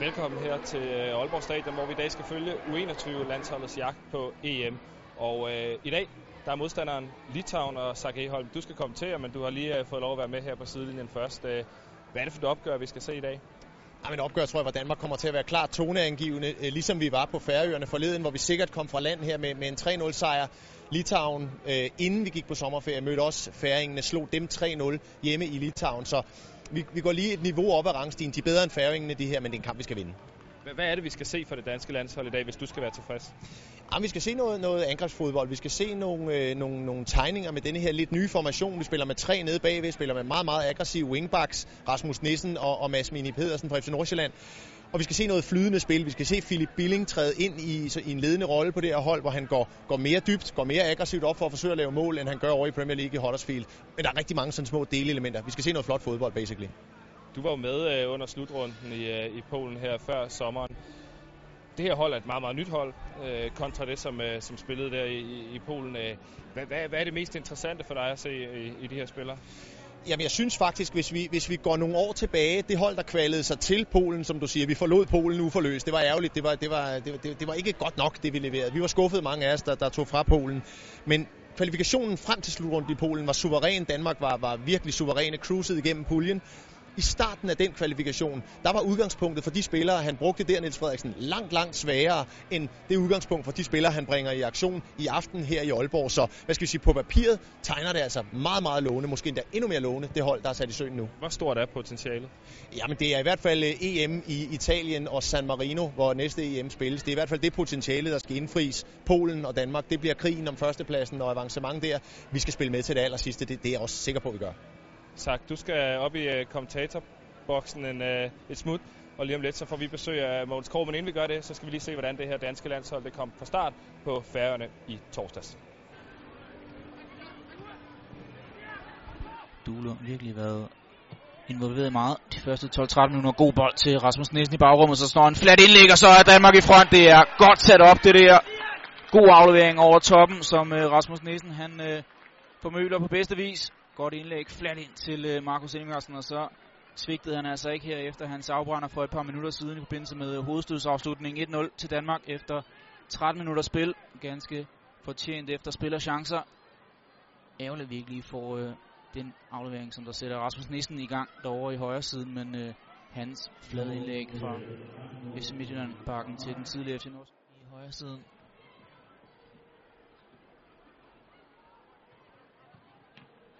[0.00, 4.32] Velkommen her til øh, Aalborg Stadion, hvor vi i dag skal følge U21-landsholdets jagt på
[4.42, 4.78] EM.
[5.16, 6.08] Og øh, i dag,
[6.44, 8.48] der er modstanderen Litauen og Sergej Holm.
[8.54, 10.56] Du skal komme til, men du har lige øh, fået lov at være med her
[10.56, 11.44] på sidelinjen først.
[11.44, 11.64] Øh,
[12.12, 13.40] hvad er det for et opgør, vi skal se i dag?
[14.04, 17.00] Ja, men opgør tror jeg, hvor Danmark kommer til at være klart toneangivende, øh, ligesom
[17.00, 20.02] vi var på Færøerne forleden, hvor vi sikkert kom fra land her med, med en
[20.02, 20.46] 3-0 sejr.
[20.90, 25.58] Litauen, øh, inden vi gik på sommerferie, mødte også færingene, slog dem 3-0 hjemme i
[25.58, 26.04] Litauen.
[26.04, 26.22] Så
[26.70, 28.32] vi, vi går lige et niveau op ad rangstigen.
[28.32, 30.14] De er bedre end færingene, de her, men det er en kamp, vi skal vinde.
[30.74, 32.82] Hvad er det, vi skal se for det danske landshold i dag, hvis du skal
[32.82, 33.34] være tilfreds?
[33.94, 35.48] Ja, vi skal se noget, noget angrebsfodbold.
[35.48, 38.78] Vi skal se nogle, øh, nogle, nogle tegninger med denne her lidt nye formation.
[38.78, 41.66] Vi spiller med tre nede bagved, vi spiller med meget, meget aggressive wingbacks.
[41.88, 44.32] Rasmus Nissen og, og Mads Mini Pedersen fra FC Nordsjælland.
[44.92, 46.06] Og vi skal se noget flydende spil.
[46.06, 48.98] Vi skal se Philip Billing træde ind i, i en ledende rolle på det her
[48.98, 51.78] hold, hvor han går, går mere dybt, går mere aggressivt op for at forsøge at
[51.78, 53.64] lave mål, end han gør over i Premier League i Huddersfield.
[53.96, 55.42] Men der er rigtig mange sådan små delelementer.
[55.42, 56.68] Vi skal se noget flot fodbold, basically.
[57.36, 60.76] Du var jo med øh, under slutrunden i, øh, i Polen her før sommeren.
[61.76, 64.56] Det her hold er et meget, meget nyt hold, øh, kontra det, som, øh, som
[64.56, 65.20] spillede der i,
[65.54, 65.96] i Polen.
[65.96, 66.16] Øh,
[66.54, 69.06] hvad, hvad, hvad er det mest interessante for dig at se i, i de her
[69.06, 69.38] spillere?
[70.08, 73.02] Jamen, jeg synes faktisk, hvis vi, hvis vi går nogle år tilbage, det hold, der
[73.02, 75.86] kvalede sig til Polen, som du siger, vi forlod Polen uforløst.
[75.86, 76.34] Det var ærgerligt.
[76.34, 78.72] Det var, det var, det, det, det var ikke godt nok, det vi leverede.
[78.72, 80.62] Vi var skuffet mange af os, der, der tog fra Polen.
[81.06, 83.84] Men kvalifikationen frem til slutrunden i Polen var suveræn.
[83.84, 86.42] Danmark var, var virkelig suveræne, cruisede igennem puljen
[86.98, 90.78] i starten af den kvalifikation, der var udgangspunktet for de spillere, han brugte der, Niels
[90.78, 95.06] Frederiksen, langt, langt sværere end det udgangspunkt for de spillere, han bringer i aktion i
[95.06, 96.10] aften her i Aalborg.
[96.10, 99.42] Så hvad skal vi sige, på papiret tegner det altså meget, meget lovende, måske endda
[99.52, 101.08] endnu mere lovende, det hold, der er sat i søen nu.
[101.18, 102.30] Hvor stort er potentialet?
[102.76, 106.58] Jamen det er i hvert fald øh, EM i Italien og San Marino, hvor næste
[106.58, 107.02] EM spilles.
[107.02, 108.84] Det er i hvert fald det potentiale, der skal indfries.
[109.06, 111.98] Polen og Danmark, det bliver krigen om førstepladsen og avancement der.
[112.32, 114.28] Vi skal spille med til det aller sidste, det, det er jeg også sikker på,
[114.28, 114.77] at vi gør
[115.20, 118.80] sagt, du skal op i øh, kommentatorboksen en, øh, et smut,
[119.18, 121.26] og lige om lidt så får vi besøg af Mogens Krog, men inden vi gør
[121.26, 123.72] det, så skal vi lige se, hvordan det her danske landshold det kom fra start
[124.04, 125.58] på Færøerne i torsdags.
[129.66, 130.68] Du har virkelig været
[131.48, 133.32] involveret meget de første 12-13 minutter.
[133.32, 136.22] God bold til Rasmus Nielsen i bagrummet, så står en flat indlæg, og så er
[136.22, 136.90] Danmark i front.
[136.90, 138.38] Det er godt sat op, det der.
[139.10, 142.02] God aflevering over toppen, som uh, Rasmus Nielsen han øh,
[142.62, 143.70] formøler på bedste vis.
[143.98, 146.48] Godt indlæg flat ind til øh, Markus Ingersen, og så
[146.96, 150.16] svigtede han altså ikke her efter hans afbrænder for et par minutter siden i forbindelse
[150.16, 152.62] med øh, hovedstødsafslutning 1-0 til Danmark efter
[153.08, 153.94] 13 minutter spil.
[154.20, 154.66] Ganske
[155.04, 156.42] fortjent efter spillerchancer.
[157.60, 158.72] Ærgerligt virkelig får øh,
[159.14, 162.74] den aflevering, som der sætter Rasmus Nissen i gang derovre i højre siden, men øh,
[163.10, 164.60] hans flade indlæg fra
[165.40, 168.24] FC Midtjylland bakken til den tidlige FC Nords i højre siden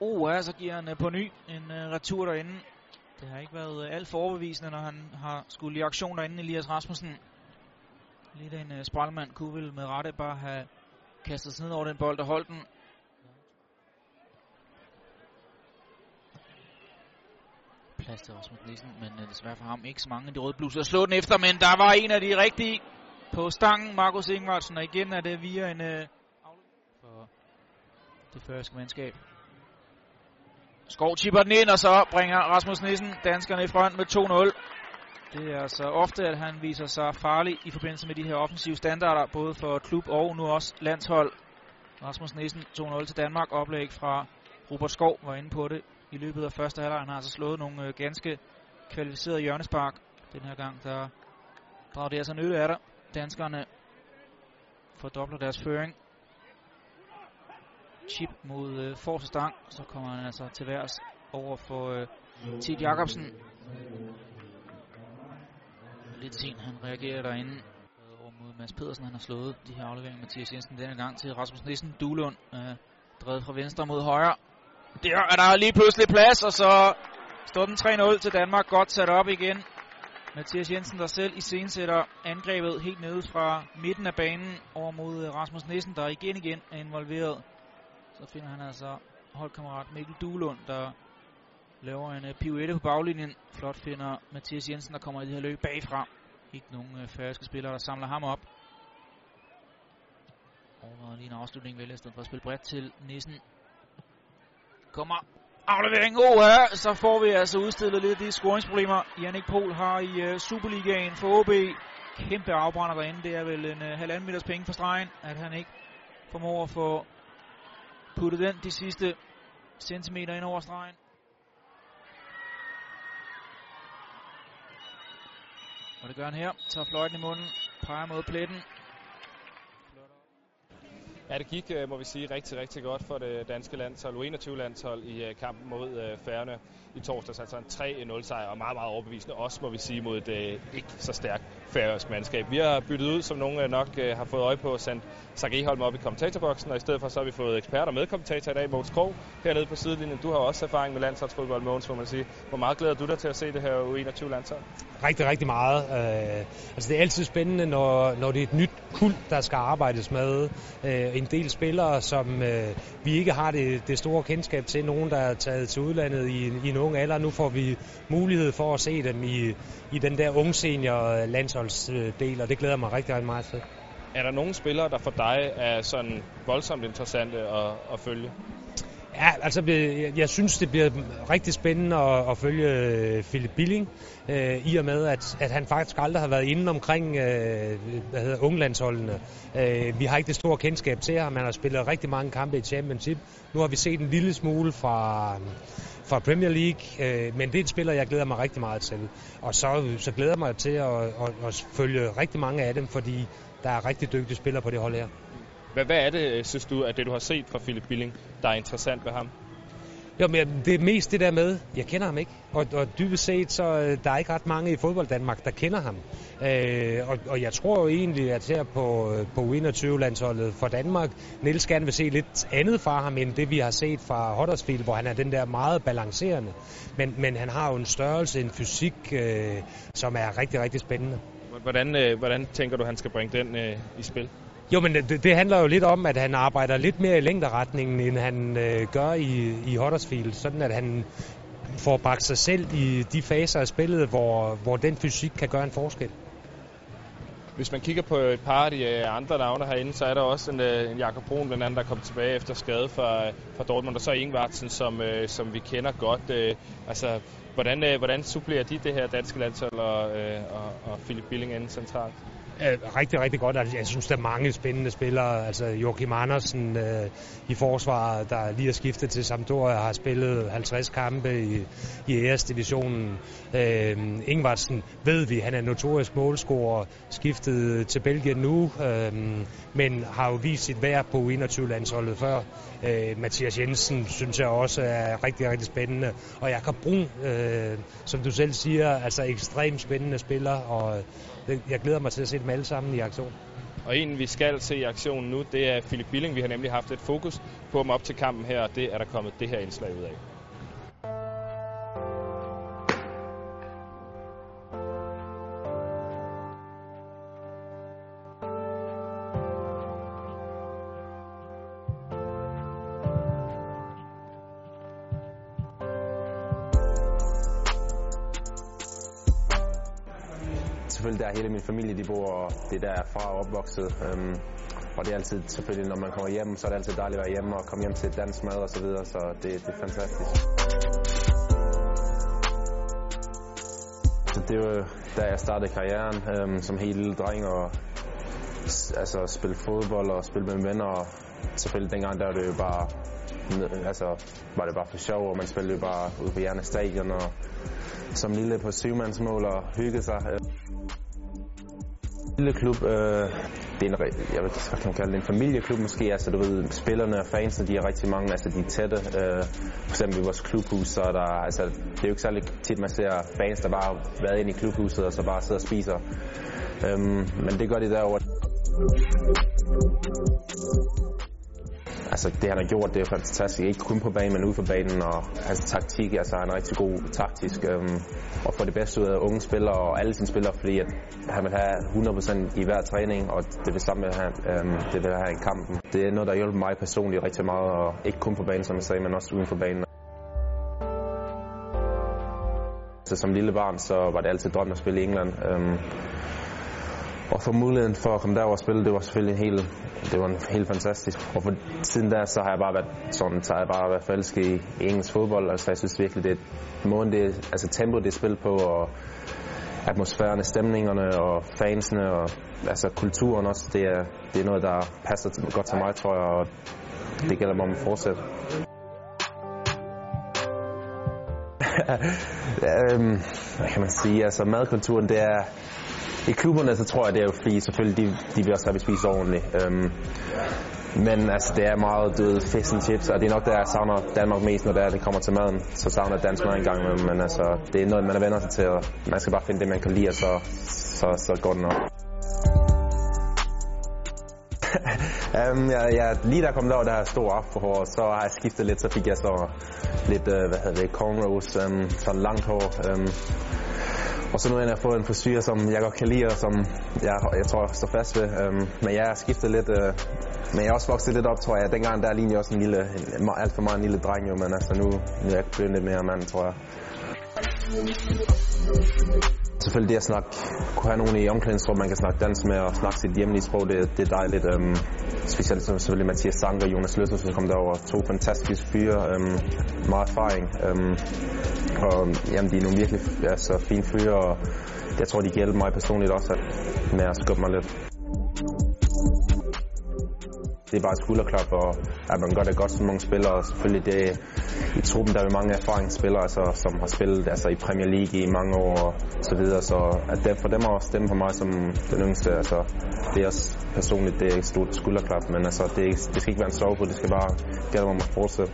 [0.01, 2.61] Oh, ja, så giver han øh, på ny en øh, retur derinde.
[3.21, 6.43] Det har ikke været øh, alt for overbevisende, når han har skulle i aktion derinde,
[6.43, 7.17] Elias Rasmussen.
[8.35, 10.67] Lidt en uh, spralmand kunne vel med rette bare have
[11.25, 12.63] kastet sig ned over den bold og holdt den.
[17.99, 20.57] Plads til Rasmus Nielsen, men uh, desværre for ham ikke så mange af de røde
[20.59, 22.81] bluser at slå den efter, men der var en af de rigtige
[23.33, 26.07] på stangen, Markus Ingvartsen, og igen er det via en uh,
[27.01, 27.29] for
[28.35, 29.15] det første mandskab.
[30.91, 34.69] Skov chipper den ind, og så bringer Rasmus Nissen danskerne i front med 2-0.
[35.33, 38.77] Det er altså ofte, at han viser sig farlig i forbindelse med de her offensive
[38.77, 41.33] standarder, både for klub og nu også landshold.
[42.03, 43.49] Rasmus Nissen 2-0 til Danmark.
[43.53, 44.27] Oplæg fra
[44.71, 45.81] Robert Skov var inde på det
[46.11, 47.01] i løbet af første halvleg.
[47.01, 48.39] Han har altså slået nogle øh, ganske
[48.91, 49.95] kvalificerede hjørnespark.
[50.33, 51.09] Den her gang, der
[51.95, 52.77] drager det altså nytte af der.
[53.15, 53.65] Danskerne
[55.01, 55.97] fordobler deres føring
[58.11, 59.55] chip mod øh, forreste stang.
[59.69, 61.01] Så kommer han altså til værs
[61.33, 62.07] over for øh,
[62.61, 63.25] Tid Jacobsen.
[66.17, 69.05] Lidt sent han reagerer derinde øh, over mod Mads Pedersen.
[69.05, 71.95] Han har slået de her afleveringer Mathias Jensen denne gang til Rasmus Nissen.
[72.01, 72.77] Duelund øh,
[73.21, 74.35] drevet fra venstre mod højre.
[75.03, 76.95] Der er der lige pludselig plads, og så
[77.47, 78.67] står den 3-0 til Danmark.
[78.67, 79.63] Godt sat op igen.
[80.37, 85.25] Mathias Jensen, der selv i sætter angrebet helt nede fra midten af banen over mod
[85.27, 87.43] øh, Rasmus Nissen, der igen igen er involveret
[88.19, 88.99] så finder han altså
[89.35, 90.93] holdkammerat Mikkel Duelund, der
[91.83, 93.35] laver en uh, pirouette på baglinjen.
[93.53, 96.09] Flot finder Mathias Jensen, der kommer i det her løb bagfra.
[96.53, 98.41] Ikke nogen uh, færøske spillere, der samler ham op.
[100.83, 103.35] Og lige en afslutning vælger stedet for at spille bredt til Nissen.
[104.93, 105.25] Kommer
[105.67, 106.17] aflevering.
[106.17, 106.67] Oh, ja.
[106.75, 111.29] Så får vi altså udstillet lidt de scoringsproblemer, Jannik Pol har i uh, Superligaen for
[111.39, 111.51] OB.
[112.17, 113.23] Kæmpe afbrænder derinde.
[113.23, 115.71] Det er vel en uh, halvanden meters penge for stregen, at han ikke
[116.31, 117.07] formår at få
[118.19, 119.17] puttet den de sidste
[119.81, 120.97] centimeter ind over stregen.
[126.03, 126.53] Og Og det gør han her.
[126.69, 127.47] Tager fløjten i munden.
[127.83, 128.78] Peger mod pletten.
[131.31, 135.03] Ja, det gik, øh, må vi sige, rigtig, rigtig godt for det danske landshold, U21-landshold
[135.05, 136.59] i øh, kampen mod øh, Færøerne
[136.95, 137.39] i torsdags.
[137.39, 137.65] Altså en
[138.11, 140.29] 3-0 sejr og meget, meget overbevisende, også må vi sige, mod et
[140.73, 142.51] ikke så stærkt færøsk mandskab.
[142.51, 145.05] Vi har byttet ud, som nogen nok har fået øje på, sendt
[145.35, 148.07] Sark Eholm op i kommentatorboksen, og i stedet for så har vi fået eksperter med
[148.07, 150.19] kommentator i dag, Mogens Krog, hernede på sidelinjen.
[150.19, 152.27] Du har også erfaring med landsholdsfodbold, Mogens, må man sige.
[152.49, 154.63] Hvor meget glæder du dig til at se det her U21-landshold?
[155.03, 155.85] Rigtig, rigtig meget.
[155.85, 156.45] Øh,
[156.77, 160.11] altså det er altid spændende, når, når det er et nyt kul, der skal arbejdes
[160.11, 160.49] med.
[160.85, 164.85] Øh, en del spillere, som øh, vi ikke har det, det store kendskab til.
[164.85, 167.19] Nogen, der er taget til udlandet i, i en ung alder.
[167.19, 167.77] Nu får vi
[168.09, 169.53] mulighed for at se dem i,
[169.91, 173.61] i den der unge senior øh, landsholdsdel, og det glæder mig rigtig, rigtig meget til.
[174.15, 178.33] Er der nogle spillere, der for dig er sådan voldsomt interessante at, at følge?
[179.19, 179.63] Ja, altså
[180.17, 180.91] jeg synes, det bliver
[181.31, 183.89] rigtig spændende at, at følge øh, Philip Billing,
[184.31, 187.79] øh, i og med, at, at han faktisk aldrig har været inde omkring øh,
[188.11, 189.21] hvad hedder, unglandsholdene.
[189.57, 191.37] Øh, vi har ikke det store kendskab til ham.
[191.37, 193.19] Han har spillet rigtig mange kampe i Championship.
[193.55, 195.35] Nu har vi set en lille smule fra,
[196.05, 199.09] fra Premier League, øh, men det er en spiller, jeg glæder mig rigtig meget til.
[199.43, 202.89] Og så, så glæder jeg mig til at, at, at følge rigtig mange af dem,
[202.89, 203.27] fordi
[203.63, 205.07] der er rigtig dygtige spillere på det hold her.
[205.73, 208.17] Hvad, hvad er det, øh, synes du, at det du har set fra Philip Billing,
[208.43, 209.31] der er interessant ved ham?
[210.21, 212.33] Jo, men det er mest det der med, jeg kender ham ikke.
[212.53, 215.51] Og, og dybest set, så øh, der er ikke ret mange i fodbold Danmark, der
[215.51, 215.97] kender ham.
[216.43, 221.11] Øh, og, og jeg tror jo egentlig, at her på, øh, på U21-landsholdet for Danmark,
[221.43, 224.85] Niels gerne vil se lidt andet fra ham, end det vi har set fra Huddersfield,
[224.85, 226.53] hvor han er den der meget balancerende.
[226.97, 229.63] Men, men han har jo en størrelse, en fysik, øh,
[229.95, 231.19] som er rigtig, rigtig spændende.
[231.69, 234.31] Hvordan, øh, hvordan tænker du, han skal bringe den øh, i spil?
[234.73, 238.01] Jo, men det, det handler jo lidt om, at han arbejder lidt mere i længderetningen,
[238.01, 240.33] end han øh, gør i, i Huddersfield.
[240.33, 241.05] Sådan at han
[241.79, 245.65] får bragt sig selv i de faser af spillet, hvor, hvor den fysik kan gøre
[245.65, 246.11] en forskel.
[247.57, 250.21] Hvis man kigger på et par af de øh, andre navne herinde, så er der
[250.21, 253.29] også en, øh, en Jakob Brun, blandt andet, der er kommet tilbage efter skade fra,
[253.57, 256.31] fra Dortmund, og så Ingvartsen, som, øh, som vi kender godt.
[256.87, 257.21] altså,
[257.59, 261.53] hvordan, øh, hvordan supplerer de det her danske landshold og, øh, og, og Philip Billing
[261.55, 262.15] inden centralt?
[262.59, 263.57] Er rigtig, rigtig godt.
[263.57, 265.47] Altså, jeg synes, der er mange spændende spillere.
[265.47, 267.11] Altså Joachim Andersen øh,
[267.49, 271.67] i forsvaret, der lige er skiftet til Sampdoria, har spillet 50 kampe i,
[272.07, 273.19] i ES-divisionen.
[273.55, 273.97] Øh,
[274.27, 279.13] Ingvartsen ved vi, han er notorisk målscorer, skiftet til Belgien nu, øh,
[279.75, 282.43] men har jo vist sit værd på 21-landsholdet før.
[282.83, 286.13] Øh, Mathias Jensen synes jeg også er rigtig, rigtig spændende.
[286.41, 291.05] Og Jakob Brun, øh, som du selv siger, altså ekstremt spændende spiller, og
[291.49, 293.35] jeg glæder mig til at se dem alle sammen i aktion.
[293.85, 296.35] Og en, vi skal se i aktion nu, det er Philip Billing.
[296.35, 297.41] Vi har nemlig haft et fokus
[297.71, 300.03] på ham op til kampen her, og det er der kommet det her indslag ud
[300.03, 300.38] af.
[321.09, 323.89] Selvfølgelig der hele min familie de bor, og det er der fra opvokset.
[324.07, 324.35] Øhm,
[324.97, 327.25] og det er altid selvfølgelig, når man kommer hjem, så er det altid dejligt at
[327.25, 329.79] være hjemme og komme hjem til dansk mad og så videre, så det, det er
[329.87, 330.33] fantastisk.
[334.35, 334.75] Så det var
[335.17, 337.71] da jeg startede karrieren øhm, som helt lille dreng og
[339.03, 340.85] altså spille fodbold og spille med venner.
[340.85, 341.07] Og
[341.57, 342.83] selvfølgelig dengang der var det jo bare
[343.87, 344.05] altså,
[344.57, 347.33] var det bare for sjov, og man spillede jo bare ude på Hjerne Stadion og
[348.15, 350.19] som lille på syvmandsmål og hygge sig.
[350.33, 350.39] Øh.
[352.39, 352.91] Lille klub, øh,
[353.81, 353.97] det er en,
[354.35, 357.27] jeg ved hvad kan man kalde det, en familieklub måske, altså du ved, spillerne og
[357.27, 359.45] fansene, de er rigtig mange, altså de er tætte, øh,
[359.87, 362.79] for eksempel i vores klubhus, så er der, altså det er jo ikke særlig tit,
[362.79, 365.67] man ser fans, der bare har været inde i klubhuset, og så bare sidder og
[365.67, 365.99] spiser,
[366.87, 368.21] øhm, men det gør de derovre.
[372.13, 373.69] Altså det han har gjort, det er fantastisk.
[373.69, 375.03] Ikke kun på banen, men ude på banen.
[375.03, 375.19] Og
[375.49, 377.65] hans taktik, altså han er rigtig god taktisk.
[377.71, 377.97] Øhm,
[378.47, 380.89] og få det bedste ud af unge spillere og alle sine spillere, fordi at
[381.29, 385.13] han vil have 100% i hver træning, og det vil samme have, øhm, det vil
[385.23, 385.81] have i kampen.
[385.93, 388.77] Det er noget, der hjælper mig personligt rigtig meget, og ikke kun på banen, som
[388.77, 389.85] jeg sagde, men også uden for banen.
[393.05, 395.31] Så som lille barn, så var det altid drømmen at spille i England.
[395.49, 395.77] Øhm,
[397.31, 399.63] og få muligheden for at komme derover og spille, det var selvfølgelig helt,
[400.13, 401.19] det var helt fantastisk.
[401.37, 404.05] Og for siden da, så har jeg bare været sådan, så har jeg bare været
[404.05, 405.51] forelsket i, i engelsk fodbold.
[405.51, 408.91] Altså jeg synes virkelig, det er måden, det, altså tempo, det er spillet på, og
[409.87, 412.29] atmosfæren, stemningerne og fansene, og
[412.69, 416.25] altså kulturen også, det er, det er noget, der passer godt til mig, tror jeg,
[416.25, 416.47] og
[417.29, 418.21] det gælder mig om at fortsætte.
[422.71, 423.17] øhm,
[423.59, 425.43] hvad kan man sige, altså madkulturen, det er,
[426.29, 428.71] i klubberne, så tror jeg, det er jo fordi, selvfølgelig, de, de vil også have,
[428.71, 429.45] at vi spiser ordentligt.
[429.55, 429.91] Øhm,
[430.97, 433.67] men altså, det er meget død fish and chips, og det er nok der, jeg
[433.67, 435.61] savner Danmark mest, når det, er, det kommer til maden.
[435.75, 438.21] Så savner jeg dansk mad engang, gang imellem, men altså, det er noget, man er
[438.21, 440.31] venner sig til, og man skal bare finde det, man kan lide, og så,
[440.99, 441.79] så, så går det nok.
[445.41, 448.81] um, ja, ja, lige der kom der der store afrohår, så har jeg skiftet lidt,
[448.81, 449.49] så fik jeg så
[450.09, 452.65] lidt, uh, hvad hedder det, cornrows, um, sådan langt hår.
[452.89, 453.07] Um,
[454.33, 456.53] og så nu har jeg fået en frisyr, som jeg godt kan lide, og som
[457.03, 458.27] jeg, jeg tror, jeg står fast ved.
[458.41, 459.93] Øhm, men jeg har skiftet lidt, øh,
[460.55, 461.73] men jeg er også vokset lidt op, tror jeg.
[461.73, 462.81] Dengang der lignede jeg også en lille,
[463.21, 464.89] en, alt for meget en lille dreng, jo, men altså nu,
[465.23, 466.55] nu er jeg blevet lidt mere mand, tror jeg.
[469.65, 470.29] Selvfølgelig det at snakke,
[470.77, 473.63] kunne have nogen i omklædningsrummet, man kan snakke dansk med og snakke sit hjemlige sprog,
[473.69, 474.45] det, det er dejligt.
[474.53, 474.77] Øhm,
[475.35, 477.75] specielt selvfølgelig Mathias Sanker og Jonas Løtter, som kom derover.
[477.93, 479.37] To fantastiske fyre, øhm,
[479.93, 480.45] meget erfaring.
[480.67, 480.95] Øhm,
[481.89, 481.99] og
[482.35, 483.01] jamen, de er nogle virkelig
[483.35, 484.33] altså, fine fyre, og
[485.01, 486.41] jeg tror, de kan hjælpe mig personligt også at,
[486.97, 487.69] med at skubbe mig lidt.
[490.71, 491.69] Det er bare et skulderklap, og
[492.13, 493.33] at man gør det godt som mange spillere.
[493.39, 494.01] Og selvfølgelig det,
[494.81, 498.27] i truppen der er mange erfaringsspillere, altså, som har spillet altså, i Premier League i
[498.39, 498.95] mange år og
[499.29, 499.63] så videre.
[499.63, 499.79] Så
[500.13, 501.49] at det, for dem at stemme på mig som
[501.91, 502.59] den yngste, altså,
[503.15, 506.41] det er også personligt det er et stort skulderklap, men altså, det, det skal ikke
[506.41, 507.31] være en sovepud, det skal bare
[507.73, 508.53] gælde om at fortsætte.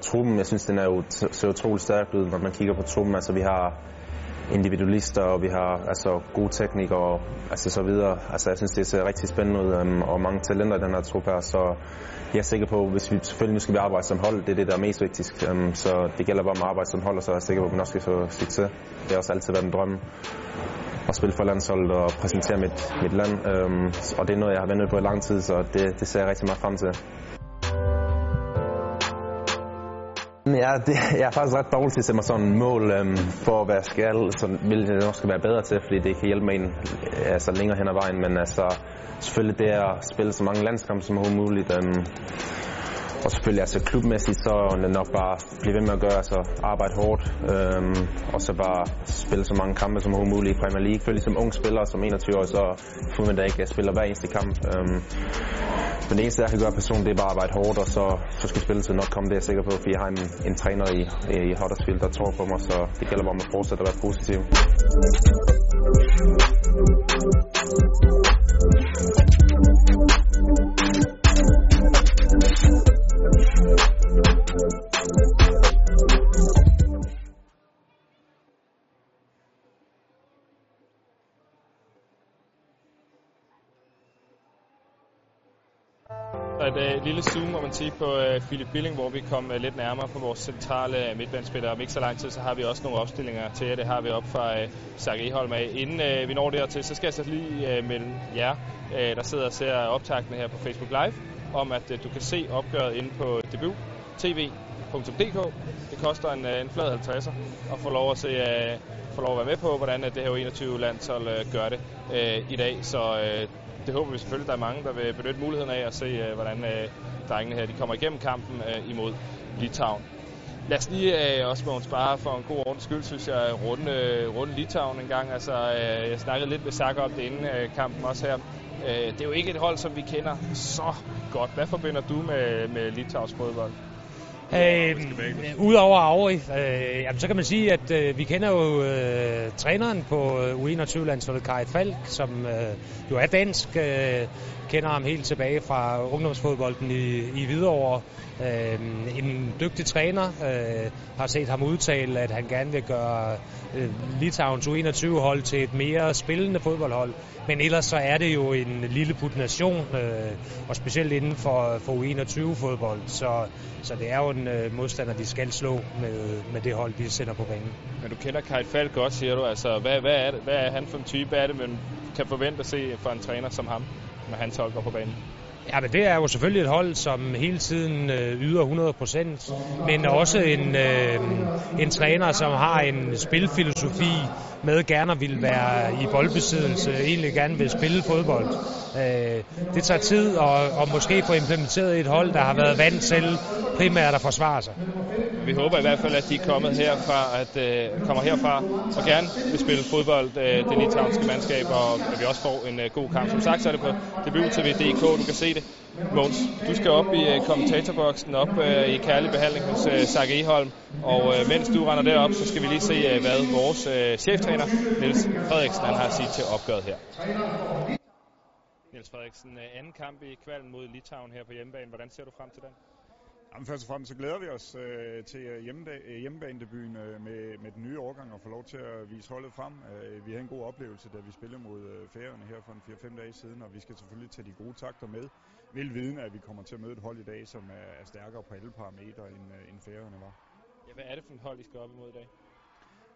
[0.00, 3.14] Truppen, jeg synes, den er jo, ser utrolig stærkt ud, når man kigger på truppen.
[3.14, 3.64] Altså, vi har
[4.52, 8.18] individualister, og vi har altså, gode teknikere og altså, så videre.
[8.32, 11.00] Altså, jeg synes, det ser rigtig spændende ud, um, og mange talenter i den her
[11.00, 11.74] trup her, så
[12.32, 14.54] jeg er sikker på, hvis vi selvfølgelig nu skal vi arbejde som hold, det er
[14.54, 15.46] det, der er mest vigtigt.
[15.50, 17.42] Um, øhm, så det gælder bare om at arbejde som hold, og så er jeg
[17.42, 18.70] sikker på, at vi nok skal få succes.
[19.02, 19.98] Det har også altid været en drøm
[21.08, 23.32] at spille for landsholdet og præsentere mit, mit land.
[23.50, 23.86] Um,
[24.18, 26.20] og det er noget, jeg har ventet på i lang tid, så det, det ser
[26.20, 26.92] jeg rigtig meget frem til.
[30.56, 33.16] Ja, det, jeg er faktisk ret dårlig til at sætte mig sådan et mål øhm,
[33.16, 36.26] for, hvad jeg skal, så vil jeg nok skal være bedre til, fordi det kan
[36.26, 36.72] hjælpe mig ind,
[37.34, 38.16] altså, længere hen ad vejen.
[38.20, 38.64] Men altså,
[39.20, 41.72] selvfølgelig det at spille så mange landskampe som muligt.
[41.76, 42.04] Øhm,
[43.24, 46.38] og selvfølgelig altså klubmæssigt, så er det nok bare blive ved med at gøre, altså
[46.72, 48.00] arbejde hårdt, øhm,
[48.34, 48.82] og så bare
[49.24, 51.00] spille så mange kampe som muligt i Premier League.
[51.00, 52.62] Selvfølgelig som ung spiller, som 21 år, så
[53.16, 54.52] forventer jeg ikke, øh, at jeg spiller hver eneste kamp.
[54.70, 54.98] Øhm,
[56.08, 58.04] men det eneste, jeg kan gøre personligt, det er bare at arbejde hårdt, og så,
[58.40, 60.54] så skal spilletid nok komme, det er jeg sikker på, fordi jeg har en, en
[60.62, 61.00] træner i,
[61.38, 63.98] i Huddersfield, der tror på mig, så det gælder bare om at fortsætte at være
[64.06, 64.38] positiv.
[86.66, 89.60] Et øh, lille zoom, må man sige, på øh, Philip Billing, hvor vi kom øh,
[89.60, 91.70] lidt nærmere på vores centrale øh, midtbandspiller.
[91.70, 93.76] Om ikke så lang tid, så har vi også nogle opstillinger til jer.
[93.76, 95.70] Det har vi op fra øh, Sark Eholm af.
[95.72, 98.56] Inden øh, vi når dertil, så skal jeg så lige øh, melde jer,
[98.98, 101.14] øh, der sidder og ser optagene her på Facebook Live,
[101.54, 105.52] om at øh, du kan se opgøret inde på debut.tv.dk.
[105.90, 107.30] Det koster en, øh, en flad 50'er
[107.72, 108.80] at få lov at se uh,
[109.14, 111.80] få lov at være med på, hvordan øh, det her 21 landshold gør det
[112.14, 112.78] øh, i dag.
[112.82, 113.48] Så øh,
[113.86, 116.34] det håber vi selvfølgelig, der er mange, der vil benytte muligheden af at se, øh,
[116.34, 116.88] hvordan øh,
[117.28, 119.14] drengene her de kommer igennem kampen øh, imod
[119.60, 120.02] Litauen.
[120.68, 123.92] Lad os lige øh, også Mogens bare for en god ordens skyld, synes jeg, runde,
[123.92, 125.30] øh, runde Litauen en gang.
[125.30, 128.38] Altså, øh, jeg snakkede lidt med Sakker om det inden øh, kampen også her.
[128.88, 130.94] Øh, det er jo ikke et hold, som vi kender så
[131.32, 131.50] godt.
[131.54, 133.72] Hvad forbinder du med, med Litauens fodbold?
[134.52, 134.96] Øh,
[135.58, 140.04] Udover Auri, øh, jamen, så kan man sige, at øh, vi kender jo øh, træneren
[140.08, 142.76] på øh, U21-landsholdet, Kai Falk, som øh,
[143.10, 144.26] jo er dansk, øh,
[144.68, 148.00] kender ham helt tilbage fra ungdomsfodbolden i, i Hvidovre.
[148.40, 148.80] Øh,
[149.18, 153.36] en dygtig træner øh, har set ham udtale, at han gerne vil gøre
[153.76, 153.88] øh,
[154.20, 157.14] Litauens U21-hold til et mere spillende fodboldhold.
[157.48, 160.32] Men ellers så er det jo en lille put nation, øh,
[160.68, 163.00] og specielt inden for, for U21-fodbold.
[163.06, 163.46] Så,
[163.82, 167.10] så det er jo en øh, modstander, de skal slå med, med det hold, de
[167.10, 167.72] sender på banen.
[168.02, 169.44] Men du kender Kai Falk godt, siger du.
[169.44, 171.28] Altså, hvad, hvad, er det, hvad er han for en type?
[171.28, 171.78] Hvad er det, man
[172.16, 173.82] kan forvente at se fra en træner som ham,
[174.28, 175.14] når han hold går på banen?
[175.68, 179.50] Ja, men det er jo selvfølgelig et hold, som hele tiden øh, yder 100 procent,
[179.86, 181.20] men også en, øh,
[181.78, 184.14] en træner, som har en spilfilosofi
[184.64, 188.46] med gerne vil være i boldbesiddelse, egentlig gerne vil spille fodbold.
[188.96, 189.42] Øh,
[189.74, 193.24] det tager tid og, og måske få implementeret et hold, der har været vant til
[193.76, 194.74] primært at forsvare sig.
[195.46, 198.64] Vi håber i hvert fald, at de er kommet herfra, at, øh, kommer herfra
[198.98, 202.80] og gerne vil spille fodbold, øh, det litauiske mandskab, og at vi også får en
[202.80, 203.30] øh, god kamp.
[203.30, 203.90] Som sagt, så er det på
[204.24, 208.96] debut-tv.dk, du kan se det Måns, du skal op i øh, kommentatorboksen, op øh, i
[209.08, 210.70] kærlig behandling hos øh, Sark Eholm,
[211.12, 213.80] og mens du render derop, så skal vi lige se, hvad vores
[214.26, 214.66] cheftræner,
[215.00, 216.96] Niels Frederiksen, han har at sige til opgøret her.
[218.92, 221.88] Niels Frederiksen, anden kamp i kvalen mod Litauen her på hjemmebane.
[221.88, 222.74] Hvordan ser du frem til den?
[223.54, 227.70] Jamen, først og fremmest så glæder vi os øh, til hjemmedag, hjemmebanedebuten øh, med, med
[227.72, 229.74] den nye årgang og få lov til at vise holdet frem.
[229.92, 232.82] Øh, vi havde en god oplevelse, da vi spillede mod øh, Færøerne her for en
[232.88, 235.28] 4-5 dage siden, og vi skal selvfølgelig tage de gode takter med.
[235.74, 238.04] Vel viden, at vi kommer til at møde et hold i dag, som er, er
[238.04, 240.34] stærkere på alle parametre, end, øh, end Færøerne var.
[240.86, 242.28] Ja, hvad er det for et hold, I skal op imod i dag?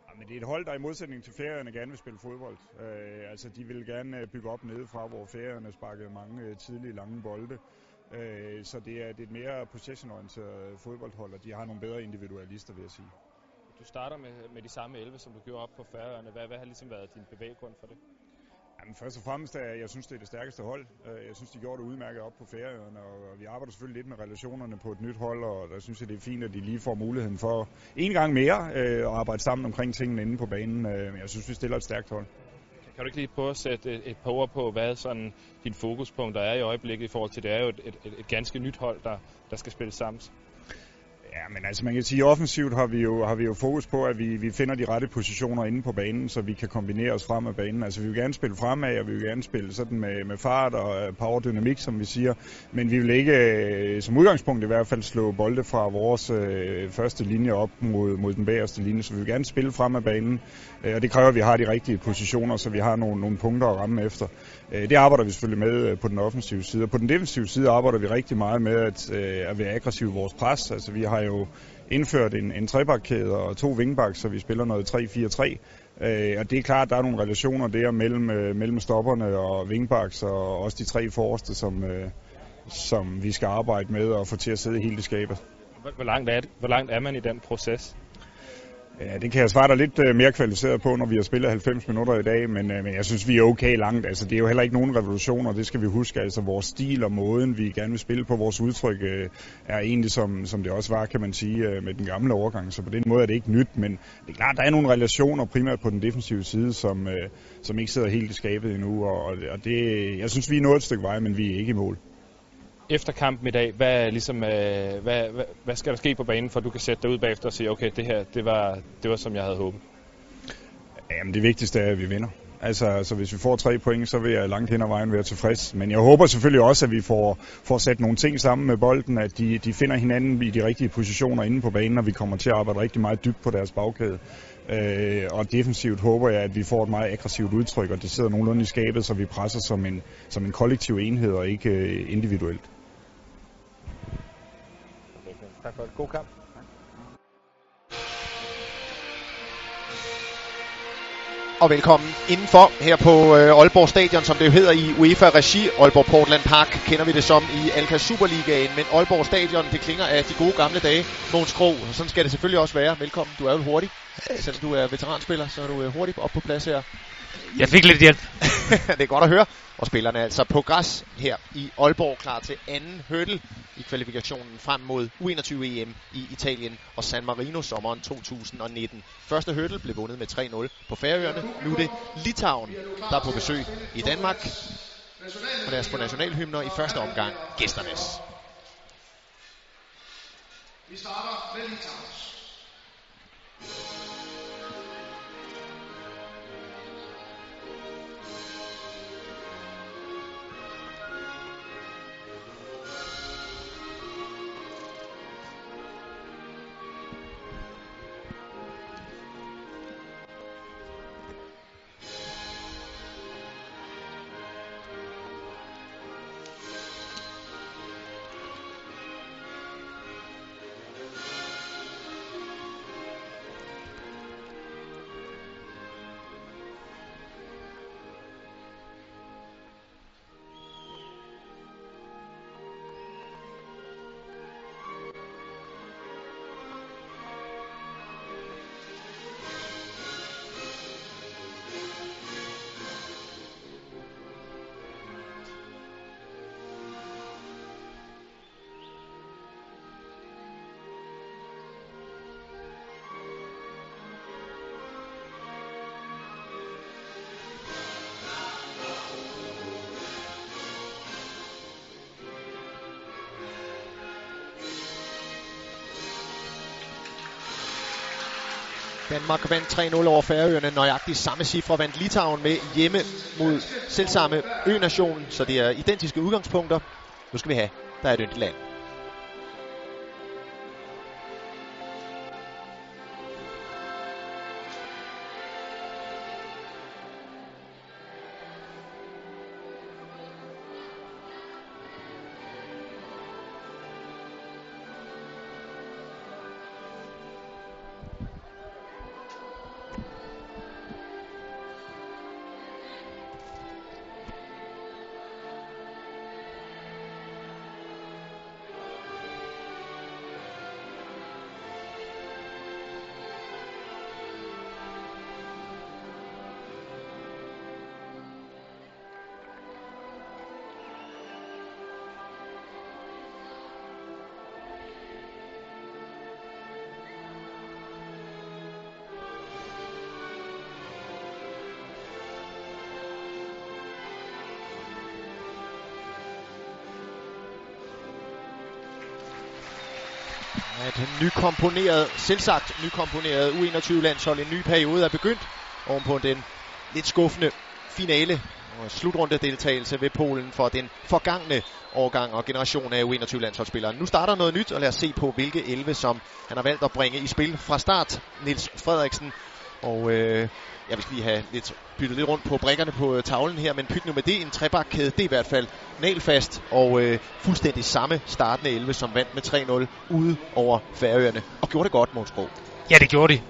[0.08, 2.58] Ja, men det er et hold, der i modsætning til Færøerne gerne vil spille fodbold.
[2.80, 7.22] Øh, altså, de vil gerne bygge op nedefra, hvor Færøerne sparkede mange øh, tidlige lange
[7.22, 7.58] bolde.
[8.10, 12.02] Øh, så det er, det er et mere possession-orienteret fodboldhold, og de har nogle bedre
[12.02, 13.12] individualister, vil jeg sige.
[13.78, 16.30] Du starter med, med de samme 11, som du gjorde op på Færøerne.
[16.30, 17.98] Hvad, hvad har ligesom været din bevæggrund for det?
[18.80, 20.86] Jamen, først og fremmest er jeg synes, det er det stærkeste hold.
[21.06, 24.08] Øh, jeg synes, de gjorde det udmærket op på Færøerne, og vi arbejder selvfølgelig lidt
[24.12, 26.60] med relationerne på et nyt hold, og der synes jeg, det er fint, at de
[26.60, 30.46] lige får muligheden for en gang mere øh, at arbejde sammen omkring tingene inde på
[30.46, 30.86] banen.
[30.86, 32.26] Øh, men jeg synes, vi stiller et stærkt hold.
[32.94, 35.32] Kan du ikke lige prøve at sætte et, et par ord på, hvad sådan
[35.64, 38.58] din fokuspunkter er i øjeblikket i forhold til, det er jo et, et, et ganske
[38.58, 39.16] nyt hold, der,
[39.50, 40.20] der skal spille sammen?
[41.38, 43.86] Ja, men altså man kan sige, at offensivt har vi jo, har vi jo fokus
[43.86, 47.12] på, at vi, vi finder de rette positioner inde på banen, så vi kan kombinere
[47.12, 47.82] os frem af banen.
[47.82, 50.74] Altså vi vil gerne spille fremad, og vi vil gerne spille sådan med, med fart
[50.74, 52.34] og power dynamik, som vi siger.
[52.72, 56.90] Men vi vil ikke, øh, som udgangspunkt i hvert fald, slå bolde fra vores øh,
[56.90, 59.02] første linje op mod, mod den bagerste linje.
[59.02, 60.40] Så vi vil gerne spille frem af banen,
[60.84, 63.36] øh, og det kræver, at vi har de rigtige positioner, så vi har nogle, nogle
[63.36, 64.26] punkter at ramme efter.
[64.72, 66.82] Øh, det arbejder vi selvfølgelig med øh, på den offensive side.
[66.82, 70.08] Og på den defensive side arbejder vi rigtig meget med at, øh, at være aggressiv
[70.08, 70.70] i vores pres.
[70.70, 71.46] Altså vi har jo
[71.90, 75.56] indført en, en trebakkæde og to vingbaks, så vi spiller noget 3-4-3.
[76.06, 79.38] Øh, og det er klart, at der er nogle relationer der mellem, øh, mellem stopperne
[79.38, 82.10] og vingbaks og også de tre forreste, som, øh,
[82.68, 85.38] som vi skal arbejde med og få til at sidde helt i skabet.
[85.96, 86.50] Hvor langt er, det?
[86.58, 87.96] Hvor langt er man i den proces?
[89.00, 91.50] Ja, det kan jeg svare dig lidt øh, mere kvalificeret på, når vi har spillet
[91.50, 94.06] 90 minutter i dag, men, øh, men jeg synes, vi er okay langt.
[94.06, 96.20] Altså, det er jo heller ikke nogen revolutioner, det skal vi huske.
[96.20, 99.28] Altså, vores stil og måden, vi gerne vil spille på, vores udtryk, øh,
[99.66, 102.72] er egentlig som, som det også var, kan man sige, med den gamle overgang.
[102.72, 103.90] Så på den måde er det ikke nyt, men
[104.26, 107.08] det er klart, der er nogle relationer, primært på den defensive side, som,
[107.62, 110.76] som ikke sidder helt i skabet endnu, og, og det, jeg synes, vi er nået
[110.76, 111.98] et stykke vej, men vi er ikke i mål
[112.90, 116.50] efter kampen i dag, hvad, ligesom, øh, hvad, hvad, hvad skal der ske på banen,
[116.50, 118.78] for at du kan sætte dig ud bagefter og sige, okay, det her, det var,
[119.02, 119.80] det var som jeg havde håbet?
[121.10, 122.28] Jamen det vigtigste er, at vi vinder.
[122.60, 125.22] Altså, altså hvis vi får tre point, så vil jeg langt hen ad vejen være
[125.22, 125.74] tilfreds.
[125.74, 129.18] Men jeg håber selvfølgelig også, at vi får, får sat nogle ting sammen med bolden,
[129.18, 132.36] at de, de finder hinanden i de rigtige positioner inde på banen, og vi kommer
[132.36, 134.18] til at arbejde rigtig meget dybt på deres bagkæde.
[134.68, 138.30] Øh, og defensivt håber jeg, at vi får et meget aggressivt udtryk, og det sidder
[138.30, 142.12] nogenlunde i skabet, så vi presser som en, som en kollektiv enhed og ikke øh,
[142.12, 142.70] individuelt.
[145.68, 145.92] Tak for det.
[145.96, 146.28] God kamp.
[151.60, 155.68] Og velkommen indenfor her på øh, Aalborg Stadion, som det jo hedder i UEFA-regi.
[155.80, 160.06] Aalborg Portland Park kender vi det som i Alka Superligaen, men Aalborg Stadion, det klinger
[160.06, 161.04] af de gode gamle dage.
[161.32, 163.00] Måns Kro, og sådan skal det selvfølgelig også være.
[163.00, 163.90] Velkommen, du er jo hurtig.
[164.36, 166.82] Selvom du er veteranspiller, så er du øh, hurtigt op på plads her.
[167.58, 168.18] Jeg fik lidt hjælp.
[168.98, 169.46] det er godt at høre.
[169.78, 173.40] Og spillerne er altså på græs her i Aalborg, klar til anden hurdle
[173.76, 179.02] i kvalifikationen frem mod U21-EM i Italien og San Marino sommeren 2019.
[179.28, 181.42] Første hurdle blev vundet med 3-0 på Færøerne.
[181.64, 181.90] Nu er det
[182.24, 182.74] Litauen,
[183.10, 183.64] der er på besøg
[183.94, 184.48] i Danmark.
[185.66, 188.00] Og lad os få nationalhymner i første omgang gæsternes.
[190.88, 192.34] Vi starter med Litauens.
[269.10, 270.70] Danmark vandt 3-0 over Færøerne.
[270.70, 272.98] Nøjagtigt samme cifre vandt Litauen med hjemme
[273.38, 275.26] mod selvsamme ø-nationen.
[275.30, 276.78] Så det er identiske udgangspunkter.
[277.32, 277.70] Nu skal vi have,
[278.02, 278.67] der er et yndigt land.
[341.20, 344.40] Nykomponeret, selvsagt nykomponeret U21-landshold.
[344.40, 345.48] En ny periode er begyndt
[345.86, 346.44] ovenpå den
[346.90, 347.50] lidt skuffende
[347.90, 348.42] finale
[348.78, 353.94] og slutrunde deltagelse ved Polen for den forgangne årgang og generation af U21-landsholdsspillere.
[353.94, 356.84] Nu starter noget nyt, og lad os se på, hvilke 11, som han har valgt
[356.84, 358.20] at bringe i spil fra start.
[358.40, 359.32] Nils Frederiksen
[359.82, 360.48] og øh,
[360.88, 363.86] jeg vil lige have lidt byttet lidt rundt på brækkerne på øh, tavlen her, men
[363.86, 364.42] pyt nu med det.
[364.42, 369.14] En trebakkæde, det er i hvert fald nalfast og øh, fuldstændig samme startende 11, som
[369.14, 371.42] vandt med 3-0 ude over Færøerne.
[371.62, 372.32] Og gjorde det godt, Måns
[372.90, 373.40] Ja, det gjorde de.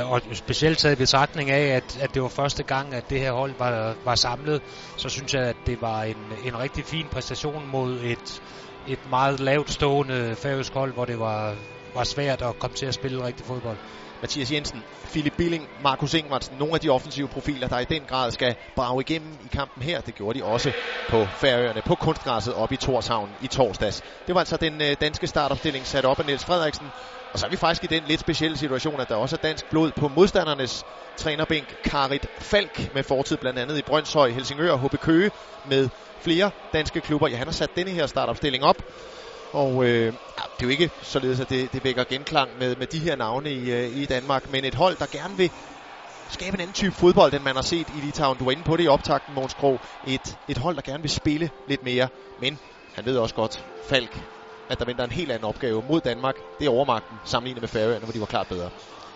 [0.00, 3.20] Øh, og specielt taget i betragtning af, at, at det var første gang, at det
[3.20, 4.62] her hold var, var samlet,
[4.96, 8.40] så synes jeg, at det var en, en rigtig fin præstation mod et,
[8.86, 11.54] et meget lavt stående færøsk hold, hvor det var,
[11.94, 13.78] var svært at komme til at spille rigtig fodbold.
[14.24, 18.30] Mathias Jensen, Philip Billing, Markus Ingvartsen, nogle af de offensive profiler, der i den grad
[18.30, 20.00] skal brage igennem i kampen her.
[20.00, 20.72] Det gjorde de også
[21.08, 24.02] på Færøerne, på kunstgræsset op i Torshavn i torsdags.
[24.26, 26.86] Det var altså den øh, danske startopstilling sat op af Niels Frederiksen.
[27.32, 29.70] Og så er vi faktisk i den lidt specielle situation, at der også er dansk
[29.70, 30.84] blod på modstandernes
[31.16, 31.76] trænerbænk.
[31.84, 35.30] Karit Falk med fortid blandt andet i Brøndshøj, Helsingør og HB Køge
[35.64, 37.28] med flere danske klubber.
[37.28, 38.82] Ja, han har sat denne her startopstilling op.
[39.54, 42.98] Og øh, det er jo ikke således, at det, det vækker genklang med, med de
[42.98, 45.50] her navne i, øh, i Danmark, men et hold, der gerne vil
[46.28, 48.38] skabe en anden type fodbold, end man har set i Litauen.
[48.38, 49.80] Du var inde på det i optakten, Måns Krog.
[50.04, 52.08] Et, et hold, der gerne vil spille lidt mere,
[52.40, 52.58] men
[52.94, 54.24] han ved også godt, Falk,
[54.70, 56.42] at der venter en helt anden opgave mod Danmark.
[56.58, 58.70] Det er overmagten sammenlignet med Færøerne, hvor de var klart bedre.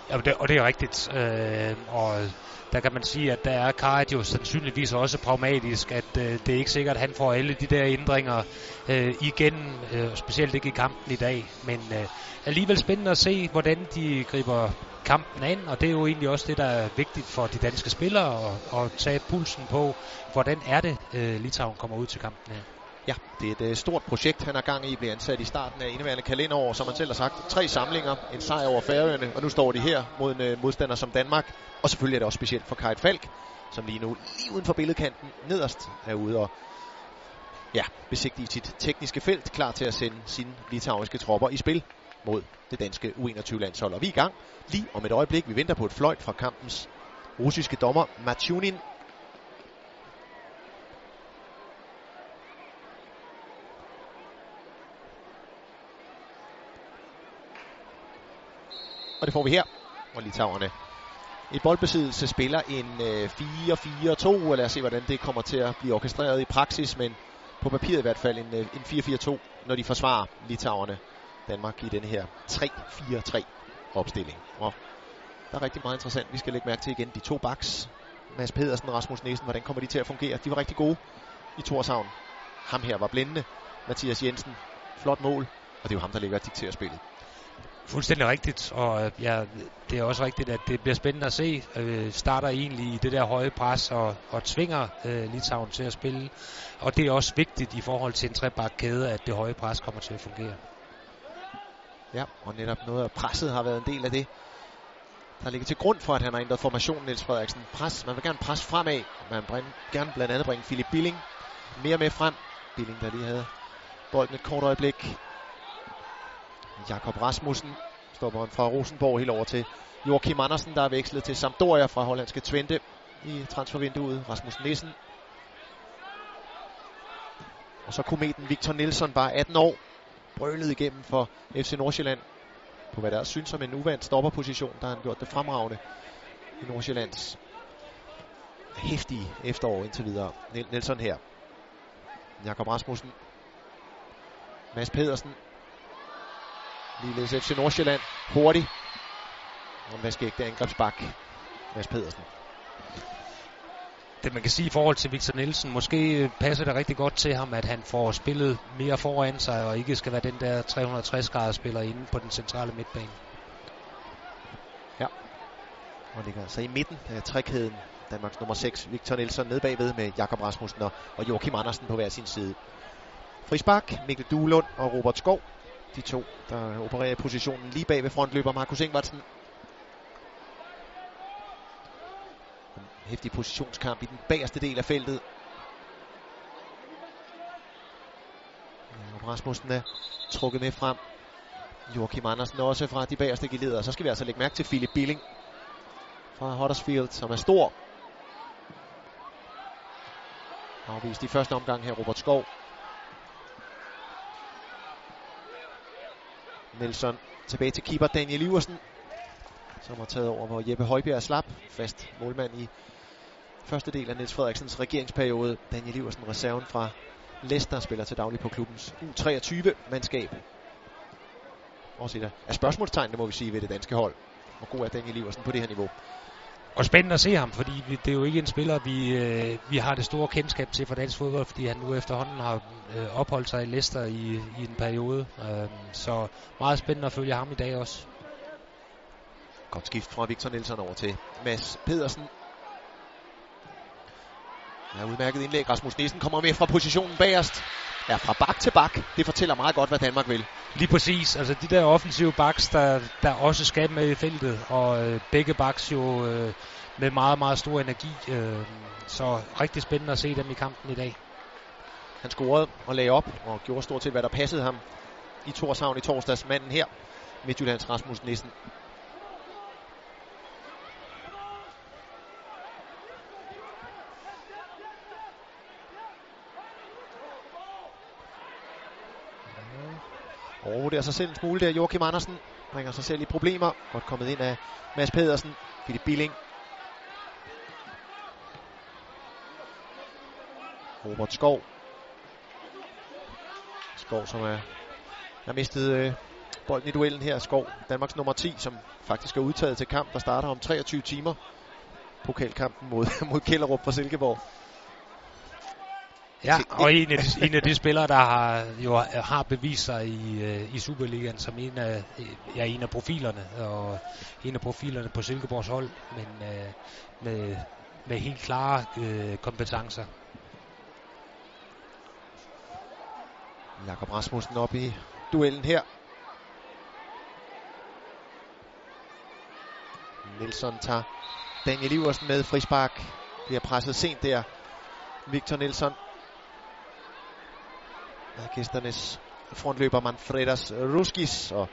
[0.09, 1.09] Ja, og det, og det er rigtigt.
[1.15, 2.31] Øh, og
[2.73, 6.49] der kan man sige, at der er Karat jo sandsynligvis også pragmatisk, at øh, det
[6.49, 8.43] er ikke sikkert, at han får alle de der ændringer
[8.89, 11.53] øh, igen, øh, specielt ikke i kampen i dag.
[11.63, 12.09] Men øh,
[12.45, 14.71] alligevel spændende at se, hvordan de griber
[15.05, 17.91] kampen an, og det er jo egentlig også det, der er vigtigt for de danske
[17.91, 19.97] spillere, at, at tage pulsen på,
[20.33, 22.78] hvordan er det, øh, Litauen kommer ud til kampen her.
[23.09, 24.97] Ja, det er et øh, stort projekt, han har gang i.
[24.97, 27.35] Bliver ansat i starten af indeværende kalenderår, som han selv har sagt.
[27.51, 30.95] Tre samlinger, en sejr over Færøerne, og nu står de her mod en øh, modstander
[30.95, 31.53] som Danmark.
[31.83, 33.29] Og selvfølgelig er det også specielt for Kajt Falk,
[33.71, 36.51] som lige nu, lige uden for billedkanten, nederst er ude og
[37.75, 41.83] ja, besigtige sit tekniske felt, klar til at sende sine litauiske tropper i spil
[42.25, 43.95] mod det danske U21-landshold.
[43.95, 44.35] Og vi er i gang
[44.67, 45.49] lige om et øjeblik.
[45.49, 46.89] Vi venter på et fløjt fra kampens
[47.39, 48.81] russiske dommer Machunin,
[59.21, 59.63] Og det får vi her.
[60.15, 60.71] Og Litauerne
[61.51, 65.77] i boldbesiddelse spiller en øh, 4-4-2, og lad os se, hvordan det kommer til at
[65.77, 67.17] blive orkestreret i praksis, men
[67.61, 70.99] på papiret i hvert fald en, øh, en 4-4-2, når de forsvarer Litauerne
[71.49, 74.43] Danmark i den her 3-4-3 opstilling.
[74.57, 74.75] Og
[75.51, 77.11] der er rigtig meget interessant, vi skal lægge mærke til igen.
[77.11, 77.89] De to backs,
[78.37, 80.39] Mads Pedersen og Rasmus Nielsen, hvordan kommer de til at fungere?
[80.45, 80.97] De var rigtig gode
[81.57, 82.07] i Torshavn.
[82.71, 83.45] Ham her var blændende.
[83.89, 84.57] Mathias Jensen,
[84.97, 85.47] flot mål,
[85.83, 87.01] og det er jo ham, der ligger og dikterer spillet.
[87.89, 89.45] Fuldstændig rigtigt, og øh, ja,
[89.91, 91.63] det er også rigtigt, at det bliver spændende at se.
[91.77, 95.93] Øh, starter egentlig i det der høje pres og, og tvinger øh, Litauen til at
[95.93, 96.31] spille.
[96.79, 100.01] Og det er også vigtigt i forhold til en trebakkæde, at det høje pres kommer
[100.01, 100.55] til at fungere.
[102.13, 104.27] Ja, og netop noget af presset har været en del af det,
[105.43, 107.67] der ligger til grund for, at han har ændret formationen, Niels Frederiksen.
[107.73, 109.05] Pres, man vil gerne presse fremad.
[109.31, 111.23] Man vil gerne blandt andet bringe Philip Billing
[111.77, 112.35] mere med frem.
[112.77, 113.47] Billing, der lige havde
[114.11, 115.19] bolden et kort øjeblik.
[116.89, 117.77] Jakob Rasmussen,
[118.13, 119.67] stopperen fra Rosenborg helt over til
[120.07, 122.81] Joachim Andersen, der er vekslet til Sampdoria fra hollandske Twente
[123.23, 124.29] i transfervinduet.
[124.29, 124.95] Rasmus Nissen.
[127.87, 129.79] Og så kometen Victor Nielsen, bare 18 år,
[130.35, 132.21] brølede igennem for FC Nordsjælland
[132.93, 135.79] på hvad der synes som en uvandt stopperposition, der har han gjort det fremragende
[136.63, 137.37] i Nordsjællands
[138.77, 140.33] hæftige efterår indtil videre.
[140.49, 141.19] Nelson her.
[142.45, 143.13] Jakob Rasmussen.
[144.73, 145.37] Mads Pedersen.
[146.99, 148.03] Ligeledes FC Nordsjælland.
[148.29, 148.69] Hurtig.
[149.87, 151.03] Og ikke det angrebsbak?
[151.75, 152.25] Mads Pedersen.
[154.25, 157.35] Det man kan sige i forhold til Victor Nielsen, måske passer det rigtig godt til
[157.35, 161.31] ham, at han får spillet mere foran sig, og ikke skal være den der 360
[161.31, 163.13] grader spiller inde på den centrale midtbane.
[165.01, 165.07] Ja.
[166.13, 167.81] Og ligger altså i midten af trækæden.
[168.11, 171.95] Danmarks nummer 6, Victor Nielsen, nede bagved med Jakob Rasmussen og, og Joachim Andersen på
[171.95, 172.55] hver sin side.
[173.45, 175.58] Frisbak, Mikkel Duelund og Robert Skov.
[175.97, 179.23] De to, der opererer i positionen lige bag ved frontløber Markus Ingvartsen.
[182.77, 185.21] En hæftig positionskamp i den bagerste del af feltet.
[188.99, 189.83] Jakob Rasmussen er
[190.31, 190.99] trukket med frem.
[191.87, 193.83] Joachim Andersen også fra de bagerste geleder.
[193.83, 195.23] Så skal vi altså lægge mærke til Philip Billing
[196.33, 197.75] fra Huddersfield, som er stor.
[200.87, 202.47] Afvist i første omgang her Robert Skov.
[206.79, 208.79] Nelson tilbage til keeper Daniel Iversen,
[209.81, 211.53] som har taget over, hvor Jeppe Højbjerg slap.
[211.71, 212.69] Fast målmand i
[213.65, 215.57] første del af Niels Frederiksens regeringsperiode.
[215.73, 216.91] Daniel Iversen, reserven fra
[217.41, 220.29] Leicester, spiller til daglig på klubbens U23-mandskab.
[221.97, 224.15] Også et af spørgsmålstegnene, må vi sige, ved det danske hold.
[224.59, 225.91] Hvor god er Daniel Iversen på det her niveau?
[226.79, 229.59] Og spændende at se ham, fordi vi, det er jo ikke en spiller, vi, øh,
[229.69, 232.63] vi har det store kendskab til for dansk fodbold, fordi han nu efterhånden har
[232.95, 235.27] øh, opholdt sig i Leicester i, i en periode.
[235.39, 236.29] Øh, så
[236.61, 238.07] meget spændende at følge ham i dag også.
[239.71, 242.29] Godt skift fra Victor Nielsen over til Mads Pedersen.
[244.95, 245.71] Ja, udmærket indlæg.
[245.71, 247.65] Rasmus Nielsen kommer med fra positionen bagerst.
[248.09, 248.99] Ja, fra bak til bak.
[249.17, 250.47] Det fortæller meget godt, hvad Danmark vil.
[250.75, 251.37] Lige præcis.
[251.37, 254.65] Altså de der offensive backs, der, der også skal med i feltet.
[254.69, 256.55] Og øh, begge backs jo øh,
[256.97, 258.25] med meget, meget stor energi.
[258.29, 258.67] Øh,
[259.07, 261.17] så rigtig spændende at se dem i kampen i dag.
[262.21, 264.81] Han scorede og lagde op og gjorde stort set, hvad der passede ham
[265.47, 266.45] i Torshavn i torsdags.
[266.45, 266.85] Manden her,
[267.45, 268.53] Midtjyllands Rasmus Nissen.
[280.69, 281.71] Overvurderer sig selv en smule der.
[281.71, 282.41] Joachim Andersen
[282.71, 283.73] bringer sig selv i problemer.
[283.91, 284.57] Godt kommet ind af
[284.95, 285.57] Mads Pedersen.
[285.85, 286.35] Philip Billing.
[291.05, 291.65] Robert Skov.
[293.97, 294.59] Skov, som er,
[295.45, 296.13] har mistet øh,
[296.67, 297.39] bolden i duellen her.
[297.39, 301.35] Skov, Danmarks nummer 10, som faktisk er udtaget til kamp, der starter om 23 timer.
[302.23, 304.41] Pokalkampen mod, mod Kellerup fra Silkeborg.
[306.45, 310.09] Ja, og en af, de, en af de spillere, der har, jo har bevist sig
[310.09, 312.05] i, uh, i Superligaen som en af,
[312.55, 314.01] ja, en af profilerne, og
[314.43, 316.73] en af profilerne på Silkeborgs hold, men uh,
[317.21, 317.57] med,
[318.07, 320.05] med helt klare uh, kompetencer.
[323.87, 324.95] Jakob Rasmussen op i
[325.33, 325.83] duellen her.
[330.39, 331.03] Nielsen tager
[331.67, 333.03] Daniel Iversen med frispark.
[333.47, 334.43] Bliver presset sent der.
[335.27, 335.95] Victor Nielsen
[338.47, 339.21] Kisternes
[339.53, 341.71] frontløber Manfredas Ruskis og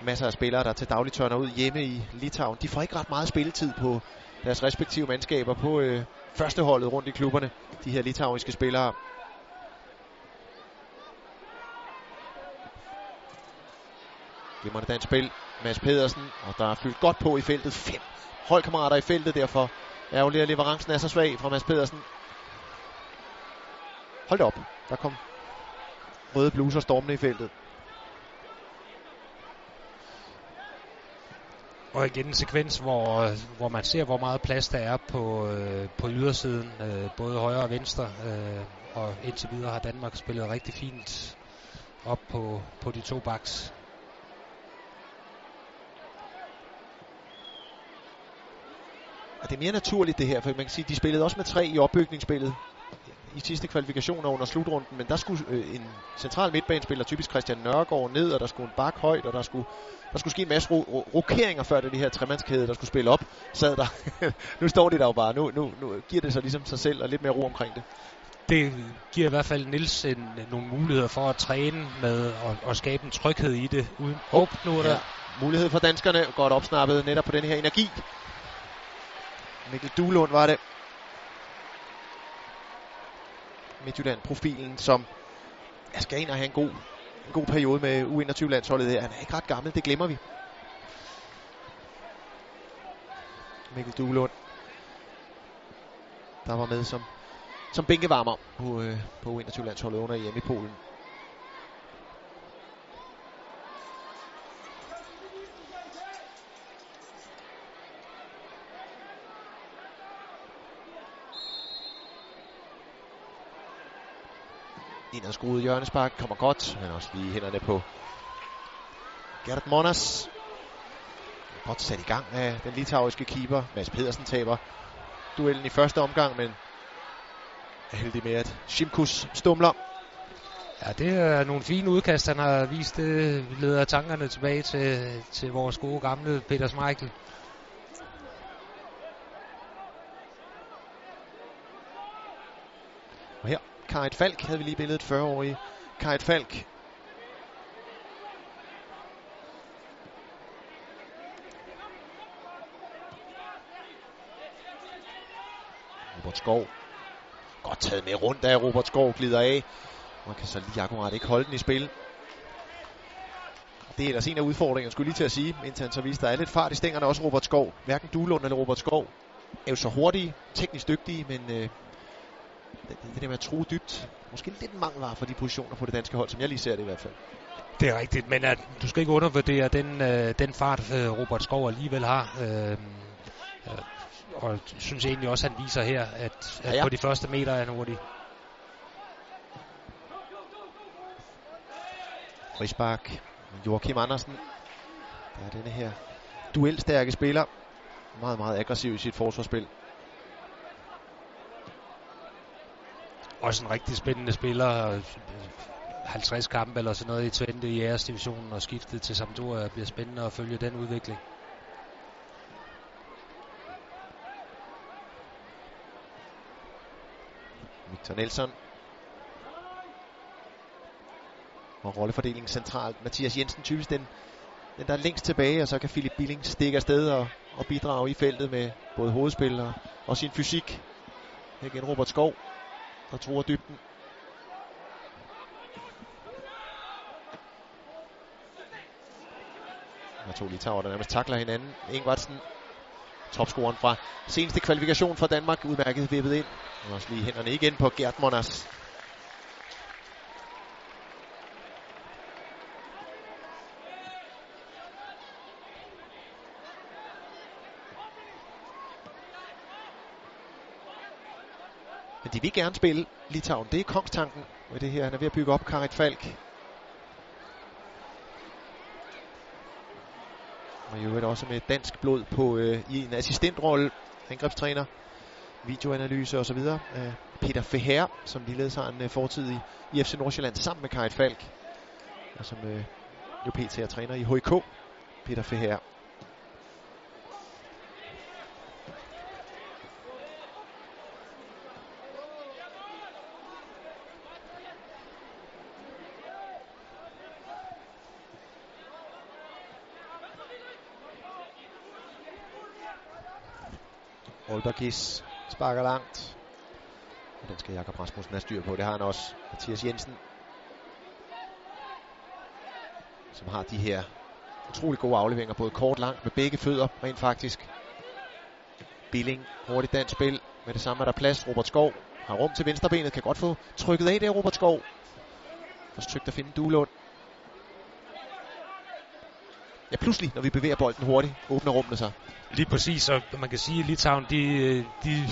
[0.00, 2.58] masser af spillere, der til daglig tørner ud hjemme i Litauen.
[2.62, 4.02] De får ikke ret meget spilletid på
[4.44, 6.04] deres respektive mandskaber på øh,
[6.34, 7.50] førsteholdet rundt i klubberne,
[7.84, 8.92] de her litauiske spillere.
[14.60, 15.32] Glimrende dansk spil.
[15.62, 17.72] Mads Pedersen, og der er fyldt godt på i feltet.
[17.72, 18.02] Fem
[18.48, 19.72] holdkammerater i feltet, derfor
[20.12, 22.04] ærgerligt, at leverancen er så svag fra Mads Pedersen.
[24.28, 24.58] Hold op,
[24.88, 25.29] der kom
[26.36, 27.50] røde bluser stormende i feltet.
[31.92, 35.88] Og igen en sekvens, hvor, hvor man ser, hvor meget plads der er på, øh,
[35.98, 38.12] på ydersiden, øh, både højre og venstre.
[38.24, 41.36] Øh, og indtil videre har Danmark spillet rigtig fint
[42.04, 43.74] op på, på de to backs.
[49.42, 51.36] Og det er mere naturligt det her, for man kan sige, at de spillede også
[51.36, 52.56] med tre i opbygningsspillet
[53.32, 58.10] i sidste kvalifikationer under slutrunden, men der skulle øh, en central midtbanespiller, typisk Christian Nørgaard,
[58.10, 59.68] ned, og der skulle en bak højt, og der skulle,
[60.12, 62.88] der skulle ske en masse ro- ro- rokeringer før det de her tremandskæde, der skulle
[62.88, 63.86] spille op, sad der.
[64.60, 67.02] nu står de der jo bare, nu, nu, nu giver det sig ligesom sig selv,
[67.02, 67.84] og lidt mere ro omkring det.
[68.48, 72.76] Det giver i hvert fald Nils en, nogle muligheder for at træne med og, og
[72.76, 73.86] skabe en tryghed i det.
[73.98, 74.98] Uden, oh, nu er der ja.
[75.40, 77.90] mulighed for danskerne, godt opsnappet netop på den her energi.
[79.70, 80.56] Mikkel Duelund var det,
[83.80, 85.06] Midtjylland-profilen, som
[85.94, 86.76] jeg skal ind og have en god
[87.26, 89.00] en god periode med U21-landsholdet her.
[89.00, 90.18] Han er ikke ret gammel, det glemmer vi.
[93.70, 94.32] Mikkel Duelund,
[96.46, 97.06] der var med som,
[97.72, 100.78] som bænkevarmer på, øh, på U21-landsholdet under EM i Polen.
[115.20, 117.82] Indadskruet hjørnespark kommer godt, men også lige hænderne på
[119.44, 120.30] Gert Monas.
[121.64, 123.62] Godt sat i gang af den litauiske keeper.
[123.74, 124.56] Mads Pedersen taber
[125.38, 126.50] duellen i første omgang, men
[127.92, 129.72] er heldig med, at Shimkus stumler.
[130.86, 132.96] Ja, det er nogle fine udkast, han har vist.
[132.96, 137.12] Det leder tankerne tilbage til, til vores gode gamle Peter Schmeichel.
[143.42, 143.58] Og her,
[143.90, 145.56] Karit Falk havde vi lige billedet 40-årige.
[145.98, 146.66] Karit Falk.
[156.16, 156.70] Robert Skov.
[157.62, 159.64] Godt taget med rundt af Robert Skov glider af.
[160.26, 161.90] Man kan så lige akkurat ikke holde den i spil.
[163.98, 166.26] Det er ellers en af udfordringerne, skulle lige til at sige, indtil han så viste,
[166.26, 167.74] der er lidt fart i stængerne, også Robert Skov.
[167.84, 169.10] Hverken Duelund eller Robert Skov
[169.66, 171.68] er jo så hurtige, teknisk dygtige, men øh,
[172.90, 175.86] det, det der med at tro dybt, måske lidt en mangelvare for de positioner på
[175.86, 177.14] det danske hold, som jeg lige ser det i hvert fald.
[177.80, 181.42] Det er rigtigt, men at, du skal ikke undervurdere den, øh, den fart, øh, Robert
[181.42, 182.28] Skov alligevel har.
[182.40, 183.78] Øh, øh,
[184.34, 186.82] og jeg synes egentlig også, at han viser her, at, at ja, ja.
[186.82, 187.98] på de første meter er han hurtig.
[192.56, 193.10] Frisbak,
[193.66, 194.32] Joachim Andersen.
[195.38, 195.90] Der er denne her
[196.54, 197.44] duelstærke spiller.
[198.20, 199.66] Meget, meget aggressiv i sit forsvarsspil.
[203.40, 205.02] Også en rigtig spændende spiller.
[206.04, 209.68] 50 kampe eller sådan noget i Twente i æresdivisionen og skiftet til Sampdoria.
[209.68, 211.20] bliver spændende at følge den udvikling.
[217.90, 218.52] Victor Nelson.
[221.82, 223.00] Og rollefordelingen centralt.
[223.00, 224.08] Mathias Jensen typisk den,
[224.76, 228.10] den der er længst tilbage, og så kan Philip Billing stikke afsted og, og bidrage
[228.10, 229.74] i feltet med både hovedspil og,
[230.06, 230.82] og sin fysik.
[231.60, 232.34] Her igen Robert Skov,
[233.10, 233.78] der tror dybden.
[240.24, 241.76] Der to litauer, der nærmest takler hinanden.
[241.88, 242.40] Ingvartsen,
[243.32, 243.96] topscoren fra
[244.26, 246.46] seneste kvalifikation for Danmark, udmærket vippet ind.
[246.82, 248.68] Og også lige hænderne igen på Gert Monas.
[262.30, 263.68] Men de vil gerne spille Litauen.
[263.72, 265.04] Det er kongstanken med det her.
[265.04, 266.36] Han er ved at bygge op Karit Falk.
[270.86, 273.90] Og i øvrigt også med dansk blod på øh, i en assistentrolle.
[274.28, 274.84] Angrebstræner,
[275.62, 276.58] videoanalyse osv.
[276.58, 280.90] Øh, Peter Feher, som ligeledes har en øh, fortid i, i FC Nordsjælland sammen med
[280.90, 281.50] Karit Falk.
[282.34, 282.84] Og som øh,
[283.46, 284.52] jo PT er træner i HK.
[285.24, 285.78] Peter Feher.
[304.60, 306.38] Olbergis sparker langt.
[307.42, 308.76] Og den skal Jakob Rasmussen have styr på.
[308.76, 309.34] Det har han også.
[309.50, 310.18] Mathias Jensen.
[313.32, 314.04] Som har de her
[314.68, 315.54] utrolig gode afleveringer.
[315.54, 317.70] Både kort langt med begge fødder rent faktisk.
[319.10, 319.46] Billing.
[319.66, 320.40] Hurtigt dansk spil.
[320.64, 321.46] Med det samme er der plads.
[321.46, 321.94] Robert Skov
[322.24, 323.12] har rum til venstrebenet.
[323.12, 324.82] Kan godt få trykket af der Robert Skov.
[325.92, 326.99] Forsøgt at finde Duelund.
[329.90, 332.12] Ja, pludselig, når vi bevæger bolden hurtigt, åbner rummene sig.
[332.50, 335.26] Lige præcis, og man kan sige, at Litauen, de, de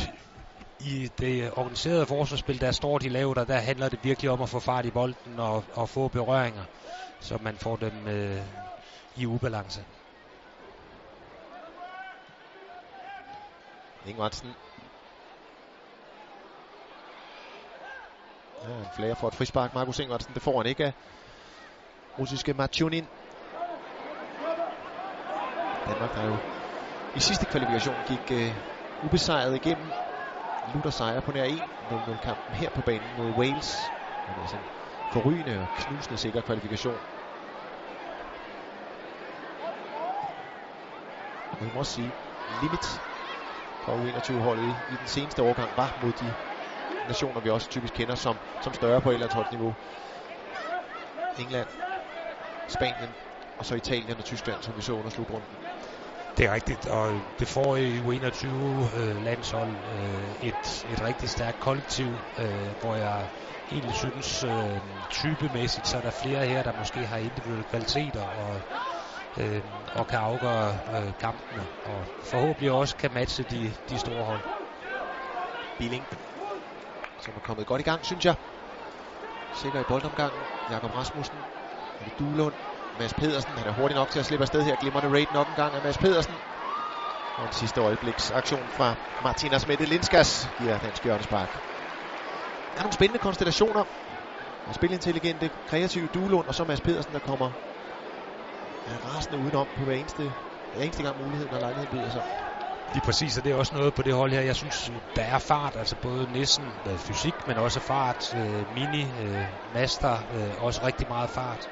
[0.81, 4.49] i det organiserede forsvarsspil, der står de lavt, og der handler det virkelig om at
[4.49, 6.65] få fart i bolden og, og få berøringer,
[7.21, 8.43] så man får dem øh,
[9.17, 9.85] i ubalance.
[14.05, 14.55] Ingvartsen.
[18.65, 19.75] Ja, en flere for et frispark.
[19.75, 20.93] Markus Ingvartsen, det får han ikke af
[22.19, 23.09] russiske Machunin.
[25.89, 26.39] Danmark, der jo
[27.15, 28.55] i sidste kvalifikation gik øh,
[29.01, 29.93] ubesejret igennem.
[30.65, 31.63] Lutter sejr på nær 1
[32.07, 33.93] 0 kampen her på banen mod Wales.
[34.27, 34.67] Men altså en
[35.13, 37.01] forrygende og knusende sikker kvalifikation.
[41.51, 42.13] Og jeg må også sige,
[42.47, 43.03] limit
[43.85, 46.35] for U21-holdet i den seneste årgang var mod de
[47.05, 49.77] nationer, vi også typisk kender som, som større på et eller andet niveau.
[51.37, 51.69] England,
[52.67, 53.17] Spanien,
[53.59, 55.59] og så Italien og Tyskland, som vi så under slutrunden.
[56.37, 62.75] Det er rigtigt, og det får i U21-landshold øh, et, et rigtig stærkt kollektiv, øh,
[62.81, 63.29] hvor jeg
[63.71, 68.61] egentlig synes, øh, typemæssigt, så er der flere her, der måske har individuelle kvaliteter og,
[69.37, 69.63] øh,
[69.95, 74.43] og kan afgøre øh, kampene, og forhåbentlig også kan matche de, de store hold.
[75.79, 76.07] Billing,
[77.21, 78.37] som er kommet godt i gang, synes jeg.
[79.53, 80.43] Sikker i boldomgangen.
[80.69, 81.39] Jakob Rasmussen.
[82.05, 82.68] Det Duelund?
[82.99, 83.59] Mads Pedersen.
[83.59, 84.77] Han er hurtig nok til at slippe afsted her.
[84.77, 86.35] Glimrende raid nok en gang af Mads Pedersen.
[87.37, 91.53] Og en sidste øjebliks aktion fra Martinas Mette Linskas giver dansk hjørnespark.
[92.73, 93.85] Der er nogle spændende konstellationer.
[94.73, 97.53] Spilintelligente, kreative Duelund, og så Mads Pedersen, der kommer
[98.87, 100.35] er rasende udenom på hver eneste,
[100.73, 102.23] hver eneste gang muligheden og lejligheden byder sig.
[102.93, 104.41] Lige præcis, og det er også noget på det hold her.
[104.41, 108.35] Jeg synes, der er fart, altså både Nissen med fysik, men også fart.
[108.35, 111.69] Øh, mini, øh, Master, øh, også rigtig meget fart.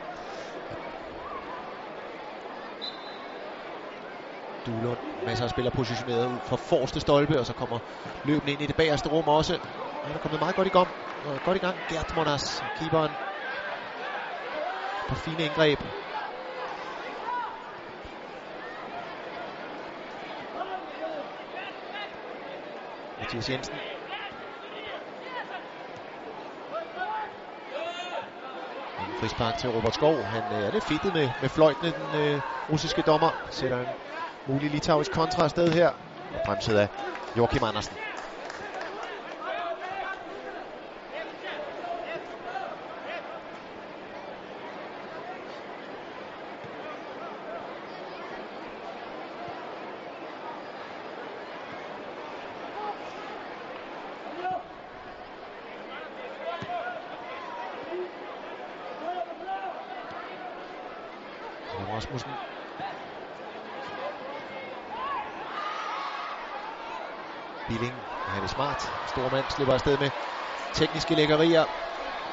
[4.66, 7.78] Duelund, masser af spillere positioneret ud for forreste stolpe, og så kommer
[8.22, 9.58] løbende ind i det bagerste rum også.
[10.04, 10.90] Han er kommet meget godt i gang.
[11.42, 11.76] Godt i gang.
[11.88, 13.12] Gert Monas, keeperen.
[15.08, 15.80] På fine indgreb.
[23.18, 23.80] Mathias Jensen.
[28.98, 30.26] En frispark til Robert Skov.
[30.26, 33.48] Han øh, er lidt fedtet med, med fløjtene, den øh, russiske dommer.
[33.50, 34.05] Sætter en
[34.46, 35.90] mulig litauisk kontra afsted her.
[36.34, 36.88] Og bremset af
[37.36, 37.96] Joachim Andersen.
[61.96, 62.32] Rasmussen.
[67.68, 67.94] Billing,
[68.28, 68.48] han er
[69.30, 69.44] smart.
[69.44, 70.10] Stor slipper afsted med
[70.72, 71.64] tekniske lækkerier.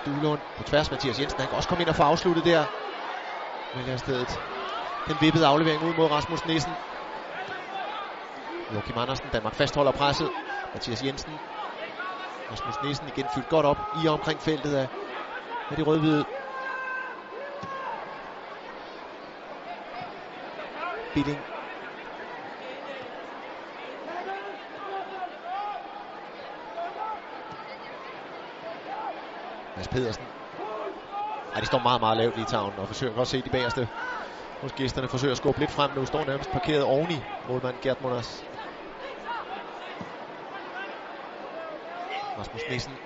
[0.05, 0.91] Duelund på tværs.
[0.91, 2.67] Mathias Jensen, han kan også komme ind og få afsluttet der.
[3.73, 4.41] Men stedet
[5.07, 6.77] den vippede aflevering ud mod Rasmus Nissen.
[8.69, 10.31] Joachim Andersen, Danmark fastholder presset.
[10.73, 11.41] Mathias Jensen.
[12.51, 14.89] Rasmus Nissen igen fyldt godt op i og omkring feltet af,
[15.69, 16.25] af de rødhvide.
[21.13, 21.52] Billing.
[29.83, 30.29] Mads Pedersen.
[31.53, 33.89] Ej, de står meget, meget lavt i tavlen og forsøger godt at se de bagerste
[34.61, 35.09] hos gæsterne.
[35.09, 36.05] Forsøger at skubbe lidt frem nu.
[36.05, 38.45] Står nærmest parkeret oveni målmand Gert Munas.
[42.37, 42.99] Rasmus Nissen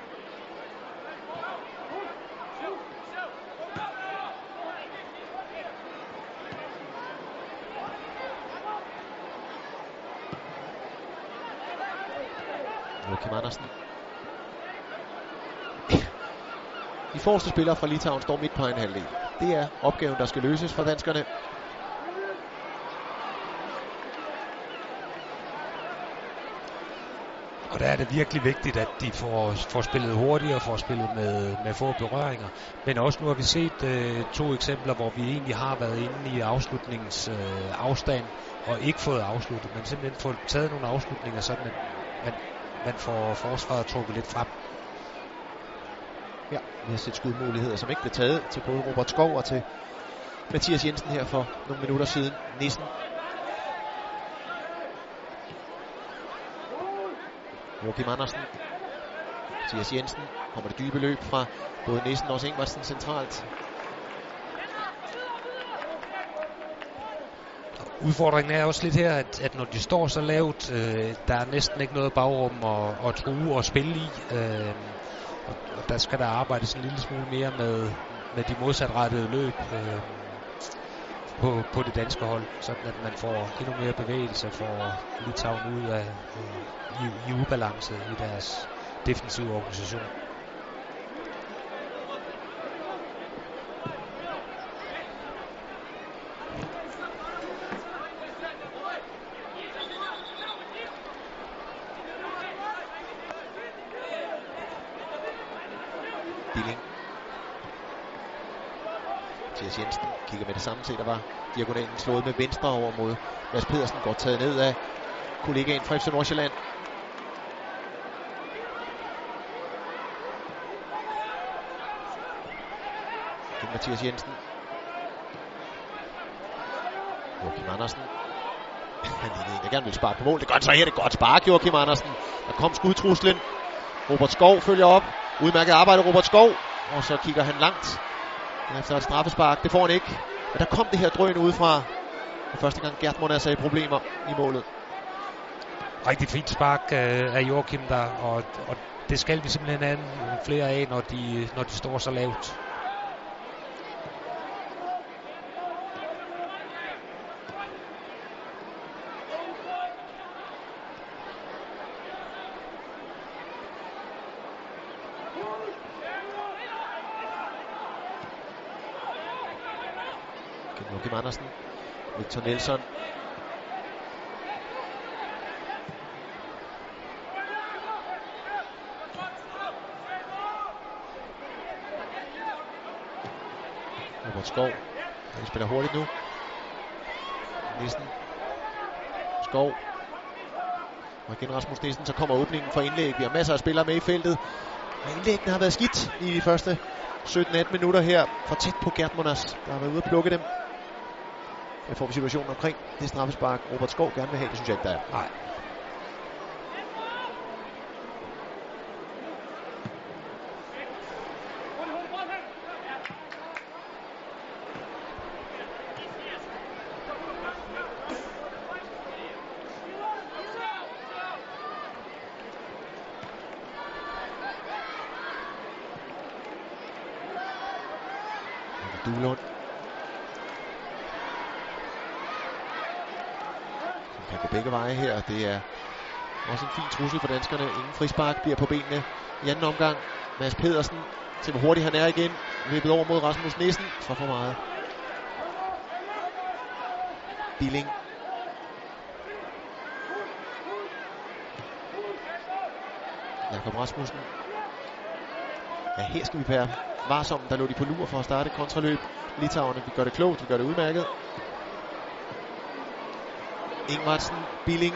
[13.07, 13.76] Joachim Andersen.
[17.27, 19.07] Forreste spillere fra Litauen står midt på en halvdel.
[19.39, 21.23] Det er opgaven, der skal løses for danskerne.
[27.69, 31.57] Og der er det virkelig vigtigt, at de får, får spillet hurtigere, får spillet med,
[31.57, 32.49] med få berøringer.
[32.85, 36.29] Men også nu har vi set øh, to eksempler, hvor vi egentlig har været inde
[36.29, 37.35] i afslutningens øh,
[37.73, 38.25] afstand
[38.65, 41.73] og ikke fået afsluttet, men simpelthen fået taget nogle afslutninger, sådan at
[42.23, 42.33] man
[42.85, 44.47] man får forsvaret trukket lidt frem.
[46.87, 49.63] Vi har set skudmuligheder, som ikke blev taget til både Robert Skov og til
[50.51, 52.37] Mathias Jensen her for nogle minutter siden.
[52.59, 52.89] Nissen.
[57.83, 58.47] Joachim Andersen.
[59.61, 60.29] Mathias Jensen.
[60.51, 61.45] Kommer det dybe løb fra
[61.85, 63.45] både Nissen og også Ingvartsen centralt.
[67.99, 71.45] Udfordringen er også lidt her, at, at når de står så lavt, øh, der er
[71.45, 74.23] næsten ikke noget bagrum at, at true og spille i.
[74.31, 74.75] Øh,
[75.89, 77.93] der skal der arbejdes en lille smule mere med,
[78.31, 80.01] med de modsatrettede løb øh,
[81.37, 85.85] på, på det danske hold, sådan at man får endnu mere bevægelse for Litauen ud
[85.85, 86.57] af øh,
[86.89, 88.69] i, i ubalance i deres
[89.05, 90.09] defensive organisation.
[110.57, 111.21] Det samme set, der var
[111.55, 113.15] diagonalen slået med venstre over mod
[113.51, 114.75] Mads Pedersen, går taget ned af
[115.41, 116.53] kollegaen fra FC Nordsjælland.
[123.61, 124.37] Det Mathias Jensen.
[127.43, 128.03] Joachim Andersen.
[129.03, 130.39] Han er en, der gerne vil sparke på mål.
[130.39, 130.85] Det gør han så her.
[130.85, 132.15] Det er godt spark, Joachim Andersen.
[132.47, 133.41] Der kom skudtruslen.
[134.09, 135.03] Robert Skov følger op.
[135.39, 136.49] Udmærket arbejde, Robert Skov.
[136.87, 138.01] Og så kigger han langt.
[138.79, 139.63] Efter et straffespark.
[139.63, 140.36] Det får han ikke.
[140.53, 141.83] Men der kom det her drøn udefra.
[142.51, 144.63] fra første gang Gert Monas er i problemer i målet.
[146.07, 148.77] Rigtig fint spark øh, af Joachim der, og, og
[149.09, 152.59] det skal vi simpelthen have flere af, når de, når de står så lavt.
[170.85, 171.51] Joachim Andersen.
[172.15, 172.81] Victor Nielsen.
[184.25, 184.75] Robert Skov.
[185.33, 186.07] Han spiller hurtigt nu.
[187.77, 188.11] Nielsen.
[189.41, 189.77] Skov.
[191.27, 193.17] Og igen Rasmus Nielsen, så kommer åbningen for indlæg.
[193.17, 194.39] Vi har masser af spillere med i feltet.
[195.03, 196.77] Og indlæggene har været skidt i de første
[197.27, 198.25] 17-18 minutter her.
[198.45, 200.56] For tæt på Gert Monas, der har været ude at plukke dem.
[201.95, 204.49] Får vi situationen omkring det straffespark, Robert Skov gerne vil have.
[204.49, 204.99] Det synes jeg ikke, der er.
[205.09, 205.29] Nej.
[229.07, 229.39] Duelund.
[234.11, 234.25] Som
[234.87, 235.21] veje her.
[235.21, 235.61] Det er
[236.43, 237.73] også en fin trussel for danskerne.
[237.73, 239.03] Ingen frispark bliver på benene
[239.41, 239.99] i anden omgang.
[240.39, 241.05] Mads Pedersen
[241.41, 242.37] til hvor hurtigt han er igen.
[242.65, 243.91] Vippet over mod Rasmus Nissen.
[243.99, 244.55] Så for meget.
[247.57, 247.91] Billing.
[253.49, 254.19] Jakob Rasmussen.
[255.97, 256.69] Ja, her skal vi være
[257.05, 257.47] varsomme.
[257.49, 258.99] Der lå de på lur for at starte kontraløb.
[259.35, 261.07] Litauerne, vi gør det klogt, vi gør det udmærket.
[263.87, 264.95] Ingvartsen, Billing.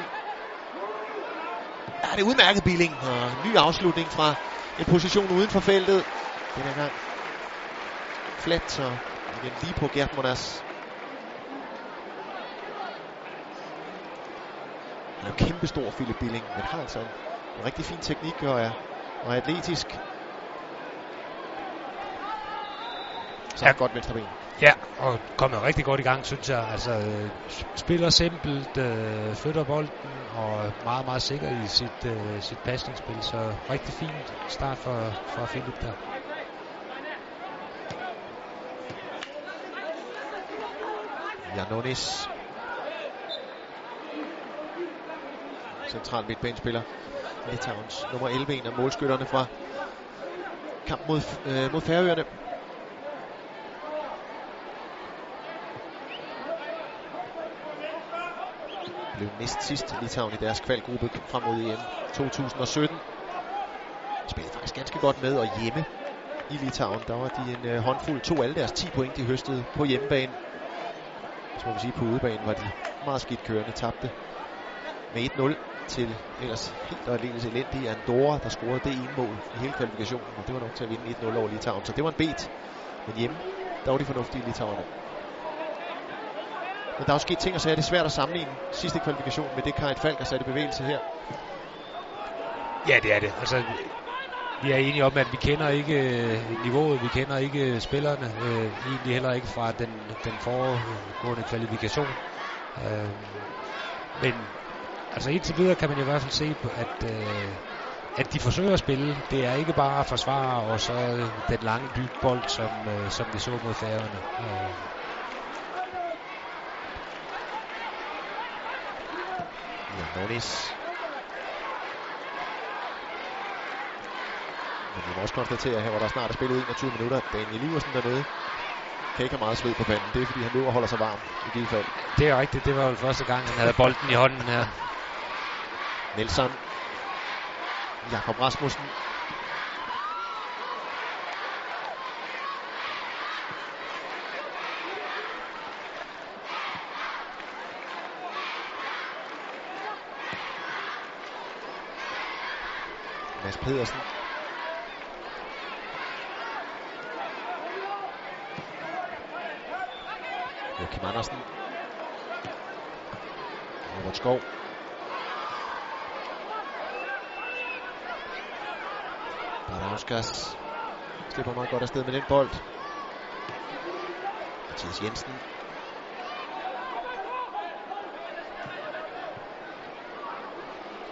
[2.04, 3.04] Ja, det er udmærket Billing.
[3.04, 4.36] Og ny afslutning fra
[4.78, 6.06] en position uden for feltet.
[6.56, 6.94] Den er gang
[8.38, 8.98] flat, så
[9.36, 10.66] igen lige på Gert Monas.
[15.18, 17.12] Han er jo kæmpestor, Philip Billing, men har altså en,
[17.58, 18.74] en rigtig fin teknik og er,
[19.22, 20.00] og er atletisk.
[23.56, 23.72] Så ja.
[23.72, 24.41] godt venstre ben.
[24.62, 26.70] Ja, og kommet rigtig godt i gang, synes jeg.
[26.70, 27.32] Altså, øh,
[27.76, 33.24] spiller simpelt, øh, flytter bolden og meget, meget sikker i sit, øh, sit pasningsspil.
[33.24, 35.94] Så rigtig fint start for, for Philip der.
[41.56, 42.30] Janonis.
[45.88, 46.84] Central midtbanespiller.
[47.46, 49.46] Litauens nummer 11, en af målskytterne fra
[50.88, 52.51] kamp mod, øh, mod Færøerne.
[59.22, 63.02] Blev næst sidst Litauen i deres kvalgruppe frem mod EM 2017.
[64.28, 65.86] Spillede faktisk ganske godt med og hjemme
[66.50, 67.04] i Litauen.
[67.08, 70.34] Der var de en øh, håndfuld, to alle deres 10 point, de høstede på hjemmebane.
[71.58, 74.12] Så må vi sige, på udebane var de meget skidt kørende, tabte
[75.10, 79.60] med 1-0 til ellers helt og aldeles elendige Andorra, der scorede det ene mål i
[79.60, 81.86] hele kvalifikationen, og det var nok til at vinde 1-0 over Litauen.
[81.86, 82.52] Så det var en bet.
[83.06, 83.42] Men hjemme,
[83.86, 85.01] der var de fornuftige Litauerne.
[87.02, 87.76] Men der er jo sket ting og sager.
[87.76, 90.84] Det er svært at sammenligne sidste kvalifikation med det Karit Falk har sat i bevægelse
[90.84, 91.00] her.
[92.88, 93.34] Ja, det er det.
[93.40, 93.64] Altså,
[94.60, 98.34] vi er enige om, at vi kender ikke øh, niveauet, vi kender ikke øh, spillerne,
[98.42, 102.16] øh, egentlig heller ikke fra den, den foregående kvalifikation.
[102.78, 103.10] Øh,
[104.22, 104.50] men
[105.12, 107.56] altså indtil videre kan man i hvert fald se, at, øh,
[108.16, 109.24] at de forsøger at spille.
[109.32, 113.40] Det er ikke bare at forsvare og så den lange dybbold, som, øh, som vi
[113.40, 114.22] så mod færgerne.
[114.40, 115.01] Øh.
[120.22, 120.78] Janonis.
[124.94, 127.94] Men vi må også konstatere her, hvor der snart er spillet 21 minutter, Daniel Iversen
[127.94, 128.26] dernede
[129.16, 130.14] kan ikke have meget sved på panden.
[130.14, 131.88] Det er, fordi han løber og holder sig varm i givet fald.
[132.18, 132.66] Det er rigtigt.
[132.66, 134.66] Det var jo første gang, han havde bolden i hånden her.
[136.14, 136.58] Nelson.
[138.12, 138.92] Jakob Rasmussen.
[153.62, 154.02] Pedersen.
[160.80, 161.44] Joachim Andersen.
[163.96, 164.42] Robert Skov.
[169.68, 170.58] Barauskas
[171.30, 172.52] slipper meget godt afsted med den bold.
[174.70, 175.42] Mathias Jensen.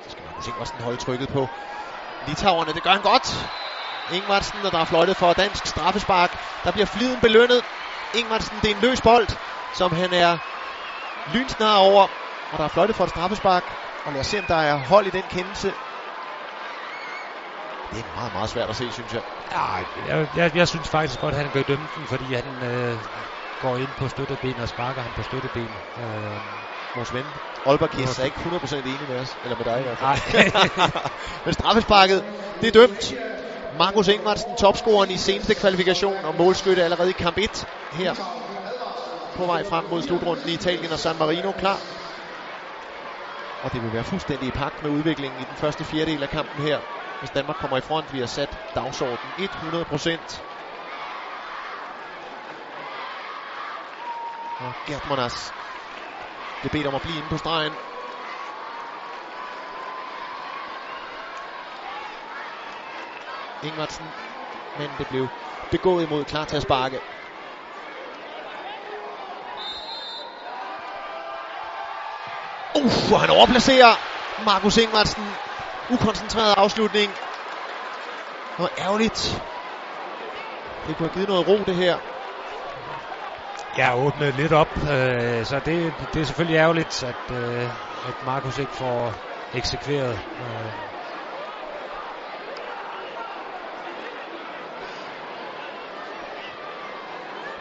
[0.02, 1.50] Så skal Markus Ingersen holde trykket på
[2.22, 2.74] Litauerne.
[2.74, 3.50] Det gør han godt.
[4.10, 6.32] Ingvartsen, og der er fløjtet for dansk straffespark.
[6.64, 7.62] Der bliver fliden belønnet.
[8.14, 9.28] Ingvartsen, det er en løs bold,
[9.72, 10.38] som han er
[11.26, 12.08] lynsnar over.
[12.52, 13.76] Og der er fløjtet for et straffespark.
[14.06, 15.74] Og lad os se, om der er hold i den kendelse.
[17.92, 19.22] Det er meget, meget svært at se, synes jeg.
[19.52, 19.74] Ja,
[20.06, 23.00] jeg, jeg, jeg synes faktisk godt, at han kan dømme den, fordi han øh,
[23.60, 25.76] går ind på støtteben og sparker han på støtteben.
[25.98, 26.42] Øh,
[26.96, 27.26] Vores ven
[27.66, 30.12] Aalborg Kiss er ikke 100% enig med os, eller med dig i hvert fald.
[31.46, 32.24] Men straffesparket,
[32.62, 33.14] det er dømt.
[33.78, 38.14] Markus Ingvartsen, topscoren i seneste kvalifikation og målskytte allerede i kamp 1 her
[39.36, 41.82] på vej frem mod slutrunden i Italien og San Marino klar.
[43.64, 46.60] Og det vil være fuldstændig i pagt med udviklingen i den første fjerdedel af kampen
[46.60, 46.80] her.
[47.20, 50.44] Hvis Danmark kommer i front, vi har sat dagsordenen 100 procent.
[54.60, 55.54] Og Gert Monas
[56.64, 57.74] det bedt om at blive inde på stregen.
[63.64, 64.14] Ingvartsen,
[64.78, 65.30] men det blev
[65.72, 67.00] begået imod klar til at sparke.
[72.76, 73.94] Uh, han overplacerer
[74.46, 75.36] Markus Ingvartsen.
[75.90, 77.14] Ukoncentreret afslutning.
[78.58, 79.44] Og ærgerligt.
[80.86, 82.19] Det kunne have givet noget ro, det her.
[83.80, 87.70] Ja, åbnet lidt op, øh, så det, det er selvfølgelig ærgerligt, at, øh,
[88.04, 89.16] at Markus ikke får
[89.54, 90.20] eksekveret.
[90.42, 90.72] Øh.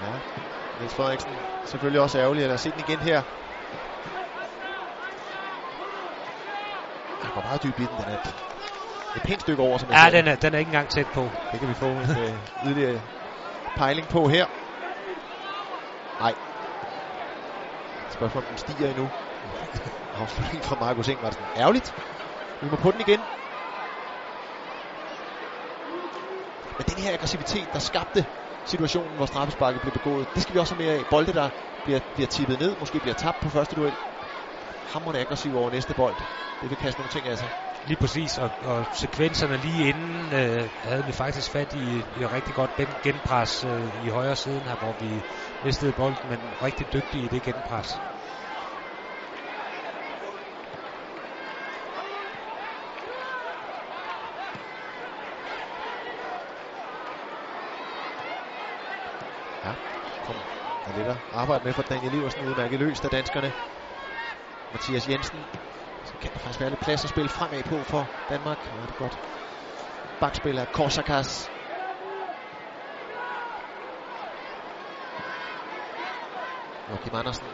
[0.02, 0.12] Ja,
[0.78, 1.32] Niels Frederiksen
[1.64, 3.22] selvfølgelig også ærgerligt, at have set den igen her.
[7.22, 8.16] Han går meget dybt i den, den er
[9.16, 11.32] et pænt stykke over, som jeg Ja, den er, den er ikke engang tæt på.
[11.52, 13.02] Det kan vi få en øh, yderligere
[13.76, 14.57] pejling på her.
[16.18, 16.34] Nej.
[18.10, 19.10] Spørgsmålet om den stiger endnu.
[20.12, 21.44] Afslutning fra Markus Ingvartsen.
[21.56, 21.94] Ærgerligt.
[22.60, 23.20] Vi må på den igen.
[26.78, 28.26] Men den her aggressivitet, der skabte
[28.64, 31.06] situationen, hvor straffesparket blev begået, det skal vi også have mere af.
[31.10, 31.50] Bolde, der
[31.84, 33.96] bliver, bliver tippet ned, måske bliver tabt på første duel.
[34.84, 36.16] Hammerne aggressiv over næste bold.
[36.60, 37.48] Det vil kaste nogle ting af sig.
[37.84, 42.54] Lige præcis, og, og sekvenserne lige inden øh, havde vi faktisk fat i, i rigtig
[42.54, 42.70] godt
[43.02, 45.24] genpres øh, i højre siden her, hvor vi
[45.62, 48.02] mistede bolden, men rigtig dygtige i det genpres.
[59.64, 59.74] Ja,
[60.22, 60.36] kom.
[60.84, 63.52] Der er lidt at arbejde med for Daniel Iversen udmærket løst af danskerne.
[64.72, 65.46] Mathias Jensen.
[66.04, 68.72] Så kan der faktisk være lidt plads at spille fremad på for Danmark.
[68.72, 69.18] Ja, det er godt.
[70.20, 71.57] Bakspiller Korsakas.
[76.88, 77.46] Joachim Andersen.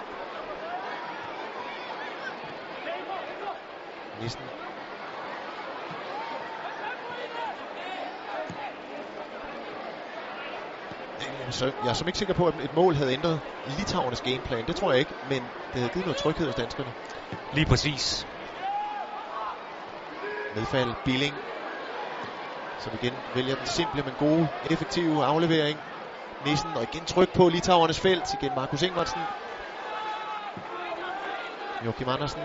[4.20, 4.44] Nissen.
[11.50, 14.66] Så jeg er som ikke sikker på, at et mål havde ændret Litauernes gameplan.
[14.66, 16.92] Det tror jeg ikke, men det havde givet noget tryghed hos danskerne.
[17.52, 18.26] Lige præcis.
[20.54, 21.36] Nedfald, Billing,
[22.78, 25.93] som igen vælger den simple, men gode, effektive aflevering.
[26.44, 28.34] Nissen, og igen tryk på Litauernes felt.
[28.34, 29.20] Igen Markus Ingvartsen.
[31.84, 32.40] Joachim Andersen.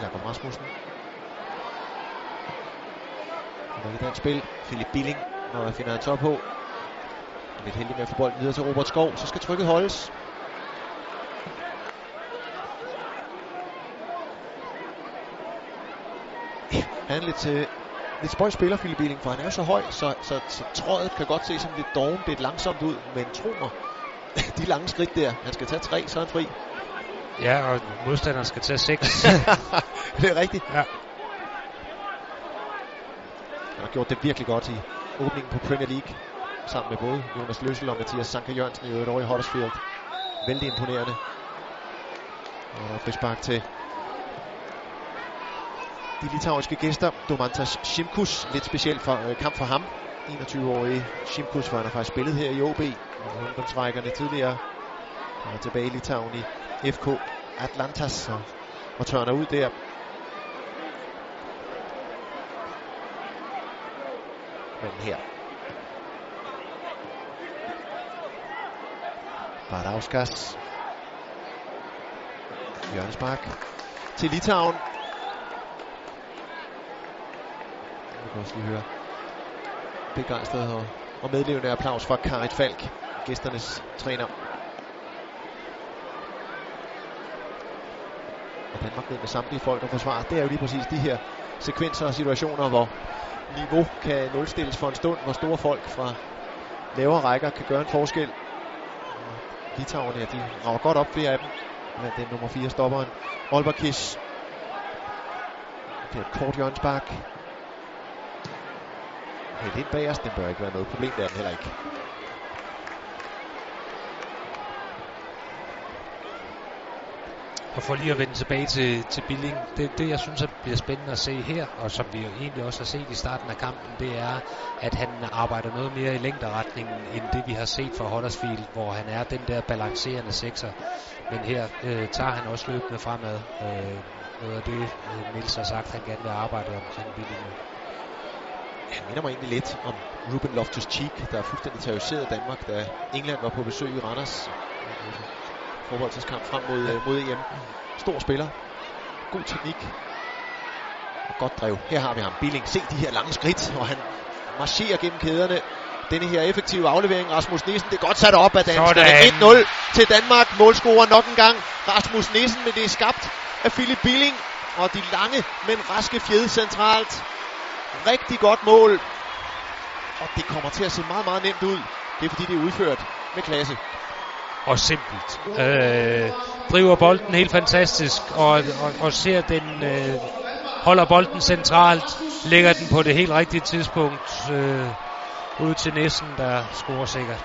[0.00, 0.64] Jakob Rasmussen.
[3.74, 4.42] Han er i dansk spil.
[4.64, 5.18] Philip Billing,
[5.52, 6.40] når jeg finder han så på.
[7.64, 9.16] Lidt heldig med at få bolden videre til Robert Skov.
[9.16, 10.12] Så skal trykket holdes.
[17.08, 17.66] Han er lidt, øh,
[18.20, 21.14] lidt spøjt spiller, Philip Billing, for han er jo så høj, så, så, så trådet
[21.14, 22.98] kan godt se sådan lidt doven, lidt langsomt ud.
[23.14, 23.70] Men tro mig,
[24.58, 26.48] de lange skridt der, han skal tage tre, så er han fri.
[27.38, 29.22] Ja, og modstanderen skal tage seks.
[30.20, 30.64] det er rigtigt.
[30.68, 30.84] Ja.
[33.76, 34.82] Han har gjort det virkelig godt i
[35.18, 36.16] åbningen på Premier League.
[36.66, 39.72] Sammen med både Jonas Løssel og Mathias Sanka Jørgensen i øvrigt over i Huddersfield.
[40.46, 41.16] Vældig imponerende.
[42.72, 43.62] Og der er frispark til
[46.22, 47.10] de litauiske gæster.
[47.28, 48.46] Domantas Simkus.
[48.52, 49.88] Lidt specielt for, øh, kamp for ham.
[50.28, 52.80] 21-årige Simkus, for han har faktisk spillet her i OB.
[53.18, 54.58] Og ungdomsrækkerne tidligere
[55.44, 56.46] Og tilbage i Litauen i
[56.92, 57.08] FK
[57.58, 58.42] Atlantas og,
[58.98, 59.85] og tørner ud der.
[64.80, 65.16] Men her.
[69.68, 70.58] Barauskas.
[72.94, 73.48] Jørgensmark
[74.16, 74.76] til Litauen.
[78.22, 78.82] Vi kan også lige høre
[80.14, 80.88] begejstret og,
[81.20, 82.92] og medlevende applaus fra Karit Falk,
[83.24, 84.26] gæsternes træner.
[88.72, 90.22] Og Danmark ned med samtlige folk og forsvar.
[90.22, 91.18] Det er jo lige præcis de her
[91.58, 92.92] sekvenser og situationer, hvor
[93.48, 96.14] niveau kan nulstilles for en stund, hvor store folk fra
[96.92, 98.32] lavere rækker kan gøre en forskel.
[99.76, 101.48] Litauerne, ja, de rager godt op, flere af dem.
[101.96, 103.12] Men den nummer 4 stopperen,
[103.50, 104.18] Olberkis.
[106.12, 107.12] Det er et kort hjørnsbak.
[109.54, 111.74] Helt ind bag os, den bør ikke være noget problem, der er den heller ikke.
[117.76, 120.76] Og for lige at vende tilbage til, til Billing, det, det jeg synes at bliver
[120.76, 123.56] spændende at se her, og som vi jo egentlig også har set i starten af
[123.56, 124.40] kampen, det er,
[124.80, 128.92] at han arbejder noget mere i længderetningen, end det vi har set fra Huddersfield, hvor
[128.92, 130.72] han er den der balancerende sekser.
[131.30, 133.40] Men her øh, tager han også løbende fremad.
[133.62, 134.02] Øh,
[134.40, 137.40] noget af det, øh, Niels har sagt, han gerne vil arbejde omkring Billing.
[138.90, 139.94] Han minder mig egentlig lidt om
[140.32, 144.50] Ruben Loftus-Cheek, der er fuldstændig terroriseret Danmark, da England var på besøg i Randers
[145.88, 146.98] forholdskamp frem mod, ja.
[147.04, 147.38] mod EM.
[147.98, 148.48] Stor spiller.
[149.30, 149.76] God teknik.
[151.28, 151.78] Og godt drev.
[151.86, 152.32] Her har vi ham.
[152.40, 152.68] Billing.
[152.68, 153.98] Se de her lange skridt, og han
[154.58, 155.60] marcherer gennem kæderne.
[156.10, 159.62] Denne her effektive aflevering, Rasmus Nissen, det er godt sat op af danskerne.
[159.62, 160.58] 1-0 til Danmark.
[160.58, 161.56] Målscorer nok en gang.
[161.88, 163.30] Rasmus Nissen, men det er skabt
[163.64, 164.34] af Philip Billing.
[164.76, 167.22] Og de lange, men raske fjede centralt.
[168.06, 169.00] Rigtig godt mål.
[170.20, 171.78] Og det kommer til at se meget, meget nemt ud.
[172.20, 173.76] Det er fordi, det er udført med klasse
[174.66, 175.40] og simpelt.
[175.58, 176.32] Øh,
[176.70, 180.20] driver bolden helt fantastisk, og, og, og ser den, øh,
[180.84, 182.04] holder bolden centralt,
[182.50, 184.94] lægger den på det helt rigtige tidspunkt øh,
[185.58, 187.44] ud til Nissen, der scorer sikkert.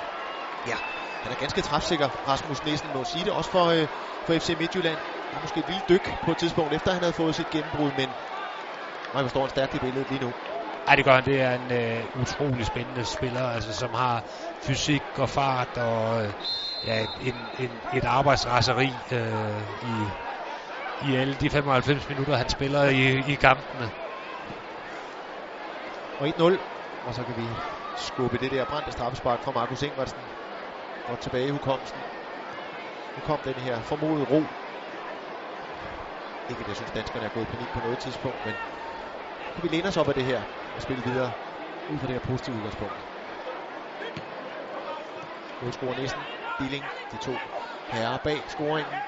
[0.65, 0.75] Ja,
[1.23, 3.87] han er ganske træfsikker, Rasmus Nissen, må sige det, også for, øh,
[4.25, 4.99] for FC Midtjylland.
[5.29, 7.91] Han er måske et lille dyk på et tidspunkt, efter han havde fået sit gennembrud,
[7.91, 8.09] men
[9.13, 10.33] man forstår en stærkt i billedet lige nu.
[10.91, 11.25] Ja, det gør han.
[11.25, 14.23] Det er en øh, utrolig spændende spiller, altså, som har
[14.59, 16.33] fysik og fart og øh,
[16.83, 20.11] ja, en, en, et arbejdsraseri øh, i,
[20.99, 23.91] i alle de 95 minutter, han spiller i, i kampene.
[26.19, 26.59] Og 1-0,
[27.03, 27.59] og så kan vi
[27.95, 30.21] skubbe det der brændte straffespark fra Markus Ingvartsen.
[31.07, 32.01] Og tilbage i hukommelsen.
[33.15, 34.47] Nu kom den her formodet ro.
[36.49, 38.55] Ikke at jeg synes, danskerne er gået i panik på noget tidspunkt, men
[39.53, 40.43] kunne vi læne os op af det her
[40.75, 41.31] og spille videre
[41.87, 43.07] ud fra det her positive udgangspunkt.
[45.61, 46.21] Målscorer næsten
[46.57, 47.41] Billing, de to
[47.91, 49.03] herrer bag scoringen.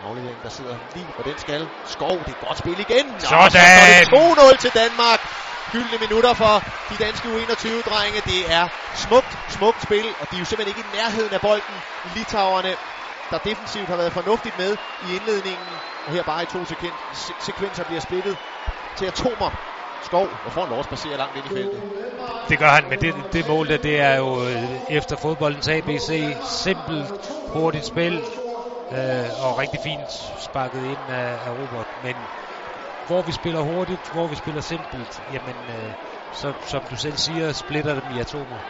[0.00, 1.70] Afleveringen, der sidder lige på den skal.
[1.84, 3.06] Skov, det er godt spil igen.
[3.06, 3.50] Nå, Sådan!
[3.50, 5.20] Så er det 2-0 til Danmark.
[5.72, 6.54] Gyldne minutter for
[6.90, 8.20] de danske U21-drenge.
[8.32, 11.76] Det er smukt, smukt spil, og de er jo simpelthen ikke i nærheden af bolden.
[12.16, 12.76] Litauerne,
[13.30, 15.68] der defensivt har været fornuftigt med i indledningen,
[16.06, 16.64] og her bare i to
[17.48, 18.36] sekvenser bliver splittet
[18.98, 19.77] til atomer.
[20.00, 21.82] Skov, og får en lov at spacere langt ind i feltet.
[22.48, 26.38] Det gør han, men det, det mål der, det er jo øh, efter fodboldens ABC.
[26.42, 27.12] Simpelt,
[27.52, 28.14] hurtigt spil,
[28.92, 31.86] øh, og rigtig fint sparket ind af, af Robert.
[32.02, 32.16] Men
[33.06, 35.94] hvor vi spiller hurtigt, hvor vi spiller simpelt, jamen, øh,
[36.30, 38.60] så, som du selv siger, splitter dem i atomer.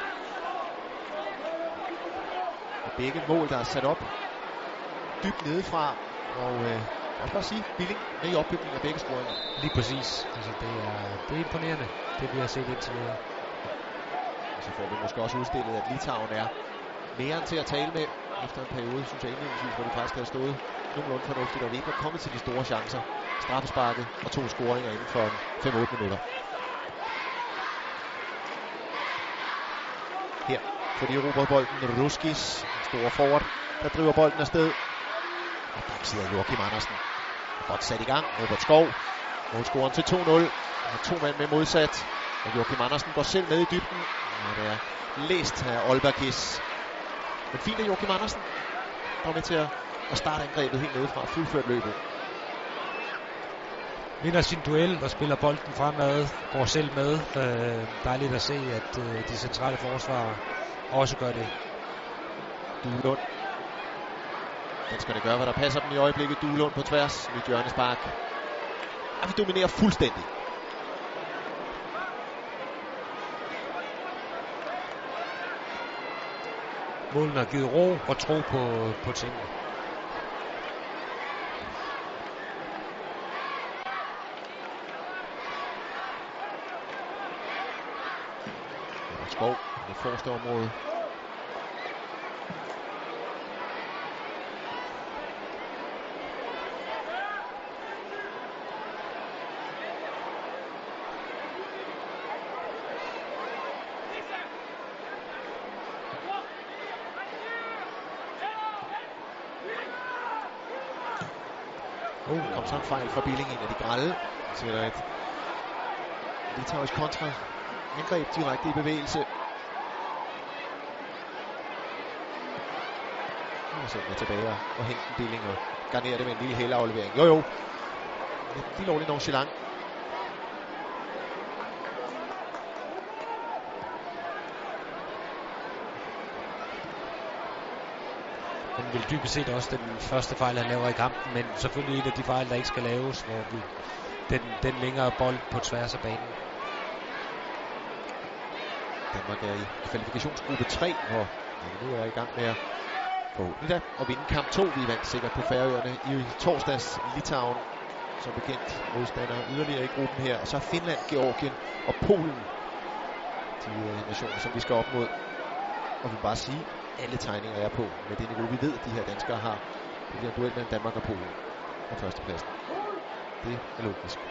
[2.85, 4.05] Og begge mål, der er sat op
[5.25, 5.99] dybt nedefra,
[6.31, 6.83] og øh,
[7.19, 9.35] også bare sige, Billing med i opbygningen af begge scoringer.
[9.57, 10.27] Lige præcis.
[10.35, 11.89] Altså, det, er, det er imponerende,
[12.19, 13.17] det vi har set indtil videre.
[14.57, 16.49] Og så får vi måske også udstillet, at Litauen er
[17.19, 18.07] mere til at tale med.
[18.43, 20.59] Efter en periode, synes jeg indledningsvis, hvor de faktisk havde stået
[20.95, 23.03] nogenlunde fornuftigt, og vi ikke var kommet til de store chancer.
[23.41, 25.29] Straffesparket og to scoringer inden for
[25.67, 26.19] 5-8 minutter.
[30.49, 30.61] Her
[30.97, 32.03] får de erobret bolden.
[32.03, 33.47] Ruskis, en stor forward,
[33.83, 34.75] der driver bolden afsted.
[35.75, 37.08] Og der sidder Joachim Andersen
[37.69, 38.27] Godt sat i gang.
[38.39, 38.95] Robert Skov.
[39.53, 40.15] Målscoren til 2-0.
[40.85, 42.09] Og to mand med modsat.
[42.45, 44.05] Og Joachim Andersen går selv med i dybden.
[44.41, 44.79] Og det er
[45.15, 46.63] læst af Olbergis.
[47.53, 48.43] Men fint af Joachim Andersen.
[49.25, 49.69] Der med til at,
[50.11, 51.27] at starte angrebet helt nedefra.
[51.27, 51.95] Fuldført løbet.
[54.21, 56.29] Vinder sin duel og spiller bolden fremad.
[56.51, 57.13] Går selv med.
[57.37, 60.37] Øh, dejligt at se, at øh, de centrale forsvarer
[60.91, 61.49] også gør det.
[62.85, 63.21] Duelund
[64.91, 66.43] Danskerne gør, hvad der passer dem i øjeblikket.
[66.43, 67.31] Duelund på tværs.
[67.31, 67.99] Nyt hjørnespark.
[69.23, 70.25] Og vi dominerer fuldstændig.
[77.19, 79.49] målene har givet ro og tro på, på tingene.
[89.29, 89.59] Skov
[89.89, 90.73] det forreste område.
[112.69, 114.17] Uh, så en fejl fra Billing, en af de grælde.
[114.53, 115.05] Så er der et
[116.57, 117.33] litauisk kontra.
[117.93, 119.25] Angreb direkte i bevægelse.
[123.83, 125.59] Og så er tilbage og hente en Billing og
[125.91, 127.17] garnere det med en lille hælaflevering.
[127.17, 127.45] Jo jo,
[128.55, 129.58] lidt lovligt nonchalant.
[138.93, 142.15] Vel dybest set også den første fejl, han laver i kampen, men selvfølgelig en af
[142.15, 143.67] de fejl, der ikke skal laves, hvor vi,
[144.31, 146.37] den, den længere bold på tværs af banen.
[149.15, 151.31] Danmark er i kvalifikationsgruppe 3, hvor
[151.61, 152.57] vi nu er i gang med at
[153.35, 154.73] forhåbentlig da at vinde kamp 2.
[154.75, 157.59] Vi vandt sikkert på Færøerne i torsdags Litauen,
[158.19, 160.39] som bekendt modstander yderligere i gruppen her.
[160.39, 162.49] Og så Finland, Georgien og Polen,
[163.65, 165.09] de øh, nationer, som vi skal op mod.
[166.03, 166.67] Og vi vil bare sige,
[166.99, 169.63] alle tegninger er på med det niveau, vi ved, de her danskere har.
[170.13, 171.35] Det bliver en duel mellem Danmark og Polen
[171.89, 172.53] på førstepladsen.
[173.45, 174.29] Det er logisk.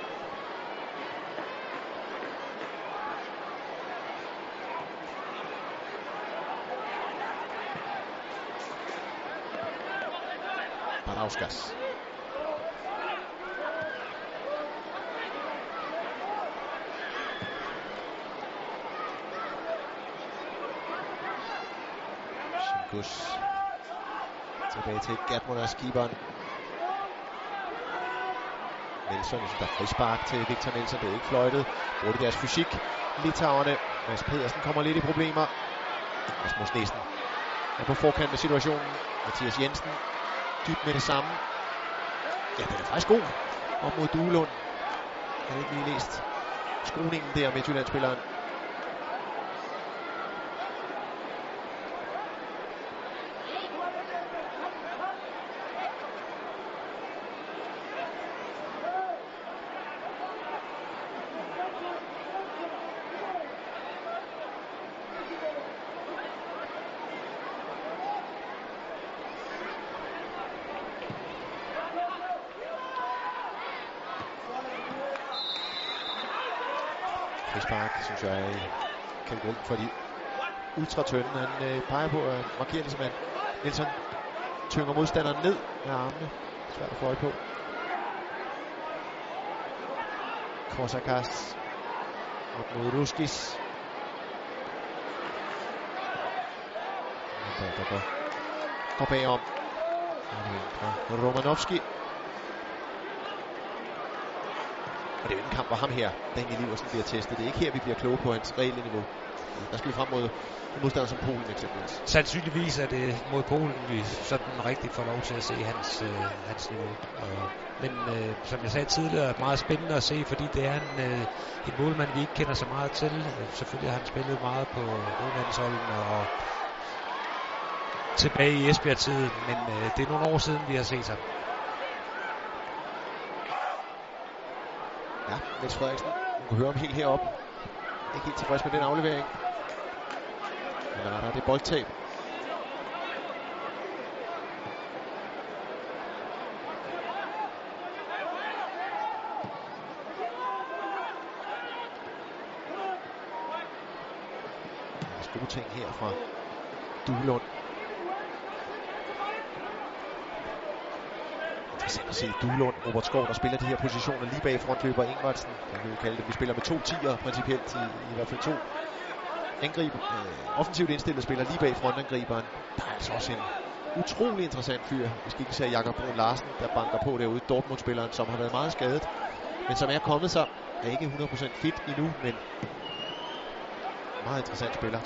[11.05, 11.77] Barauskas.
[22.89, 23.39] Gus.
[24.69, 26.11] Tilbage til Gatmunas keeperen.
[29.09, 31.01] Nielsen, jeg synes, der er frispark til Victor Nielsen.
[31.01, 31.65] Det er ikke fløjtet.
[31.99, 32.79] Bruger de deres fysik.
[33.17, 33.77] Litauerne.
[34.07, 35.45] Mads Pedersen kommer lidt i problemer.
[36.43, 36.99] Rasmus Nielsen
[37.77, 38.93] er på forkant med situationen.
[39.25, 39.91] Mathias Jensen
[40.67, 41.29] dybt med det samme.
[42.59, 43.23] Ja, den er faktisk god.
[43.81, 44.51] Op mod Duelund.
[45.47, 46.23] Jeg havde ikke lige læst
[46.83, 48.19] skruningen der med Jylland-spilleren.
[77.57, 78.53] frispark, synes jeg er
[79.47, 79.91] kategorien fordi de
[80.75, 81.39] ultratønde.
[81.39, 83.13] Han øh, peger på at markere ligesom, at
[83.63, 83.95] Nielsen
[84.69, 86.29] tynger modstanderen ned med armene.
[86.69, 87.35] Svært at få øje på.
[90.69, 91.57] Korsakas
[92.53, 93.61] op mod Ruskis.
[97.59, 98.01] Der, der går,
[98.97, 99.41] går bagom.
[101.09, 101.79] Romanovski.
[105.23, 107.37] Og det er jo en kamp, hvor ham her, Daniel Iversen, bliver testet.
[107.37, 109.05] Det er ikke her, vi bliver kloge på hans reelle niveau.
[109.71, 110.29] Der skal vi frem mod
[110.75, 112.01] en modstander som Polen eksempelvis.
[112.05, 116.31] Sandsynligvis er det mod Polen, vi sådan rigtig får lov til at se hans, øh,
[116.45, 116.97] hans niveau.
[117.13, 117.49] Og,
[117.79, 121.27] men øh, som jeg sagde tidligere, meget spændende at se, fordi det er en, øh,
[121.65, 123.25] en målmand, vi ikke kender så meget til.
[123.53, 126.27] Selvfølgelig har han spillet meget på udlandsholden og
[128.17, 131.19] tilbage i Esbjerg-tiden, men øh, det er nogle år siden, vi har set ham.
[135.27, 136.13] Ja, Niels Frederiksen.
[136.39, 137.27] Du kan høre ham helt heroppe.
[138.13, 139.27] Ikke helt tilfreds med den aflevering.
[141.07, 141.87] Eller rettere, det er boldtab.
[155.39, 156.15] gode ting her fra
[157.07, 157.43] Duelund.
[161.71, 165.57] Interessant at se Duelund, Robert Skov, der spiller de her positioner lige bag frontløber Ingvartsen.
[165.71, 168.63] Jeg vil kalde det, vi spiller med to tiger principielt, i, i hvert fald to
[169.61, 172.45] angriber, øh, offensivt indstillet spiller lige bag frontangriberen.
[172.77, 173.47] Der er altså også en
[173.95, 177.39] utrolig interessant fyr, hvis ikke ser Jakob Brun Larsen, der banker på derude.
[177.49, 179.07] Dortmund-spilleren, som har været meget skadet,
[179.67, 180.45] men som er kommet sig.
[180.81, 182.39] Er ikke 100% fit endnu, men
[184.23, 185.01] meget interessant spiller.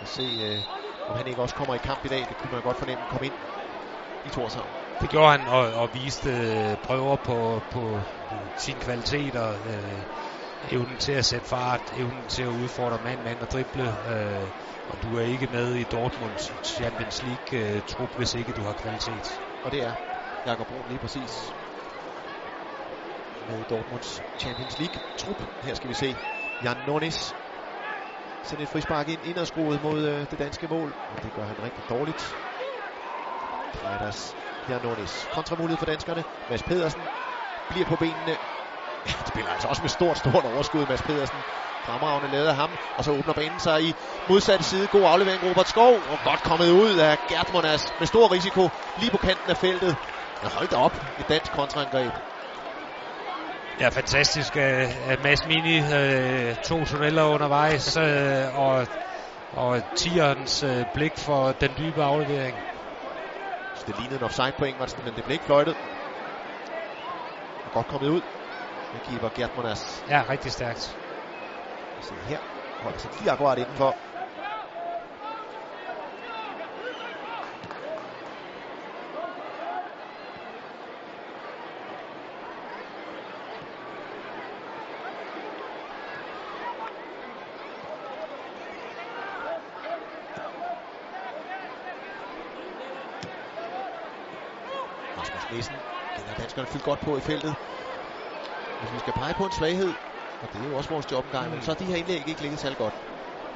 [0.00, 0.62] At se, øh,
[1.08, 2.26] om han ikke også kommer i kamp i dag.
[2.28, 3.34] Det kunne man godt fornemme kom ind
[4.24, 4.72] i Torshavn.
[5.00, 8.02] Det gjorde han og, og viste øh, prøver på, på
[8.56, 10.02] sin kvalitet og øh,
[10.70, 13.82] evnen til at sætte fart, evnen til at udfordre mand, mand og drible.
[13.82, 14.50] Øh,
[14.88, 19.42] og du er ikke med i Dortmunds Champions League-trup, øh, hvis ikke du har kvalitet.
[19.62, 19.94] Og det er
[20.44, 21.54] Jakob Brun lige præcis.
[23.46, 25.42] Med Dortmunds Champions League-trup.
[25.62, 26.16] Her skal vi se
[26.62, 27.34] Jan Nornis
[28.42, 30.96] sende et frispark ind inderskruet mod øh, det danske mål.
[31.08, 32.36] Og det gør han rigtig dårligt.
[33.74, 34.36] Fredags
[34.68, 35.26] Jan Nornis.
[35.30, 36.24] Kontramulighed for danskerne.
[36.48, 37.08] Mads Pedersen
[37.68, 38.36] bliver på benene.
[39.06, 41.42] Han spiller altså også med stort, stort overskud, Mads Pedersen.
[41.84, 43.94] Fremragende lavet af ham, og så åbner banen sig i
[44.28, 44.88] modsatte side.
[44.88, 49.10] God aflevering, Robert Skov, og godt kommet ud af Gert Monas med stor risiko lige
[49.10, 49.96] på kanten af feltet.
[50.42, 52.14] Ja, hold da op, et dansk kontraangreb.
[53.80, 55.76] Ja, fantastisk af Mads Mini.
[55.94, 58.86] Øh, to tunneller undervejs, øh, og,
[59.52, 62.56] og tierens øh, blik for den dybe aflevering.
[63.74, 65.74] Så det lignede en offside på Ingvartsen, men det blev ikke fløjtet.
[67.64, 68.35] Og godt kommet ud
[68.96, 70.04] med keeper Gert Monas.
[70.08, 70.98] Ja, rigtig stærkt.
[72.00, 72.38] Se her,
[72.82, 73.96] holder sig lige akkurat indenfor.
[95.50, 95.76] Nissen,
[96.16, 97.56] den har danskerne fyldt godt på i feltet.
[98.86, 99.94] Hvis vi skal pege på en svaghed,
[100.40, 102.40] og det er jo også vores job engang, men så har de her indlæg ikke
[102.40, 102.94] ligget særlig godt.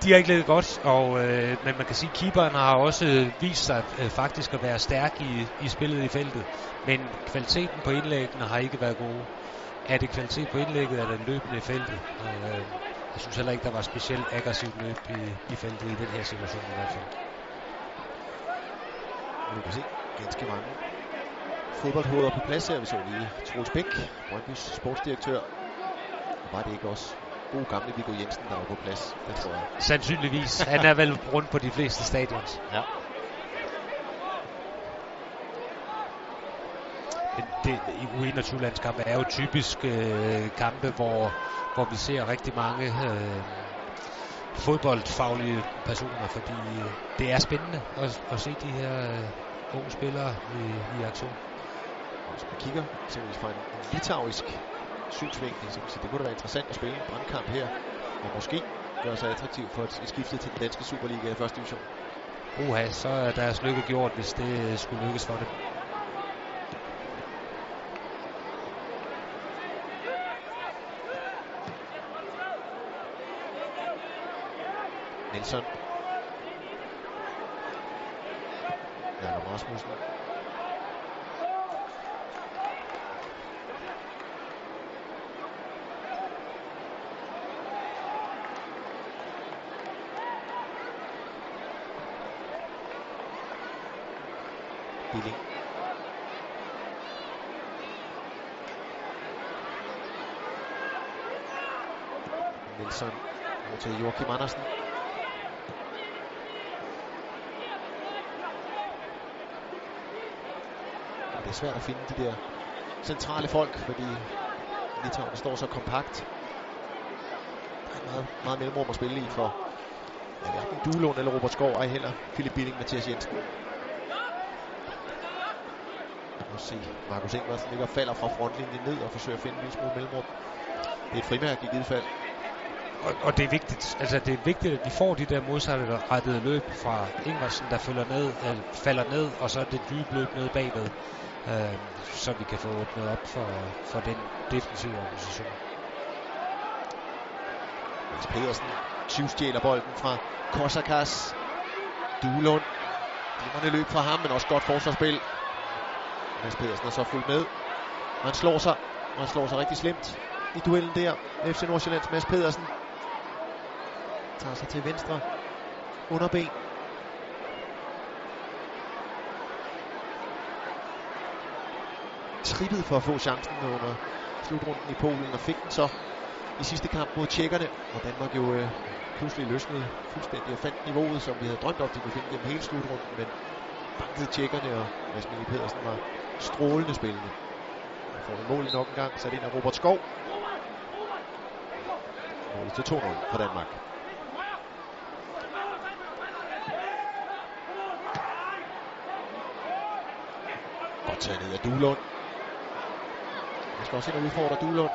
[0.02, 3.30] De har ikke ligget godt, og, øh, men man kan sige, at keeperen har også
[3.40, 6.46] vist sig øh, faktisk at være stærk i, i spillet i feltet.
[6.82, 9.26] Men kvaliteten på indlæggene har ikke været gode.
[9.84, 12.00] Er det kvalitet på indlægget, eller løbende i feltet?
[12.20, 12.26] Øh,
[13.14, 16.22] jeg synes heller ikke, der var specielt aggressivt løb i, i feltet i den her
[16.22, 17.06] situation i hvert fald.
[19.48, 19.84] Nu kan se
[20.16, 20.76] ganske mange
[21.80, 22.80] fodboldhoveder på plads her.
[22.80, 23.86] Vi så lige Troels Bæk,
[24.30, 25.40] Brøndby's sportsdirektør.
[26.50, 27.14] Var det ikke også
[27.50, 29.16] god gamle Viggo Jensen, der var på plads?
[29.26, 29.64] Det tror jeg.
[29.78, 30.60] Sandsynligvis.
[30.60, 32.62] Han er vel rundt på de fleste stadions.
[32.72, 32.82] Ja.
[37.36, 41.34] Men det, i U21-landskampe er jo typisk øh, kampe, hvor,
[41.74, 43.44] hvor vi ser rigtig mange øh,
[44.54, 49.28] fodboldfaglige personer, fordi øh, det er spændende at, at se de her øh,
[49.72, 51.36] unge spillere i, i aktion.
[52.30, 54.44] Hvis man kigger eksempelvis fra en, en litauisk
[55.08, 57.68] synsvinkel, så sige, det kunne da være interessant at spille en brandkamp her,
[58.22, 58.62] og måske
[59.02, 61.82] gøre sig attraktiv for et, et skifte til den danske Superliga i første division.
[62.56, 65.48] Uha, så er deres lykke gjort, hvis det skulle lykkes for dem.
[75.32, 75.64] Nielsen.
[79.22, 79.90] Jakob Rasmussen.
[95.12, 95.34] Billing.
[103.02, 103.20] Andersen
[103.62, 104.62] over til Joachim Andersen.
[111.32, 112.36] Og det er svært at finde de der
[113.02, 114.18] centrale folk, fordi
[115.02, 116.26] Litauen står så kompakt.
[117.92, 119.56] Der er meget, meget mellemrum at spille i for
[120.44, 123.32] ja, hverken Duelund eller Robert Skov, ej heller Philip Billing, Mathias Jensen.
[126.50, 129.60] Nu se, Markus Ingvarsen ligger og falder fra frontlinjen ned og forsøger at finde en
[129.60, 130.24] lille smule mellemrum.
[131.10, 132.19] Det er et frimærke i givet fald.
[133.00, 136.40] Og, og det er vigtigt, altså det er vigtigt, at vi får de der modsatrettede
[136.40, 140.50] løb fra Ingersen, der følger ned, eller falder ned, og så det dybe løb ned
[140.50, 140.90] bagved,
[141.48, 145.58] øh, så vi kan få åbnet op for, for den defensive organisation.
[148.10, 148.70] Mads Pedersen
[149.08, 150.18] tyvstjæler bolden fra
[150.50, 151.36] Kosakas.
[152.22, 152.64] Duelund.
[153.38, 155.20] Glimrende løb fra ham, men også godt forsvarsspil.
[156.42, 157.46] Mads Pedersen er så fuldt med.
[158.24, 158.76] Han slår sig,
[159.14, 160.18] og han slår sig rigtig slemt
[160.54, 161.16] i duellen der.
[161.52, 162.68] FC Nordsjællands Mads Pedersen
[164.40, 165.20] tager sig til venstre
[166.08, 166.50] underben.
[172.44, 173.96] Trippet for at få chancen under
[174.42, 175.88] slutrunden i Polen, og fik den så
[176.58, 178.70] i sidste kamp mod tjekkerne, hvor Danmark jo øh,
[179.14, 182.46] pludselig løsnede fuldstændig og fandt niveauet, som vi havde drømt om, de kunne finde gennem
[182.46, 183.32] hele slutrunden, men
[183.98, 186.00] bankede tjekkerne, og Mads Mikkel Pedersen var
[186.38, 187.30] strålende spillende.
[188.12, 190.00] Og får en mål nok en gang, sat ind af Robert Skov.
[192.52, 192.94] Målet til 2-0
[193.30, 193.80] for Danmark.
[201.04, 201.98] Godt taget ned af Duelund.
[203.78, 204.92] Jeg skal også ind og udfordre Duelund.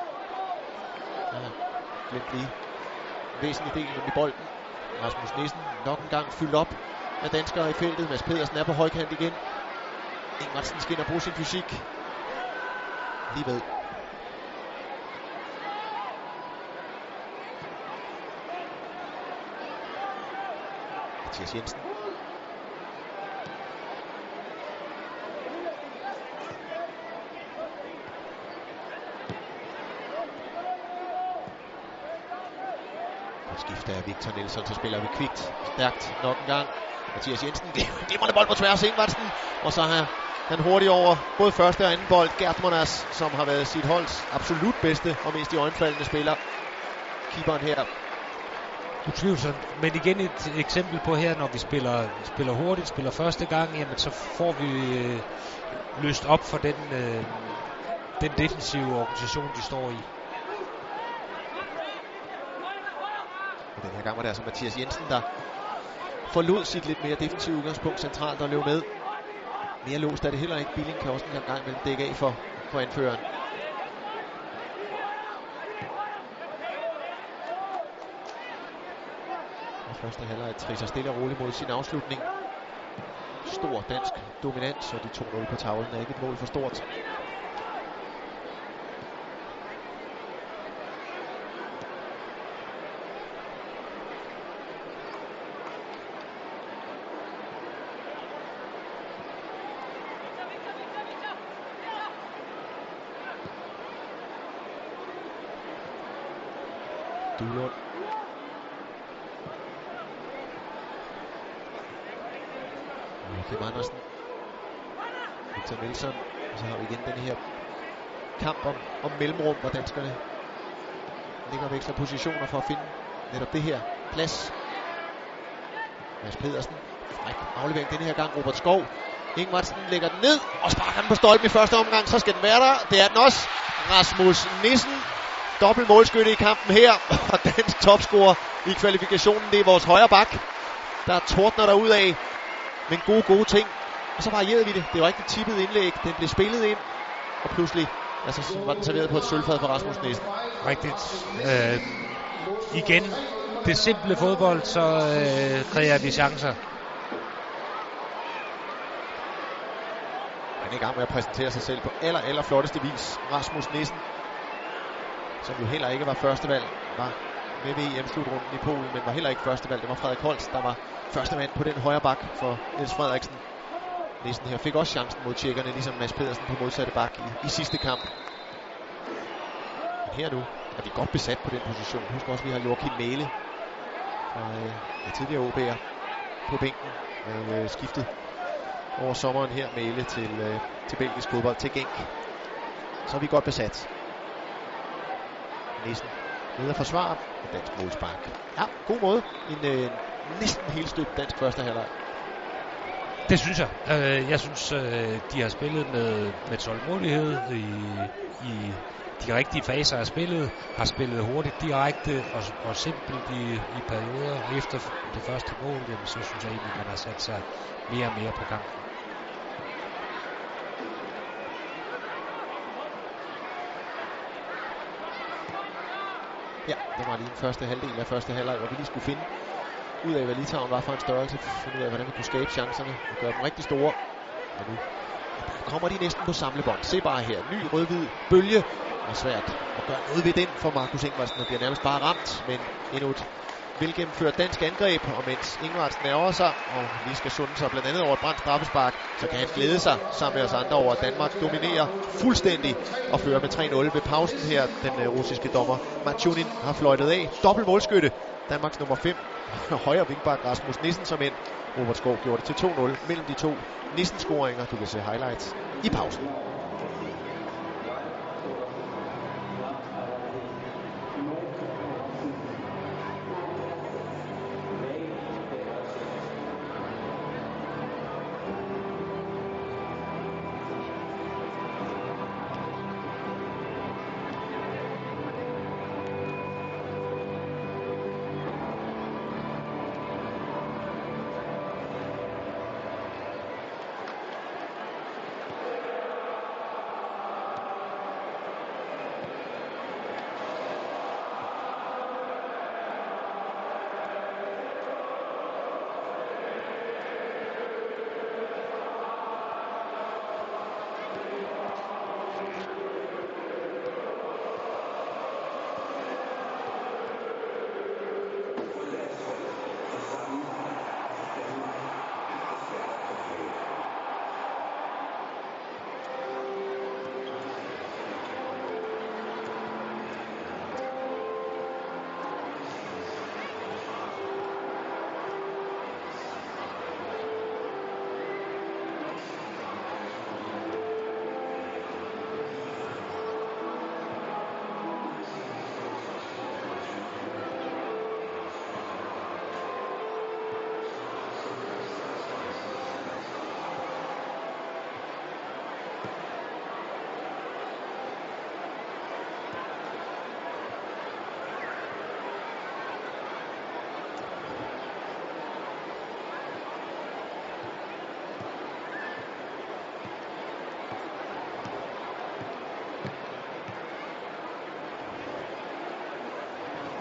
[1.34, 1.50] Ja.
[2.10, 2.50] glemt lige
[3.42, 4.46] væsentlig del, i bolden.
[5.02, 6.72] Rasmus Nissen nok en gang fyldt op
[7.24, 8.10] af danskere i feltet.
[8.10, 9.34] Mads Pedersen er på højkant igen.
[10.42, 11.70] Ingvartsen skal ind og bruge sin fysik.
[13.36, 13.62] Lige ved.
[21.26, 21.82] Mathias Jensen.
[33.50, 35.54] På skift af Victor Nielsen, så spiller vi kvikt.
[35.64, 36.70] Stærkt nok en gang.
[37.14, 37.72] Mathias Jensen,
[38.08, 39.32] glimrende bold på tværs Ingvartsen.
[39.62, 40.08] Og så har
[40.50, 42.30] han hurtigt over både første og anden bold.
[42.38, 46.36] Gert Monas, som har været sit holds absolut bedste og mest i øjenfaldende spiller.
[47.32, 47.86] Keeperen her
[49.08, 49.82] Utvivlsomt.
[49.82, 53.98] Men igen et eksempel på her, når vi spiller, spiller hurtigt, spiller første gang, jamen
[53.98, 55.22] så får vi øh,
[55.96, 57.24] løst op for den, øh,
[58.22, 60.00] den defensive organisation, de står i.
[63.76, 65.22] Og den her gang var det altså Mathias Jensen, der
[66.26, 68.84] forlod sit lidt mere defensive udgangspunkt centralt og løb med.
[69.82, 70.74] Mere låst er det heller ikke.
[70.74, 73.20] Billing kan også en gang imellem dække af for, for anføreren.
[79.86, 82.24] Og første halvleg trisser stille og roligt mod sin afslutning.
[83.46, 86.84] Stor dansk dominans, og de 2-0 på tavlen er ikke et mål for stort.
[107.40, 107.74] Duelund.
[113.50, 114.02] Kim Andersen.
[115.56, 116.14] Victor Nielsen.
[116.52, 117.36] Og så har vi igen den her
[118.40, 120.18] kamp om, om mellemrum, hvor danskerne
[121.52, 122.84] ligger og veksler positioner for at finde
[123.32, 123.82] netop det her
[124.12, 124.54] plads.
[126.24, 126.78] Mads Pedersen.
[127.12, 128.36] Fræk aflevering den her gang.
[128.36, 128.88] Robert Skov.
[129.36, 132.08] Ingvartsen lægger den ned og sparker den på stolpen i første omgang.
[132.08, 132.76] Så skal den være der.
[132.92, 133.40] Det er den også.
[133.90, 134.95] Rasmus Nissen
[135.62, 136.92] dobbelt målskytte i kampen her,
[137.34, 138.36] og dansk topscorer
[138.72, 140.32] i kvalifikationen, det er vores højre bak,
[141.08, 142.16] der tordner der ud af,
[142.90, 143.68] men gode, gode ting.
[144.18, 144.86] Og så varierede vi det.
[144.94, 146.78] Det var ikke et tippet indlæg, den blev spillet ind,
[147.44, 147.88] og pludselig
[148.26, 150.26] altså, var den serveret på et sølvfad for Rasmus Nissen.
[150.66, 151.02] Rigtigt.
[151.50, 151.80] Øh,
[152.74, 153.04] igen,
[153.66, 156.54] det simple fodbold, så øh, kræver vi chancer.
[160.62, 163.20] Han er i gang med at præsentere sig selv på aller, aller flotteste vis.
[163.32, 163.98] Rasmus Nissen
[165.46, 167.14] som jo heller ikke var førstevalg, var
[167.64, 169.82] med ved EM-slutrunden i Polen, men var heller ikke førstevalg.
[169.82, 173.42] Det var Frederik Holst, der var første mand på den højre bak for Niels Frederiksen.
[174.20, 177.50] Nielsen her fik også chancen mod tjekkerne, ligesom Mads Pedersen på modsatte bak i, i
[177.50, 178.08] sidste kamp.
[180.04, 180.48] Men her nu
[180.78, 182.10] er vi godt besat på den position.
[182.10, 183.32] Husk også, at vi har Joachim Mæle
[184.28, 184.74] fra øh,
[185.14, 185.78] tidligere OB'er
[186.48, 186.96] på bænken.
[187.22, 188.08] Og øh, skiftet
[188.98, 192.10] over sommeren her Mæle til, øh, til belgisk fodbold, til Genk.
[193.06, 193.95] Så er vi godt besat.
[196.58, 198.32] Nede og forsvare og dansk målspark.
[198.58, 199.24] Ja, god måde.
[199.48, 199.92] En øh,
[200.24, 201.88] næsten helt støbt dansk første halvleg.
[203.30, 203.70] Det synes jeg.
[203.88, 208.10] Øh, jeg synes, øh, de har spillet med, med tålmodighed i,
[208.40, 208.76] i
[209.26, 214.42] de rigtige faser af spillet, har spillet hurtigt, direkte og, og simpelt i, i perioder.
[214.50, 217.44] Efter det første mål, jamen, så synes jeg egentlig, man har sat sig
[217.88, 218.85] mere og mere på kampen.
[226.68, 229.26] Ja, det var lige den første halvdel af første halvleg, hvor vi lige skulle finde
[230.02, 231.40] ud af, hvad Litauen var for en størrelse.
[231.40, 233.94] Finde ud af, hvordan vi kunne skabe chancerne og gøre dem rigtig store.
[234.54, 234.80] Og nu
[235.66, 236.84] kommer de næsten på samlebånd.
[236.84, 237.44] Se bare her.
[237.44, 238.64] Ny rød-hvid bølge.
[239.04, 242.44] Og svært at gøre noget ved den for Markus Ingvarsen, der bliver nærmest bare ramt.
[242.48, 243.28] Men endnu et
[243.80, 248.02] velgennemført dansk angreb, og mens Ingvartsen ærger sig, og lige skal sunde sig blandt andet
[248.02, 251.02] over et brændt straffespark, så kan han glæde sig sammen med os andre over, at
[251.02, 251.88] Danmark dominerer
[252.20, 252.76] fuldstændig
[253.12, 253.50] og fører med
[253.90, 254.68] 3-0 ved pausen her.
[254.84, 257.30] Den øh, russiske dommer Machunin har fløjtet af.
[257.44, 258.12] Dobbelt målskytte.
[258.50, 259.18] Danmarks nummer 5.
[259.86, 261.34] Højre vingbak Rasmus Nissen som ind.
[261.78, 263.58] Robert Skov gjorde det til 2-0 mellem de to
[263.92, 264.66] Nissen-scoringer.
[264.66, 266.55] Du kan se highlights i pausen.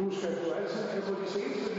[0.05, 1.74] Husk, at du altid kan få de seneste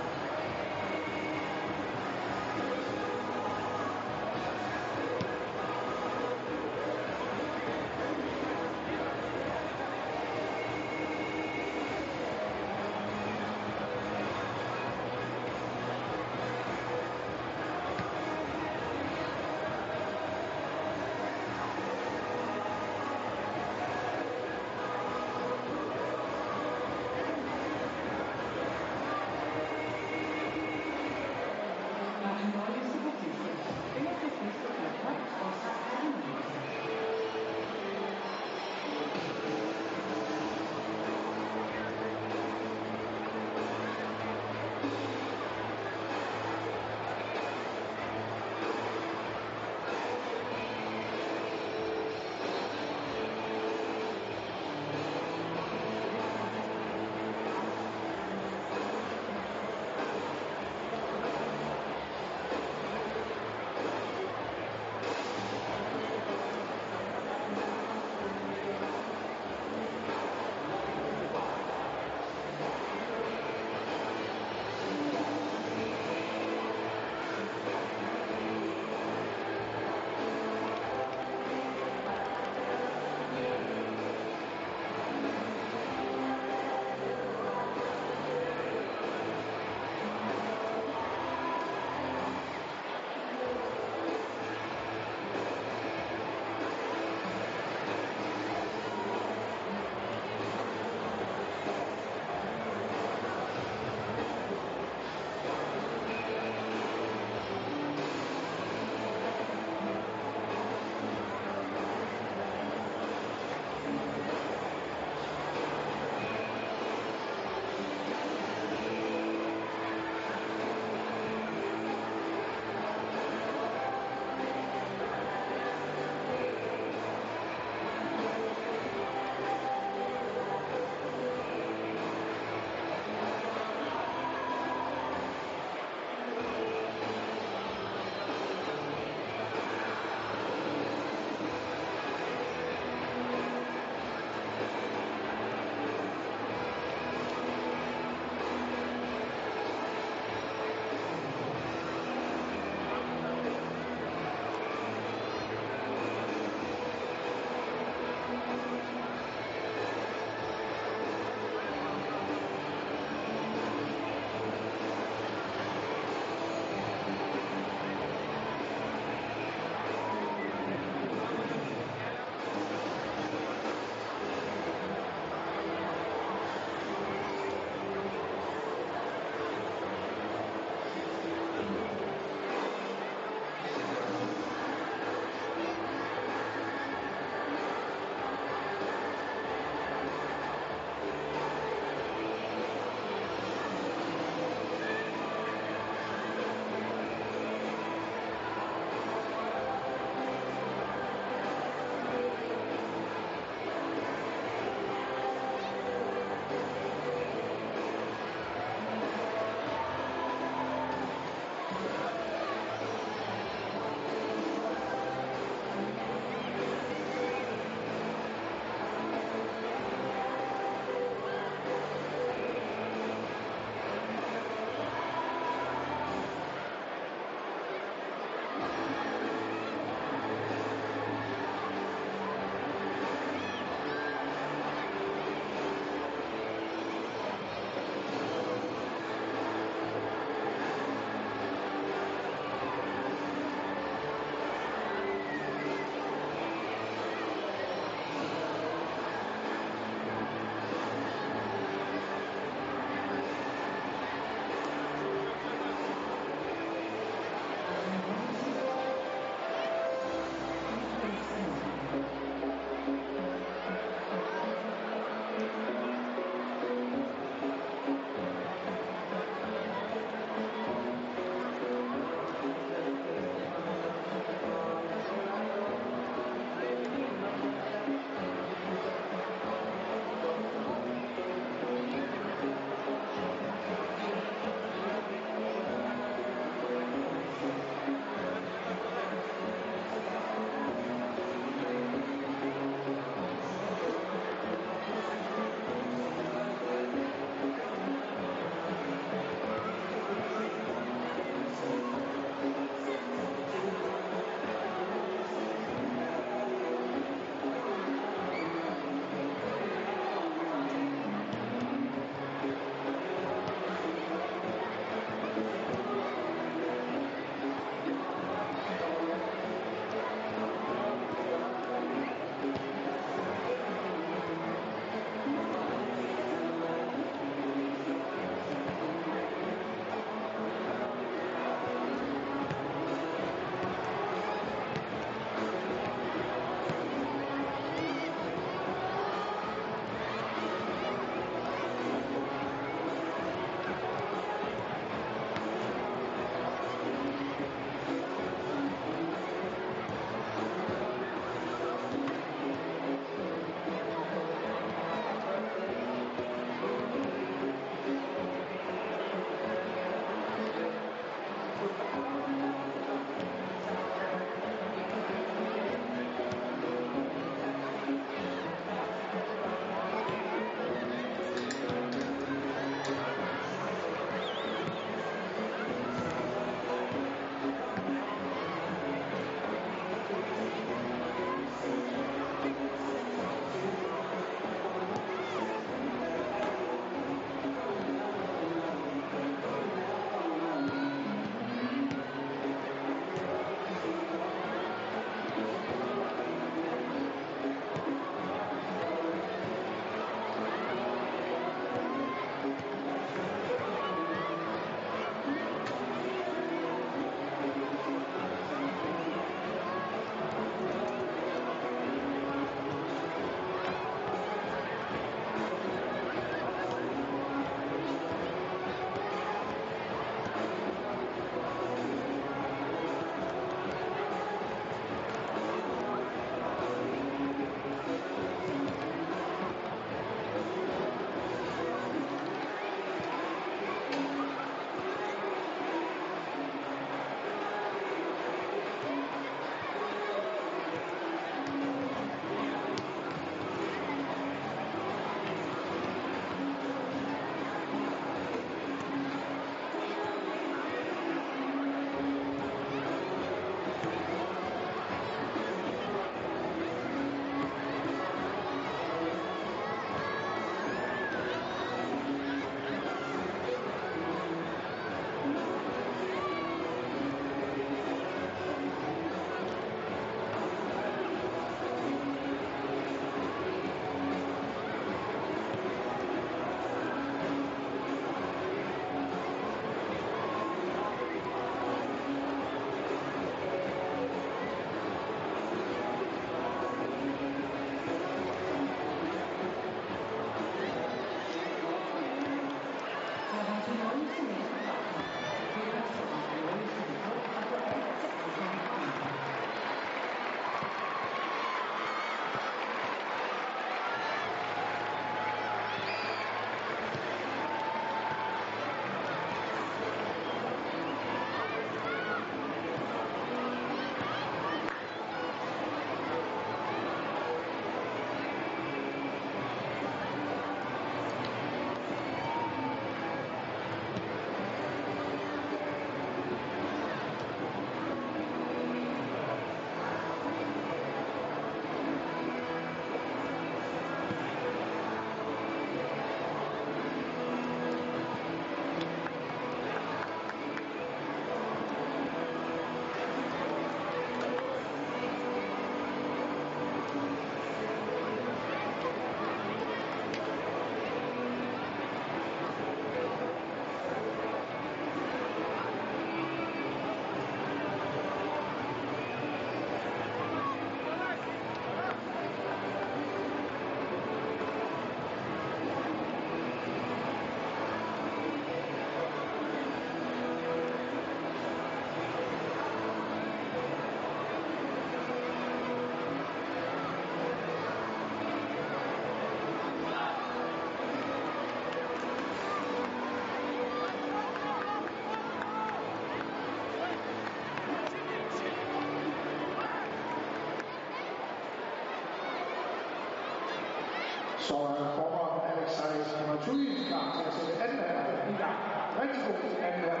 [594.50, 598.56] Så er formand Alexej Skamaturin klar til at sætte anden halvleg i gang.
[599.00, 600.00] Rigtig god anden halvleg.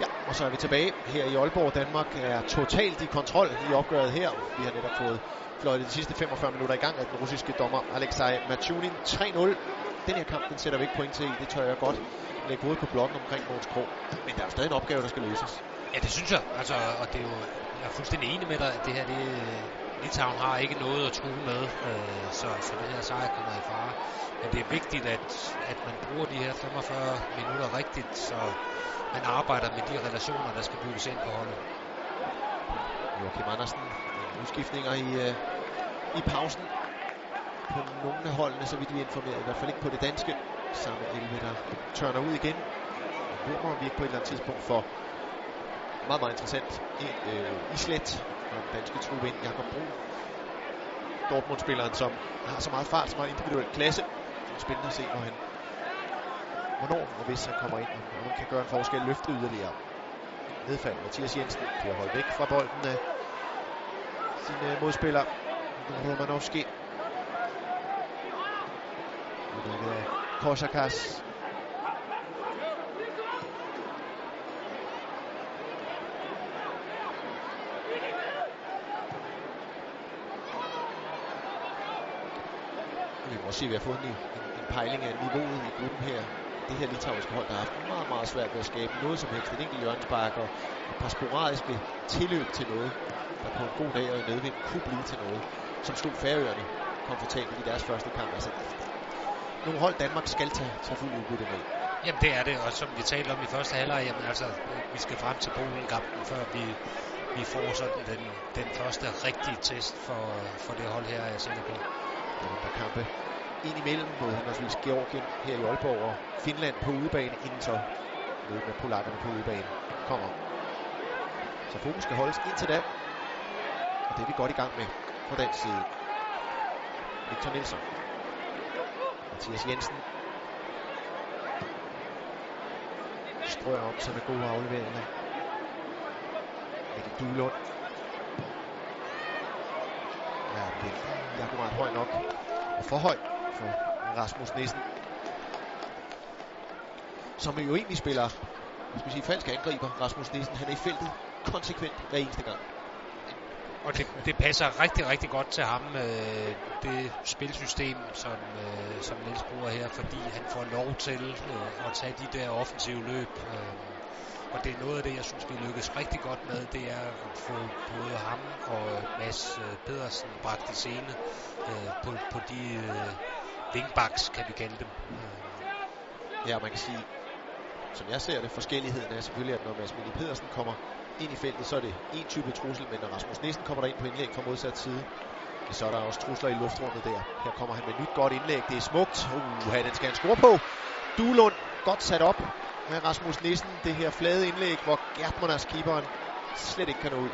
[0.00, 1.74] Ja, og så er vi tilbage her i Aalborg.
[1.74, 4.30] Danmark er totalt i kontrol i opgøret her.
[4.56, 5.20] Vi har netop fået
[5.58, 8.92] fløjtet de sidste 45 minutter i gang af den russiske dommer Alexej Machunin.
[9.08, 10.06] 3-0.
[10.06, 11.34] Den her kamp, den sætter vi ikke point til i.
[11.34, 12.02] Det tør jeg godt
[12.48, 13.88] lægge hovedet på blokken omkring Måns Krog.
[14.26, 15.64] Men der er stadig en opgave, der skal løses.
[15.94, 16.42] Ja, det synes jeg.
[16.56, 17.36] Altså, og det er jo,
[17.78, 19.70] jeg er fuldstændig enig med dig, at det her, det,
[20.00, 23.60] Litauen har ikke noget at true med, øh, så, så det her sejr kommer i
[23.60, 23.94] fare.
[24.40, 28.54] Men det er vigtigt, at, at man bruger de her 45 minutter rigtigt, så
[29.12, 31.56] man arbejder med de relationer, der skal bygges ind på holdet.
[33.20, 33.92] Joachim Andersen,
[34.38, 35.34] udskiftninger i, øh,
[36.12, 36.68] i pausen
[37.68, 39.40] på nogle af holdene, så vidt vi er informeret.
[39.40, 40.34] I hvert fald ikke på det danske.
[40.72, 41.56] Samme 11, der
[41.94, 42.64] tørner ud igen.
[43.42, 44.86] Hvor må vi ikke på et eller andet tidspunkt for
[46.02, 49.36] meget, meget interessant en øh, islet den danske truppe ind.
[49.42, 49.94] Jakob Brun.
[51.30, 54.02] Dortmund-spilleren, som har så meget fart, så meget individuel klasse.
[54.48, 55.38] Det er spændende at se, når han
[56.78, 59.74] hvornår og hvis han kommer ind, og han kan gøre en forskel, løfte yderligere.
[60.66, 62.98] Nedfald Mathias Jensen bliver holdt væk fra bolden af
[64.34, 65.24] sin modspiller
[65.90, 66.64] Romanovski.
[69.52, 70.04] Udviklet af
[70.38, 71.24] Korsakas
[83.50, 84.04] At vi har fået en,
[84.34, 86.24] en, en pejling af niveauet i gruppen her.
[86.68, 89.32] Det her litauiske hold, der har haft meget, meget svært ved at skabe noget som
[89.32, 89.52] helst.
[89.52, 90.50] Et enkelt hjørnespark og
[90.90, 92.92] et par sporadiske tilløb til noget,
[93.42, 95.44] der på en god dag og i medvind kunne blive til noget,
[95.82, 96.66] som stod færøerne
[97.02, 98.34] komfortabelt i deres første kamp.
[98.34, 98.50] Altså,
[99.64, 101.62] nogle hold Danmark skal tage, tage fuld udbytte med.
[102.02, 104.52] Jamen det er det, og som vi talte om i første halvleg, jamen altså,
[104.92, 106.78] vi skal frem til Polen-kampen, før vi,
[107.32, 111.40] vi får sådan den, den første rigtige test for, for det hold her, er jeg
[111.40, 111.82] sikker på.
[112.42, 113.06] Der er kampe
[113.62, 117.80] ind imellem både henholdsvis Georgien her i Aalborg og Finland på udebane, inden så
[118.48, 119.72] mødet med polakkerne på udebane
[120.04, 120.30] kommer.
[121.72, 122.82] Så fokus skal holdes indtil da,
[124.08, 124.86] og det er vi godt i gang med
[125.28, 125.84] på den side.
[127.28, 127.78] Victor Nielsen.
[129.30, 130.02] Mathias Jensen.
[133.42, 135.02] Strøger op til med gode afleveringer.
[136.94, 137.54] Mikkel Duelund.
[140.52, 142.16] Ja, det er akkurat høj nok.
[142.78, 143.16] Og for høj
[143.60, 143.76] for
[144.16, 144.82] Rasmus Nissen.
[147.38, 148.28] Som jo egentlig spiller,
[148.96, 150.56] skal vi sige, falsk angriber, Rasmus Nissen.
[150.56, 151.12] Han er i feltet
[151.44, 152.60] konsekvent hver eneste gang.
[153.84, 159.18] Og det, det passer rigtig, rigtig godt til ham, øh, det spilsystem, som, øh, som
[159.18, 163.38] Niels bruger her, fordi han får lov til øh, at tage de der offensive løb.
[163.38, 163.74] Øh,
[164.50, 167.30] og det er noget af det, jeg synes, vi lykkes rigtig godt med, det er
[167.30, 171.16] at få både ham og Mads øh, Pedersen bragt i scene
[171.68, 173.12] øh, på, på de øh,
[173.74, 174.92] wingbacks, kan vi kalde dem.
[176.44, 177.06] Ja, man kan sige,
[177.92, 180.74] som jeg ser det, forskelligheden er selvfølgelig, at når Mads Mille Pedersen kommer
[181.18, 183.88] ind i feltet, så er det en type trussel, men når Rasmus Nissen kommer der
[183.88, 185.04] ind på indlæg fra modsat side,
[185.70, 187.22] så er der også trusler i luftrummet der.
[187.38, 188.68] Her kommer han med nyt godt indlæg.
[188.68, 189.28] Det er smukt.
[189.32, 190.60] Uh, den skal han score på.
[191.18, 192.42] Duelund godt sat op
[192.88, 193.80] med Rasmus Nissen.
[193.84, 196.04] Det her flade indlæg, hvor Gertmanners keeperen
[196.54, 197.30] slet ikke kan nå ud.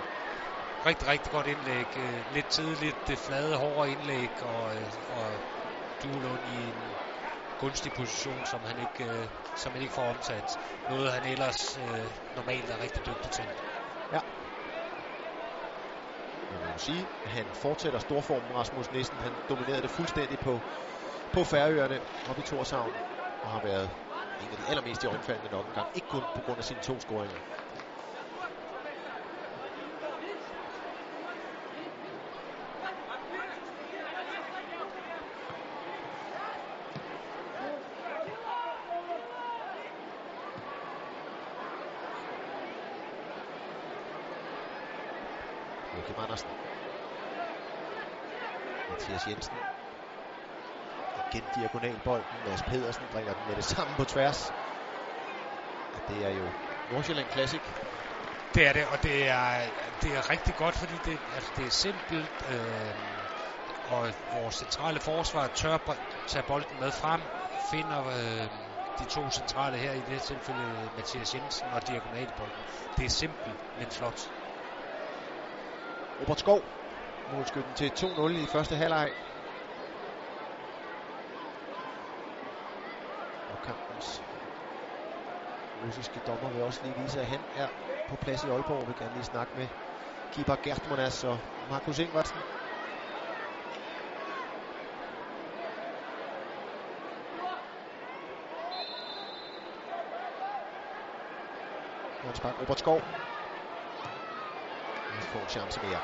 [0.86, 1.96] Rigtig, rigtig godt indlæg.
[2.32, 4.76] Lidt tidligt, det flade, hårde indlæg, og,
[5.08, 5.40] og
[6.02, 6.98] Duelund i en
[7.59, 10.59] gunstig position, som han ikke, øh, som han ikke får omsat.
[10.86, 13.48] Noget han ellers øh, normalt er rigtig dygtig til.
[14.12, 14.20] Ja.
[16.51, 19.20] Man må sige, at han fortsætter storformen, Rasmus Nissen.
[19.20, 20.62] Han dominerede det fuldstændig på,
[21.32, 22.94] på Færøerne og i Torshavn,
[23.43, 23.90] og har været
[24.39, 25.89] en af de allermest i omfaldende nok engang.
[25.94, 27.39] Ikke kun på grund af sine to scoringer.
[45.97, 46.51] Joachim Andersen.
[49.27, 49.59] Mathias Jensen.
[51.16, 52.43] Igen diagonalbolden.
[52.44, 54.53] Mads Pedersen bringer den med det samme på tværs.
[55.93, 56.53] Og det er jo
[56.89, 57.62] Nordsjælland Classic.
[58.55, 59.70] Det er det, og det er,
[60.03, 62.94] det er rigtig godt, fordi det, altså det er simpelt, øh,
[63.85, 65.78] og vores centrale forsvar tør
[66.27, 67.23] tage bolden med frem,
[67.59, 68.51] finder øh,
[68.98, 72.65] de to centrale her, i det tilfælde Mathias Jensen og diagonalbolden.
[72.97, 74.20] Det er simpelt, men flot.
[76.20, 76.85] Robert Skov,
[77.32, 79.12] målskytten til 2-0 i første halvleg.
[83.48, 84.23] Og kampens
[85.82, 87.69] russiske dommer vil også lige vise, at han er
[88.09, 88.89] på plads i Aalborg.
[88.89, 89.69] Vi kan lige snakke med
[90.32, 91.39] keeper Gert Monas og
[91.69, 92.40] Markus Ingvartsen.
[102.23, 103.01] Hans Spark, Robert Skov.
[105.11, 106.01] Han får en chance mere.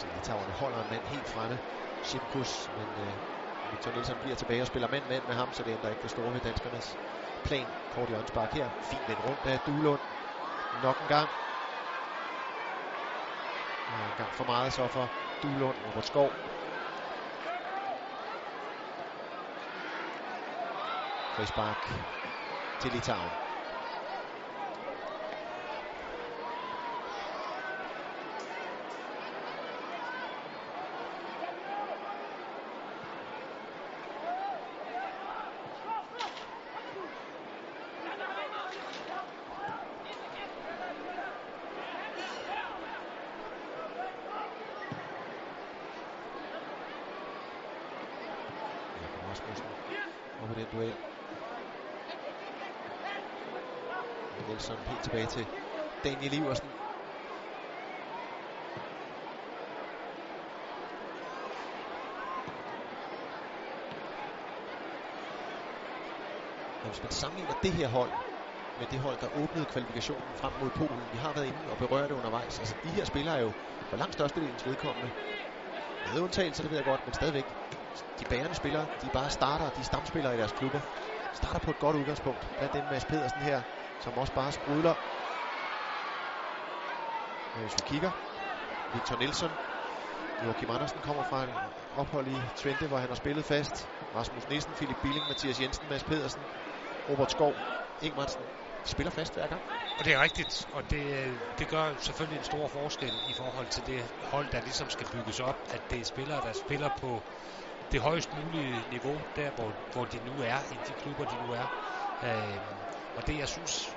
[0.00, 1.58] Så Litauerne holder en mand helt fremme.
[2.04, 3.14] Shimkus, men øh,
[3.72, 6.32] Victor Nielsen bliver tilbage og spiller mand-mand med ham, så det ændrer ikke det store
[6.32, 6.96] ved danskernes
[7.44, 7.66] plan.
[7.94, 8.68] Kort hjørnsbak her.
[8.90, 10.00] Fint vendt rundt af Duelund.
[10.82, 11.28] Nok en gang.
[13.92, 15.06] Og en gang for meget så for
[15.42, 15.76] Duelund.
[15.86, 16.30] Robert Skov.
[21.36, 21.80] Frisbak
[22.80, 23.42] til Litauen.
[49.02, 49.66] Jakob Rasmussen
[50.42, 50.94] og på den duel.
[54.38, 55.48] Og Nielsen helt tilbage til
[56.04, 56.72] Daniel Iversen.
[66.82, 68.12] Men hvis man sammenligner det her hold
[68.78, 72.10] med det hold, der åbnede kvalifikationen frem mod Polen, vi har været inde og berørt
[72.10, 72.58] det undervejs.
[72.58, 73.52] Altså, de her spillere er jo
[73.88, 75.10] for langt størstedelens vedkommende
[76.04, 77.54] med undtagelser, det ved jeg godt, men stadigvæk.
[78.18, 80.80] De bærende spillere, de er bare starter, de er stamspillere i deres klubber.
[81.32, 82.46] Starter på et godt udgangspunkt.
[82.56, 83.62] Blandt dem Mads Pedersen her,
[84.02, 84.94] som også bare sprudler.
[87.54, 88.12] Øh, hvis vi kigger,
[88.92, 89.50] Victor Nielsen,
[90.42, 91.50] Joachim Andersen kommer fra et
[91.92, 93.90] ophold i Twente, hvor han har spillet fast.
[94.14, 96.42] Rasmus Nielsen, Philip Billing, Mathias Jensen, Mads Pedersen,
[97.08, 97.54] Robert Skov,
[98.00, 98.44] Ingvartsen
[98.84, 99.62] De spiller fast hver gang.
[99.98, 103.86] Og det er rigtigt, og det, det gør selvfølgelig en stor forskel i forhold til
[103.86, 107.24] det hold, der ligesom skal bygges op, at det er spillere, der spiller på
[107.92, 111.50] det højst mulige niveau, der hvor, hvor de nu er, i de klubber, de nu
[111.50, 111.66] er.
[112.22, 112.60] Øh,
[113.14, 113.91] og det, jeg synes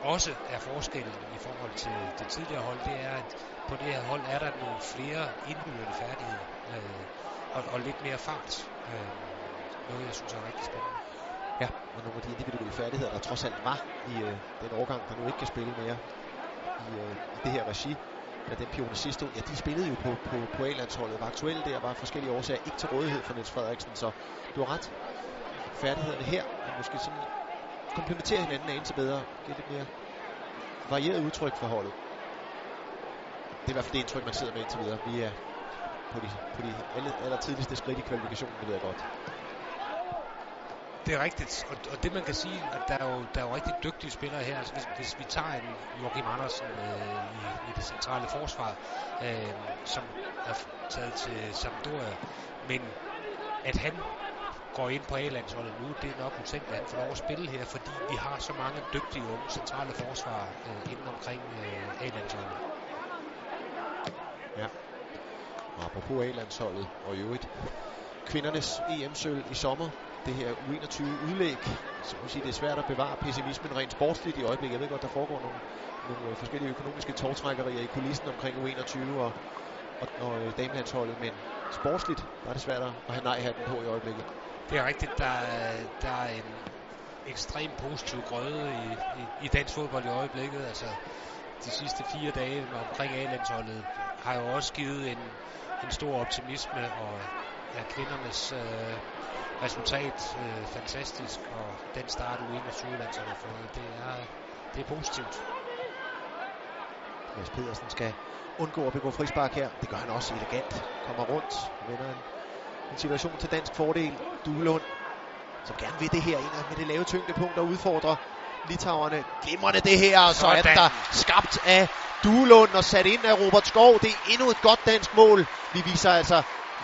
[0.00, 3.34] også er forskellen i forhold til det tidligere hold, det er, at
[3.66, 7.06] på det her hold er der nogle flere indbyggende færdigheder øh,
[7.52, 8.70] og, og lidt mere fart.
[8.86, 9.08] Øh,
[9.88, 10.98] noget, jeg synes er rigtig spændende.
[11.60, 15.08] Ja, og nogle af de individuelle færdigheder, der trods alt var i øh, den årgang,
[15.08, 15.98] der nu ikke kan spille mere
[16.78, 17.96] i, øh, i det her regi
[18.46, 21.94] af den Pionicisto, ja, de spillede jo på, på, på A-landsholdet, var aktuelle der, var
[21.94, 24.12] forskellige årsager ikke til rådighed for Niels Frederiksen, så
[24.54, 24.92] du har ret.
[25.74, 27.22] Færdighederne her er måske sådan
[27.94, 29.86] komplementere hinanden en til bedre, give lidt mere
[30.84, 31.94] varieret udtryk for holdet.
[33.50, 34.98] Det er i hvert fald det indtryk, man sidder med indtil videre.
[35.04, 35.32] Vi er
[36.10, 39.06] på de, på de aller, aller tidligste skridt i kvalifikationen, det ved jeg godt.
[41.06, 43.44] Det er rigtigt, og, og det man kan sige, at der er jo, der er
[43.44, 44.58] jo rigtig dygtige spillere her.
[44.58, 48.78] Altså, hvis, hvis vi tager en Joachim Andersen øh, i, i det centrale forsvar,
[49.22, 49.54] øh,
[49.84, 50.04] som
[50.44, 52.16] er taget til Sampdoria,
[52.60, 52.94] men
[53.64, 54.04] at han
[54.72, 57.50] går ind på A-landsholdet nu, det er nok utænkeligt, at han får lov at spille
[57.50, 62.56] her, fordi vi har så mange dygtige unge centrale forsvar øh, inden omkring øh, A-landsholdet.
[64.56, 64.66] Ja.
[65.74, 67.48] Og apropos A-landsholdet, og i øvrigt
[68.24, 69.90] kvindernes EM-sølv i sommer,
[70.26, 71.66] det her U21 udlæg.
[72.02, 74.72] Så vil sige, det er svært at bevare pessimismen rent sportsligt i øjeblikket.
[74.72, 75.60] Jeg ved godt, der foregår nogle,
[76.02, 79.34] nogle øh, forskellige økonomiske tårtrækkerier i kulissen omkring U21 og,
[80.00, 81.34] og, og øh, damelandsholdet, men
[81.70, 84.24] sportsligt der er det svært at have nej-hatten på i øjeblikket.
[84.68, 86.68] Det er rigtigt, der, er, der er en
[87.24, 90.64] ekstrem positiv grøde i, i, i dansk fodbold i øjeblikket.
[90.64, 90.96] Altså,
[91.64, 93.86] de sidste fire dage omkring A-landsholdet
[94.18, 95.38] har jo også givet en,
[95.82, 97.24] en stor optimisme, og
[97.74, 98.98] ja, kvindernes øh,
[99.62, 104.26] resultat øh, fantastisk, og den start U21-landsholdet har fået, det er,
[104.74, 105.44] det er positivt.
[107.34, 108.14] Mads Pedersen skal
[108.58, 109.70] undgå at begå frispark her.
[109.80, 110.84] Det gør han også elegant.
[111.02, 112.24] Kommer rundt vinder en,
[112.90, 114.18] en situation til dansk fordel.
[114.46, 114.82] Duelund,
[115.64, 118.16] som gerne vil det her ind med det lave tyngdepunkt og udfordrer
[118.64, 119.24] Litauerne.
[119.42, 121.88] Glimrende det her, og så er der skabt af
[122.24, 124.00] Duelund og sat ind af Robert Skov.
[124.00, 125.46] Det er endnu et godt dansk mål.
[125.72, 126.42] Vi viser altså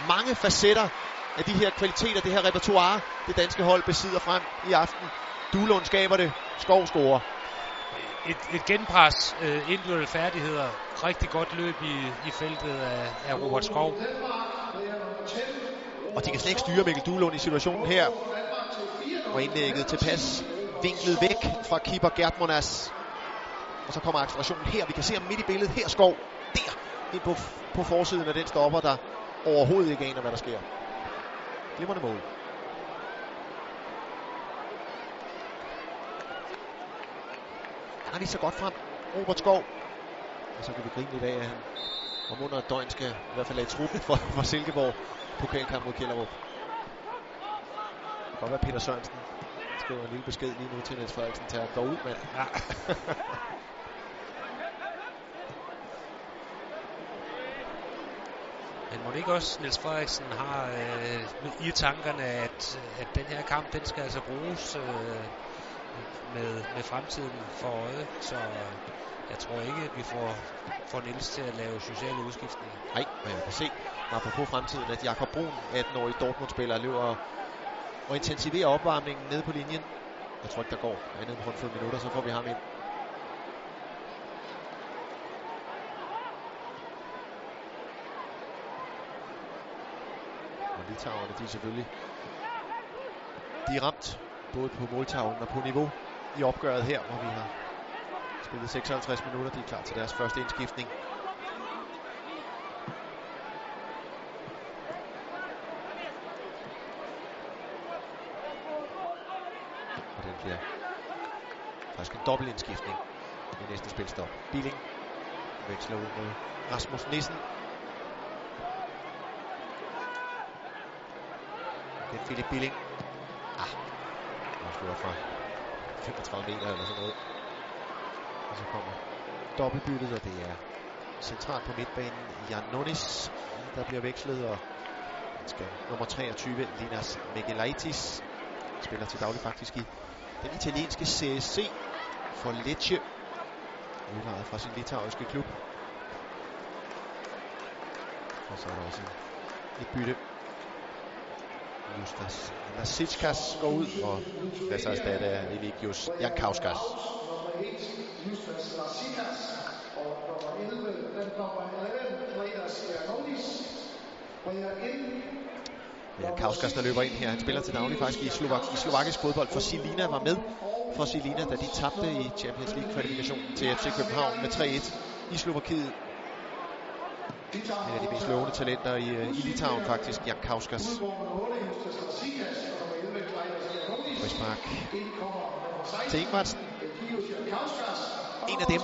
[0.08, 0.88] mange facetter
[1.36, 5.10] af de her kvaliteter, det her repertoire, det danske hold besidder frem i aften.
[5.52, 7.20] Duelund skaber det, Skov scorer.
[8.24, 10.70] Et, et genpres, øh, individuelle færdigheder,
[11.04, 13.94] rigtig godt løb i, i feltet af, af Robert Skov.
[16.18, 18.06] Og de kan slet ikke styre Mikkel Duelund i situationen her.
[19.34, 20.44] Og indlægget til pas
[20.82, 22.92] vinklet væk fra keeper Gert Monas.
[23.86, 24.86] Og så kommer accelerationen her.
[24.86, 25.70] Vi kan se ham midt i billedet.
[25.74, 26.16] Her Skov.
[26.54, 26.78] Der.
[27.12, 27.36] Ind på,
[27.74, 28.96] på forsiden af den stopper, der
[29.44, 30.60] overhovedet ikke aner, hvad der sker.
[31.76, 32.20] Glimrende mål.
[38.04, 38.74] Han har lige så godt frem.
[39.14, 39.66] Robert Skov.
[40.58, 41.58] Og så kan vi grine lidt af, at han
[42.30, 44.94] om under et døgn skal i hvert fald lade truppen for, for Silkeborg
[45.38, 46.28] pokalkamp mod Kjellerup.
[46.30, 46.38] Det
[48.30, 49.20] kan godt være Peter Sørensen
[49.80, 51.46] skriver en lille besked lige nu til Niels Frederiksen.
[51.46, 52.18] Tag dog ud, mand.
[52.34, 52.44] Ja.
[58.90, 61.28] Men må det ikke også, Niels Frederiksen har øh,
[61.58, 64.82] i tankerne, at, at den her kamp, den skal altså bruges øh,
[66.22, 68.06] med, med fremtiden for øje.
[68.20, 68.66] Så
[69.28, 70.38] jeg tror ikke, at vi får,
[70.86, 72.78] får Niels til at lave sociale udskiftninger.
[72.94, 73.72] Nej, og jeg kan se,
[74.10, 77.16] apropos fremtiden, at Jakob Brun, 18-årig Dortmund-spiller, løber
[78.06, 79.86] og intensiverer opvarmningen nede på linjen.
[80.42, 82.58] Jeg tror ikke, der går andet end rundt 5 minutter, så får vi ham ind.
[90.74, 91.88] Og litauerne, de er selvfølgelig
[93.68, 94.20] de er ramt
[94.52, 95.92] både på måltavlen og på niveau
[96.34, 97.48] i opgøret her, hvor vi har
[98.40, 99.50] spillet 56 minutter.
[99.50, 100.90] De er klar til deres første indskiftning.
[110.38, 110.62] Bliver øh,
[111.96, 112.98] faktisk en dobbelt indskiftning
[113.60, 114.30] i næste spilstop.
[114.52, 114.80] Billing
[115.66, 116.32] veksler ud mod
[116.70, 117.38] Rasmus Nissen.
[122.10, 122.74] Det er Philip Billing.
[123.58, 123.68] Ah,
[124.60, 125.14] afslutter fra
[125.96, 127.14] 35 meter eller sådan noget.
[128.50, 128.92] Og så kommer
[129.58, 130.56] dobbeltbyttet, og det er
[131.20, 133.32] centralt på midtbanen Jan Nunis,
[133.74, 134.58] der bliver vekslet, og
[135.46, 138.22] skal nummer 23, Linas Megalaitis,
[138.80, 139.86] spiller til daglig faktisk i
[140.42, 141.70] den italienske CSC
[142.32, 143.00] for Lecce,
[144.16, 145.46] udlejet fra sin litauiske klub.
[148.50, 149.02] Og så er der også
[149.80, 150.16] et bytte.
[151.98, 154.20] Justas Nasitskas går ud, og
[154.68, 156.76] hvad sig erstatte af Eligius Jankauskas.
[157.26, 159.40] Nummer 1, Justas Lasikas.
[159.96, 163.46] Og nummer 11, den nummer 11, Kledas Janonis.
[164.46, 165.22] Ryger ind.
[166.36, 167.28] Kauskas, der løber ind her.
[167.28, 170.36] Han spiller til daglig faktisk i, Slovak, i slovakisk fodbold, for Silina var med
[170.96, 175.92] for Silina, da de tabte i Champions League-kvalifikationen til FC København med 3-1 i Slovakiet.
[177.54, 177.60] En
[177.94, 181.00] af de mest lovende talenter i, øh, i Litauen faktisk, Jan Kauskas.
[184.20, 184.58] Frispark
[186.08, 186.58] til Ingvartsen.
[188.48, 188.80] En af dem.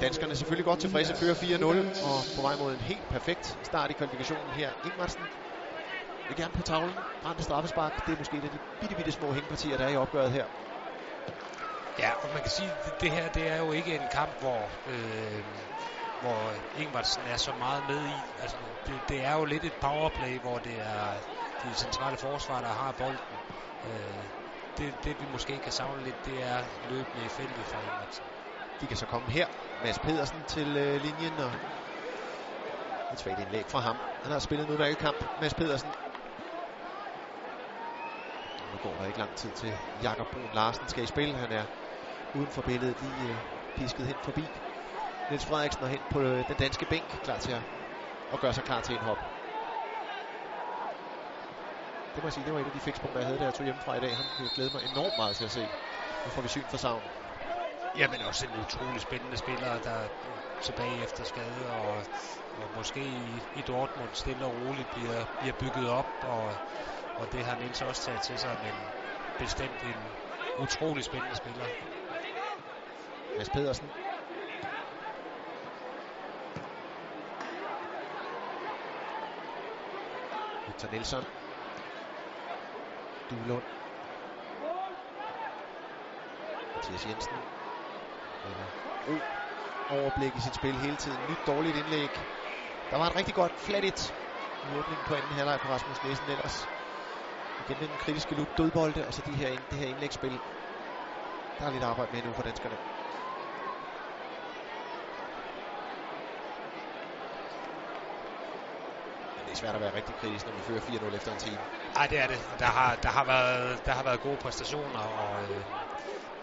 [0.00, 3.92] Danskerne selvfølgelig godt tilfredse, fører 4-0 og på vej mod en helt perfekt start i
[3.92, 4.70] kvalifikationen her.
[4.84, 5.22] Ingvartsen
[6.28, 7.06] vil gerne på tavlen.
[7.20, 8.06] Brændte straffespark.
[8.06, 10.46] Det er måske et af de bitte, bitte små hængepartier, der er i opgøret her.
[11.98, 14.72] Ja, og man kan sige, at det her det er jo ikke en kamp, hvor,
[14.86, 15.44] øh,
[16.20, 18.24] hvor Ingvartsen er så meget med i.
[18.38, 18.56] Altså,
[18.86, 21.14] det, det er jo lidt et powerplay, hvor det er
[21.62, 23.38] de centrale forsvar, der har bolden.
[23.84, 23.90] Øh,
[24.78, 28.26] det, det vi måske kan savne lidt, det er løbende i feltet fra Ingvartsen.
[28.80, 29.46] De kan så komme her.
[29.82, 31.52] Mads Pedersen til øh, linjen, og
[33.12, 34.00] et svagt indlæg fra ham.
[34.22, 35.94] Han har spillet en udmærket kamp, Mads Pedersen.
[38.70, 41.36] Nu går der ikke lang tid til Jakob Brun Larsen skal i spil.
[41.36, 41.66] Han er
[42.32, 43.40] uden for billedet lige øh,
[43.74, 44.60] pisket hen forbi
[45.28, 47.62] Niels Frederiksen er hen på øh, den danske bænk, klar til at,
[48.32, 49.24] at gøre sig klar til en hop.
[52.14, 53.64] Det må jeg sige, det var et af de fikspunkter, jeg havde, da jeg tog
[53.64, 54.16] hjemmefra i dag.
[54.16, 55.70] Han øh, ville glæde mig enormt meget til at se.
[56.24, 57.04] Nu får vi syn for savn.
[57.94, 60.08] Jamen også en utrolig spændende spiller, der er
[60.60, 62.06] tilbage efter skade, og,
[62.52, 66.56] og måske i, i Dortmund stille og roligt bliver, bliver bygget op, og,
[67.18, 68.74] og det har Nils også taget til sig, men
[69.38, 70.16] bestemt en
[70.56, 71.68] utrolig spændende spiller.
[73.36, 73.92] Mads Pedersen.
[80.66, 81.24] Victor Nielsen.
[83.30, 83.64] Duelund.
[86.74, 87.44] Mathias Jensen.
[89.06, 89.24] Ro
[89.88, 91.26] overblik i sit spil hele tiden.
[91.26, 92.26] Nyt dårligt indlæg.
[92.90, 94.14] Der var et rigtig godt flat it
[94.62, 96.77] i åbningen på anden halvleg på Rasmus Nielsen ellers.
[97.58, 100.40] Igen den kritiske lup dødbolde, og så de her, det her indlægsspil.
[101.58, 102.76] Der er lidt arbejde med nu for danskerne.
[109.36, 111.62] Men det er svært at være rigtig kritisk, når vi fører 4-0 efter en time.
[111.94, 112.40] Nej, det er det.
[112.58, 115.64] Der har, der har, været, der har været gode præstationer og, øh,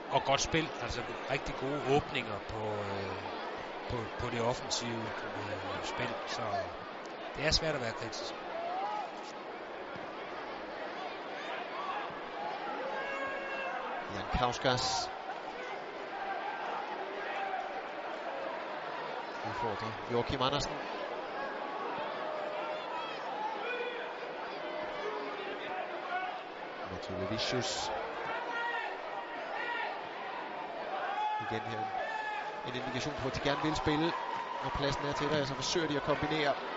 [0.09, 0.69] og godt spil.
[0.81, 3.17] Altså rigtig gode åbninger på, øh,
[3.89, 6.15] på, på det offensive øh, spil.
[6.25, 6.43] Så
[7.35, 8.33] det er svært at være kritisk.
[14.09, 15.09] Jan Kauskas.
[19.49, 20.71] Udfordrer Joachim Andersen.
[26.91, 27.91] Mathieu Levicius.
[31.39, 34.13] Igen her en, indikation på, at de gerne vil spille.
[34.63, 36.74] Når pladsen er til dig, så forsøger de at kombinere.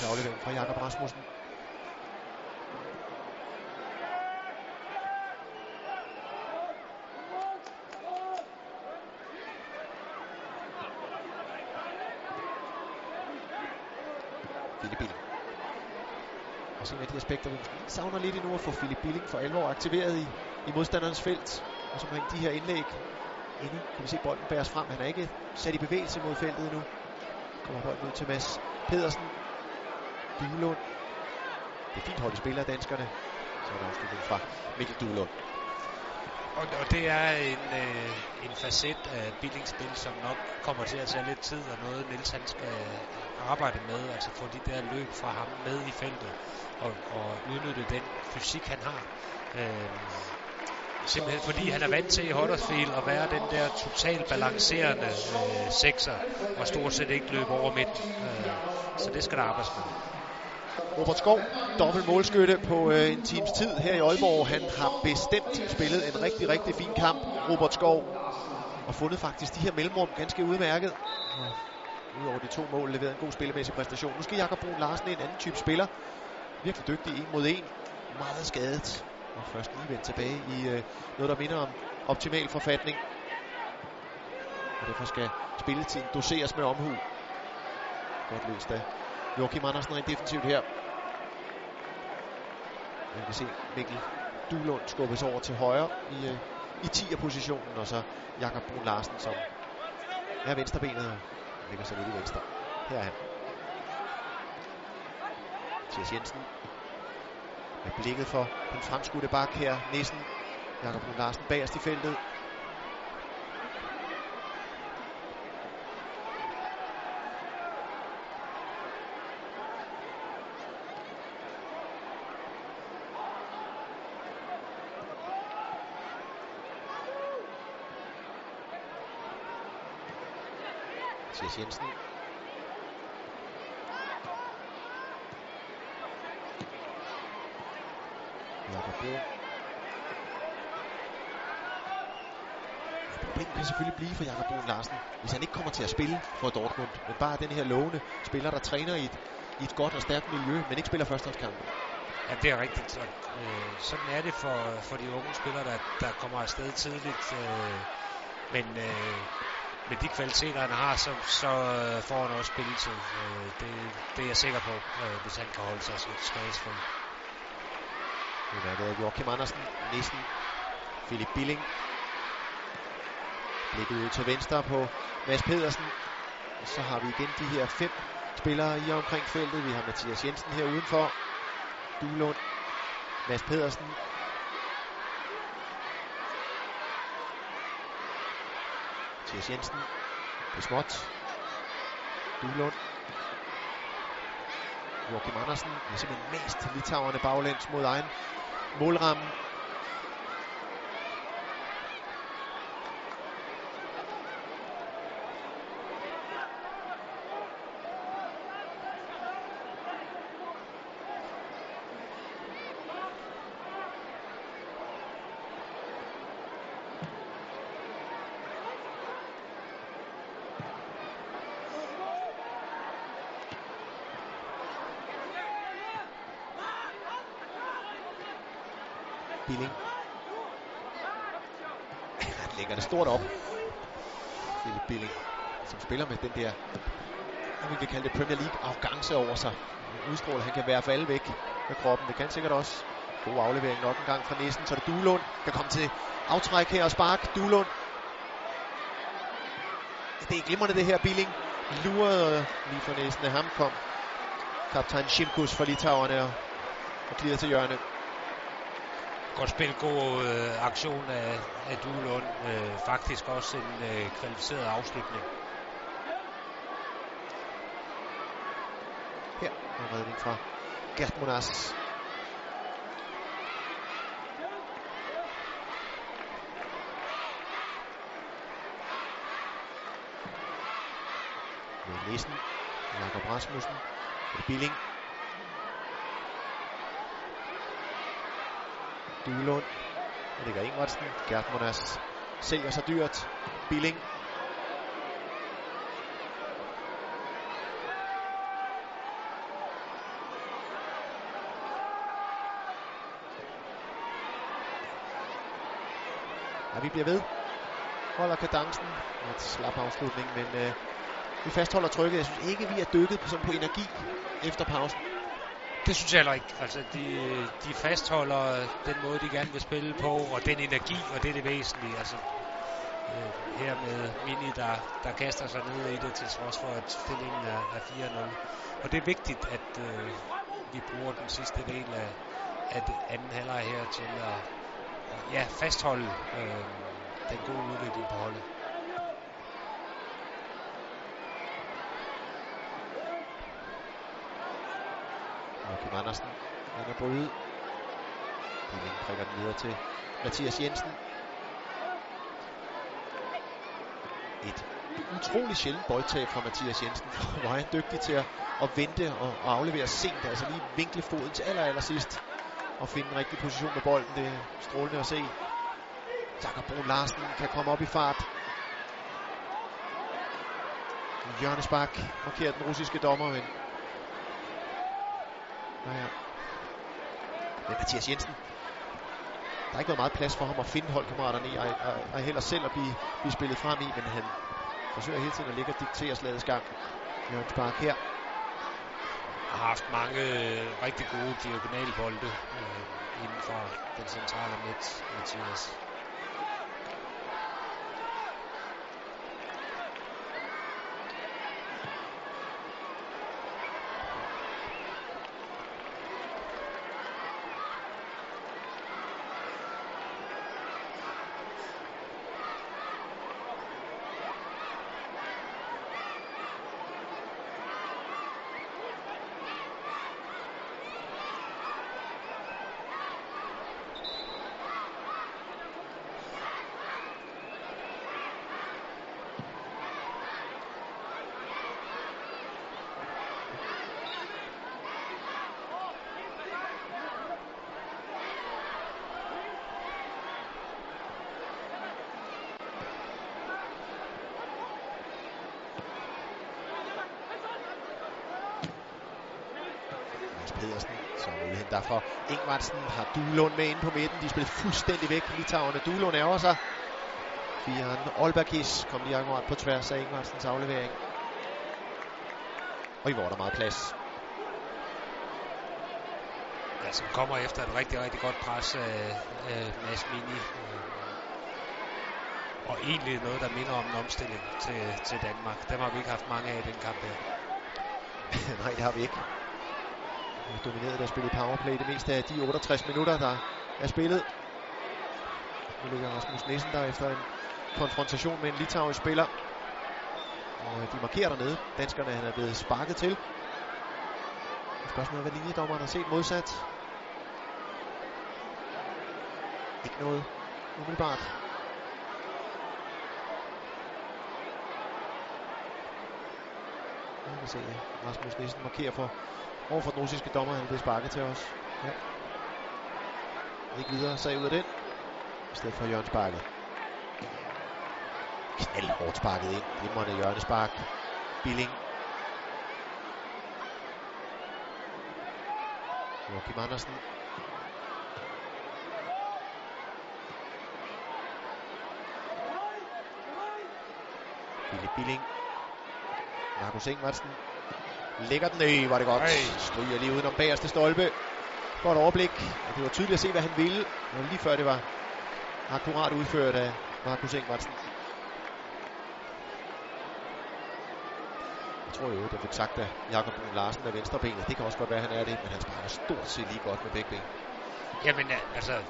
[0.00, 1.24] Nu aflevering fra Jakob Rasmussen.
[14.80, 15.20] Philip Billing.
[16.78, 19.38] Også en af de aspekter, vi måske savner lidt endnu at få Philip Billing for
[19.38, 20.28] alvor aktiveret i,
[20.66, 21.64] i modstanderens felt.
[21.92, 23.00] Og så de her indlæg
[23.60, 23.82] inde.
[23.94, 24.88] Kan vi se bolden bæres frem.
[24.90, 26.84] Han er ikke sat i bevægelse mod feltet endnu.
[27.62, 29.31] Kommer bolden ud til Mads Pedersen.
[30.42, 30.78] Duelund.
[31.94, 33.08] Det er fint hold, de spiller danskerne.
[33.64, 34.40] Så er der afslutning fra
[34.76, 35.30] Mikkel Duelund.
[36.54, 41.08] Og, og det er en, øh, en facet af billingsspil, som nok kommer til at
[41.08, 42.76] tage lidt tid, og noget Niels han skal
[43.38, 46.32] arbejde med, altså få de der løb fra ham med i feltet,
[46.78, 49.06] og, og udnytte den fysik, han har.
[49.54, 49.88] Øh,
[51.04, 55.72] simpelthen fordi han er vant til i Huddersfield at være den der totalt balancerende øh,
[55.72, 56.18] sekser,
[56.56, 58.24] og stort set ikke løbe over midten.
[58.24, 58.46] Øh,
[58.98, 60.21] så det skal der arbejdes med.
[60.98, 61.40] Robert Skov,
[61.78, 64.46] dobbelt målskytte på øh, en times tid her i Aalborg.
[64.46, 68.16] Han har bestemt spillet en rigtig, rigtig fin kamp, Robert Skov.
[68.86, 70.92] Og fundet faktisk de her mellemrum ganske udmærket.
[71.36, 71.52] Og
[72.20, 74.16] udover de to mål leveret en god spillemæssig præstation.
[74.16, 75.86] Nu skal Jakob Brun Larsen en anden type spiller.
[76.62, 77.64] Virkelig dygtig en mod en.
[78.18, 79.04] Meget skadet.
[79.34, 80.82] Og først lige vendt tilbage i øh,
[81.18, 81.68] noget, der minder om
[82.06, 82.98] optimal forfatning.
[84.80, 87.00] Og derfor skal spilletiden doseres med omhu.
[88.26, 88.82] Godt løst af
[89.38, 90.81] Joachim Andersen rent defensivt her.
[93.12, 94.02] Man kan se Mikkel
[94.50, 96.38] Duelund skubbes over til højre i, øh,
[96.82, 98.02] i 10'er positionen, og så
[98.38, 99.44] Jakob Brun Larsen, som
[100.44, 101.18] er venstrebenet og
[101.68, 102.40] ligger så lidt i venstre.
[102.84, 103.14] Her er han.
[105.80, 106.46] Mathias Jensen
[107.82, 109.80] med blikket for den fremskudte bak her.
[109.90, 110.26] Nissen,
[110.82, 112.18] Jakob Brun Larsen bagerst i feltet.
[131.42, 131.92] Mathias Jensen.
[138.68, 139.22] Jakob Brun.
[143.22, 146.22] Problemet kan selvfølgelig blive for Jakob Brun Larsen, hvis han ikke kommer til at spille
[146.34, 149.16] for Dortmund, men bare den her lovende spiller, der træner i et,
[149.58, 151.64] i et godt og stærkt miljø, men ikke spiller førsteholdskampe.
[152.28, 152.90] Ja, det er rigtigt.
[152.90, 153.00] Så,
[153.36, 157.32] øh, sådan er det for, for de unge spillere, der, der kommer afsted tidligt.
[157.32, 157.80] Øh,
[158.50, 159.26] men øh,
[159.92, 162.92] med de kvaliteter, han har, så, så øh, får han også spilletid.
[162.92, 166.76] Øh, det, det er jeg sikker på, øh, hvis han kan holde sig skadesfri.
[168.52, 170.26] Udmærket af Joachim Andersen, Nissen,
[171.06, 171.66] Philip Billing.
[173.72, 174.88] Blikket ud til venstre på
[175.26, 175.92] Mads Pedersen.
[176.60, 177.92] Og så har vi igen de her fem
[178.38, 179.64] spillere i omkring feltet.
[179.64, 181.14] Vi har Mathias Jensen her udenfor.
[182.00, 182.38] Duelund,
[183.26, 183.96] Mads Pedersen,
[189.32, 189.78] Mathias Jensen.
[190.52, 191.10] Det er småt.
[192.42, 192.74] Duelund.
[195.10, 198.04] Joachim Andersen er simpelthen mest litauerne baglæns mod egen
[198.78, 199.32] målramme.
[229.46, 229.74] Billing
[233.04, 233.22] kort op.
[234.62, 235.14] Philip Billing,
[235.64, 236.52] som spiller med den der,
[237.60, 239.54] om vi kan kalde det Premier League arrogance over sig.
[240.04, 241.36] Udstråler, han kan være for alle væk
[241.68, 242.08] med kroppen.
[242.08, 242.84] Det kan sikkert også.
[243.24, 245.90] God aflevering nok en gang fra næsten, så er det Duelund, kan komme til
[246.26, 247.34] aftræk her og spark.
[247.34, 247.68] Duelund.
[250.28, 251.34] Det er glimrende det her, Billing.
[251.84, 253.72] Lurede lige for næsen af ham kom
[254.72, 256.32] kaptajn Shimkus for Litauerne og,
[257.10, 257.91] og glider til hjørne.
[259.34, 262.24] Godt spil, god øh, aktion af, af Duelund.
[262.46, 265.24] Øh, faktisk også en øh, kvalificeret afslutning.
[269.40, 270.36] Her er redning fra
[270.96, 271.76] Gert Monas.
[281.86, 282.40] Med Nissen.
[282.98, 283.82] Jakob Rasmussen.
[284.46, 284.91] Billing.
[289.26, 289.66] Dylund.
[290.36, 291.06] Der ligger Ingvartsen.
[291.26, 292.00] Gert Monas
[292.40, 293.28] sælger sig dyrt.
[293.68, 293.96] Billing.
[306.74, 307.22] Ja, vi bliver ved.
[308.16, 308.88] Holder kadencen.
[309.30, 310.72] Et slap afslutning, men øh,
[311.44, 312.16] vi fastholder trykket.
[312.18, 313.88] Jeg synes ikke, vi er dykket på, sådan på energi
[314.42, 315.00] efter pausen.
[315.86, 316.54] Det synes jeg heller ikke.
[316.58, 321.22] Altså, de, de fastholder den måde, de gerne vil spille på, og den energi, og
[321.22, 321.98] det er det væsentlige.
[321.98, 322.18] Altså,
[323.08, 326.90] øh, her med Mini, der, der kaster sig ned i det, til trods for, at
[326.90, 328.36] stillingen er, er 4-0.
[328.82, 330.14] Og det er vigtigt, at øh,
[330.72, 332.14] vi bruger den sidste del af,
[332.70, 334.38] af anden halvleg her til at
[335.30, 336.64] ja, fastholde øh,
[337.28, 338.42] den gode udvikling på holdet.
[345.92, 346.28] Joachim Andersen,
[346.74, 347.30] han er på bryde.
[348.70, 349.78] Billing prikker den videre til
[350.22, 350.96] Mathias Jensen.
[354.42, 354.64] Et
[355.10, 357.12] utrolig sjældent boldtab fra Mathias Jensen.
[357.40, 358.26] Hvor er han dygtig til at,
[358.62, 362.20] at vente og, og aflevere sent, altså lige vinkle foden til aller, aller sidst
[362.78, 364.16] og finde en rigtig position med bolden.
[364.16, 365.32] Det er strålende at se.
[366.42, 368.26] Jakob Brun Larsen kan komme op i fart.
[371.42, 373.61] Jørgens Bak markerer den russiske dommer, men...
[375.86, 376.08] Ja, ja.
[377.68, 378.36] Men Mathias Jensen,
[379.70, 382.20] der er ikke været meget plads for ham at finde holdkammeraterne i, og, og, og
[382.20, 384.24] heller selv at blive, blive spillet frem i, men han
[384.94, 386.64] forsøger hele tiden at ligge og diktere slagets gang.
[387.30, 387.94] Jørgen Spark her
[389.50, 395.82] har haft mange øh, rigtig gode diagonalbolde øh, inden for den centrale midt, Mathias.
[451.72, 452.04] derfor
[452.62, 454.22] Ingvartsen har Duelund med inde på midten.
[454.22, 455.78] De spiller fuldstændig væk, Litauerne.
[455.78, 456.56] Duelund ærger sig.
[457.64, 460.92] Firen Olbergis kom lige akkurat på tværs af Ingvartsens aflevering.
[463.04, 463.94] Og i hvor der meget plads.
[466.82, 470.38] Ja, som kommer efter et rigtig, rigtig godt pres af, af Mads Mini.
[472.64, 475.68] Og egentlig noget, der minder om en omstilling til, til Danmark.
[475.68, 477.16] Dem har vi ikke haft mange af i den kamp her.
[478.62, 479.41] Nej, det har vi ikke
[480.46, 483.38] Øh, domineret der spillet powerplay det meste af de 68 minutter, der
[483.78, 484.24] er spillet.
[485.82, 487.26] Nu ligger Rasmus Nissen der efter en
[487.74, 489.26] konfrontation med en litauisk spiller.
[490.58, 491.58] Og øh, de markerer dernede.
[491.78, 493.18] Danskerne han er blevet sparket til.
[494.86, 496.66] Spørgsmålet er, hvad linjedommeren har set modsat.
[499.84, 500.24] Ikke noget
[500.76, 501.30] umiddelbart.
[507.24, 509.12] Vi kan se, Rasmus Nissen markerer for
[509.68, 510.54] over for den russiske dommer.
[510.54, 511.56] Han blev sparket til os.
[511.82, 511.92] Ja.
[513.78, 514.64] Ikke videre sag ud af den.
[515.52, 516.42] I stedet for Jørgen sparket.
[518.56, 519.66] Knald hårdt sparket ind.
[519.78, 520.70] Glimrende Jørgen spark.
[521.42, 521.72] Billing.
[526.28, 527.00] Joachim Andersen.
[534.68, 535.24] Philip Billing.
[536.60, 537.51] Markus Ingvartsen
[538.22, 538.60] Lægger den.
[538.68, 539.22] i, var det godt.
[539.22, 539.58] Ej.
[539.58, 541.10] Stryger lige udenom bagerste stolpe.
[541.82, 542.30] Godt overblik.
[542.64, 543.78] Og det var tydeligt at se, hvad han ville.
[543.78, 544.82] Det var lige før det var
[545.68, 546.74] akkurat udført af
[547.04, 547.74] Markus Ingvartsen.
[551.86, 554.48] Jeg tror jo, det fik sagt af Jakob Larsen af venstrebenet.
[554.48, 556.60] Det kan også godt være, at han er det, men han sparker stort set lige
[556.60, 557.24] godt med begge ben.
[558.04, 558.84] Jamen, altså,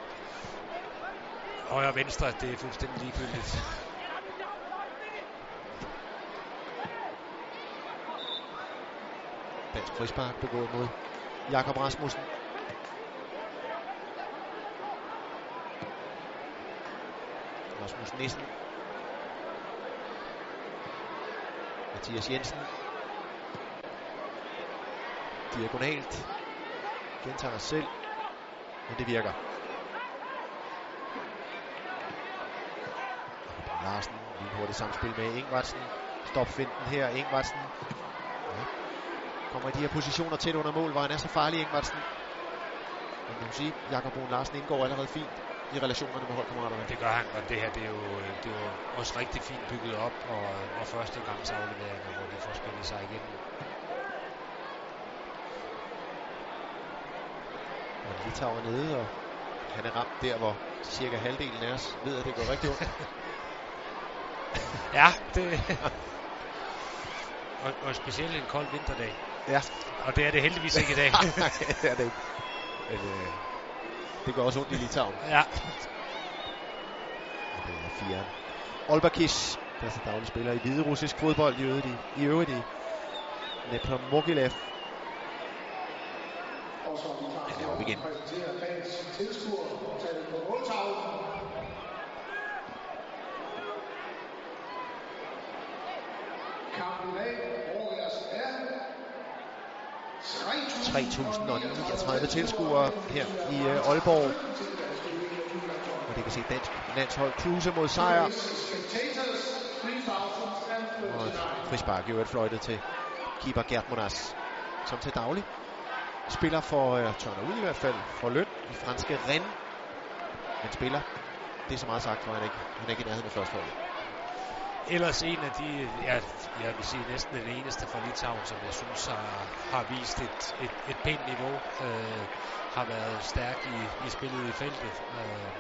[1.62, 3.56] højre og venstre, det er fuldstændig ligegyldigt.
[9.74, 10.88] Dansk frispark begået mod
[11.48, 12.22] Jakob Rasmussen.
[17.80, 18.42] Rasmus Nissen.
[21.92, 22.58] Mathias Jensen
[25.54, 26.28] Diagonalt.
[27.22, 27.90] Gentager sig selv.
[28.88, 29.32] Men det virker.
[33.82, 35.80] Larsen, lige hurtigt samspil med Ingvartsen.
[36.24, 37.60] Stop finten her, Ingvartsen.
[39.62, 42.04] Kommer i de her positioner tæt under mål, hvor han er så farlig, Ingvartsen.
[43.28, 45.40] Man kan sige, Jakob Brun Larsen indgår allerede fint
[45.70, 46.84] i relationerne med holdkammeraterne.
[46.88, 49.68] Det gør han, og det her det er jo, det er jo også rigtig fint
[49.68, 53.38] bygget op, og, og første gangs afleveringer, hvor de får spillet sig igennem.
[58.02, 59.08] Og Litauer nede, og
[59.70, 62.82] han er ramt der, hvor cirka halvdelen af os ved, at det går rigtig ondt.
[65.00, 65.60] ja, det...
[67.64, 69.31] og, og specielt en kold vinterdag.
[69.48, 69.60] Ja.
[69.98, 71.12] Og det er det heldigvis ikke i dag.
[71.36, 71.50] Nej,
[71.82, 72.16] det er det ikke.
[72.88, 73.32] Men, øh,
[74.26, 75.14] det går også ondt i Litauen.
[75.28, 75.42] Ja.
[77.56, 78.24] Og det er fire.
[78.88, 82.50] Olbakis, der er så daglig spiller i hvide russisk fodbold i øvrigt i, i, øvrigt
[82.50, 82.62] i
[83.70, 84.50] Nepomogilev.
[87.48, 87.98] Han er oppe igen.
[96.76, 98.52] Kampen i dag overværes af
[100.92, 104.34] 3.039 tilskuere her i øh, Aalborg.
[106.08, 108.22] Og det kan se dansk landshold cruise mod sejr.
[111.18, 111.32] Og et
[111.68, 112.80] frispark i øvrigt fløjtet til
[113.40, 114.36] keeper Gert Monas,
[114.84, 115.44] som til daglig
[116.28, 119.52] spiller for, øh, tørner ud i hvert fald, for løn i franske Rennes.
[120.62, 121.00] Men spiller,
[121.68, 123.32] det er så meget sagt, for han er ikke, han er ikke i nærheden af
[123.32, 123.81] første hold.
[124.86, 126.20] Ellers en af de, ja,
[126.56, 130.54] jeg vil sige næsten den eneste fra Litauen, som jeg synes har, har vist et,
[130.58, 132.26] et, et pænt niveau, øh,
[132.70, 135.52] har været stærk i, i spillet i feltet, øh,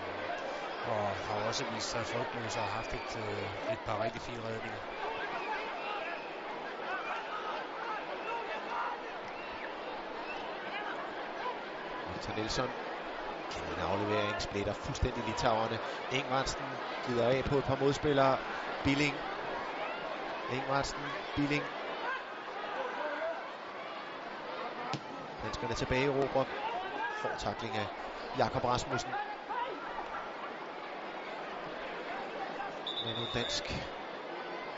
[0.82, 4.42] og har også vist sig frygtløs og har haft et, øh, et par rigtig fine
[4.42, 4.78] redninger.
[12.06, 12.74] Victor Nielsen
[13.72, 15.78] en aflevering, splitter fuldstændig litauerne.
[16.10, 18.38] Ingvartsen glider af på et par modspillere.
[18.82, 19.16] Billing.
[20.48, 21.64] Ingvartsen, Billing.
[25.42, 26.48] Danskerne tilbage i Robert.
[27.10, 27.88] Får takling af
[28.36, 29.12] Jakob Rasmussen.
[33.04, 33.72] Men en dansk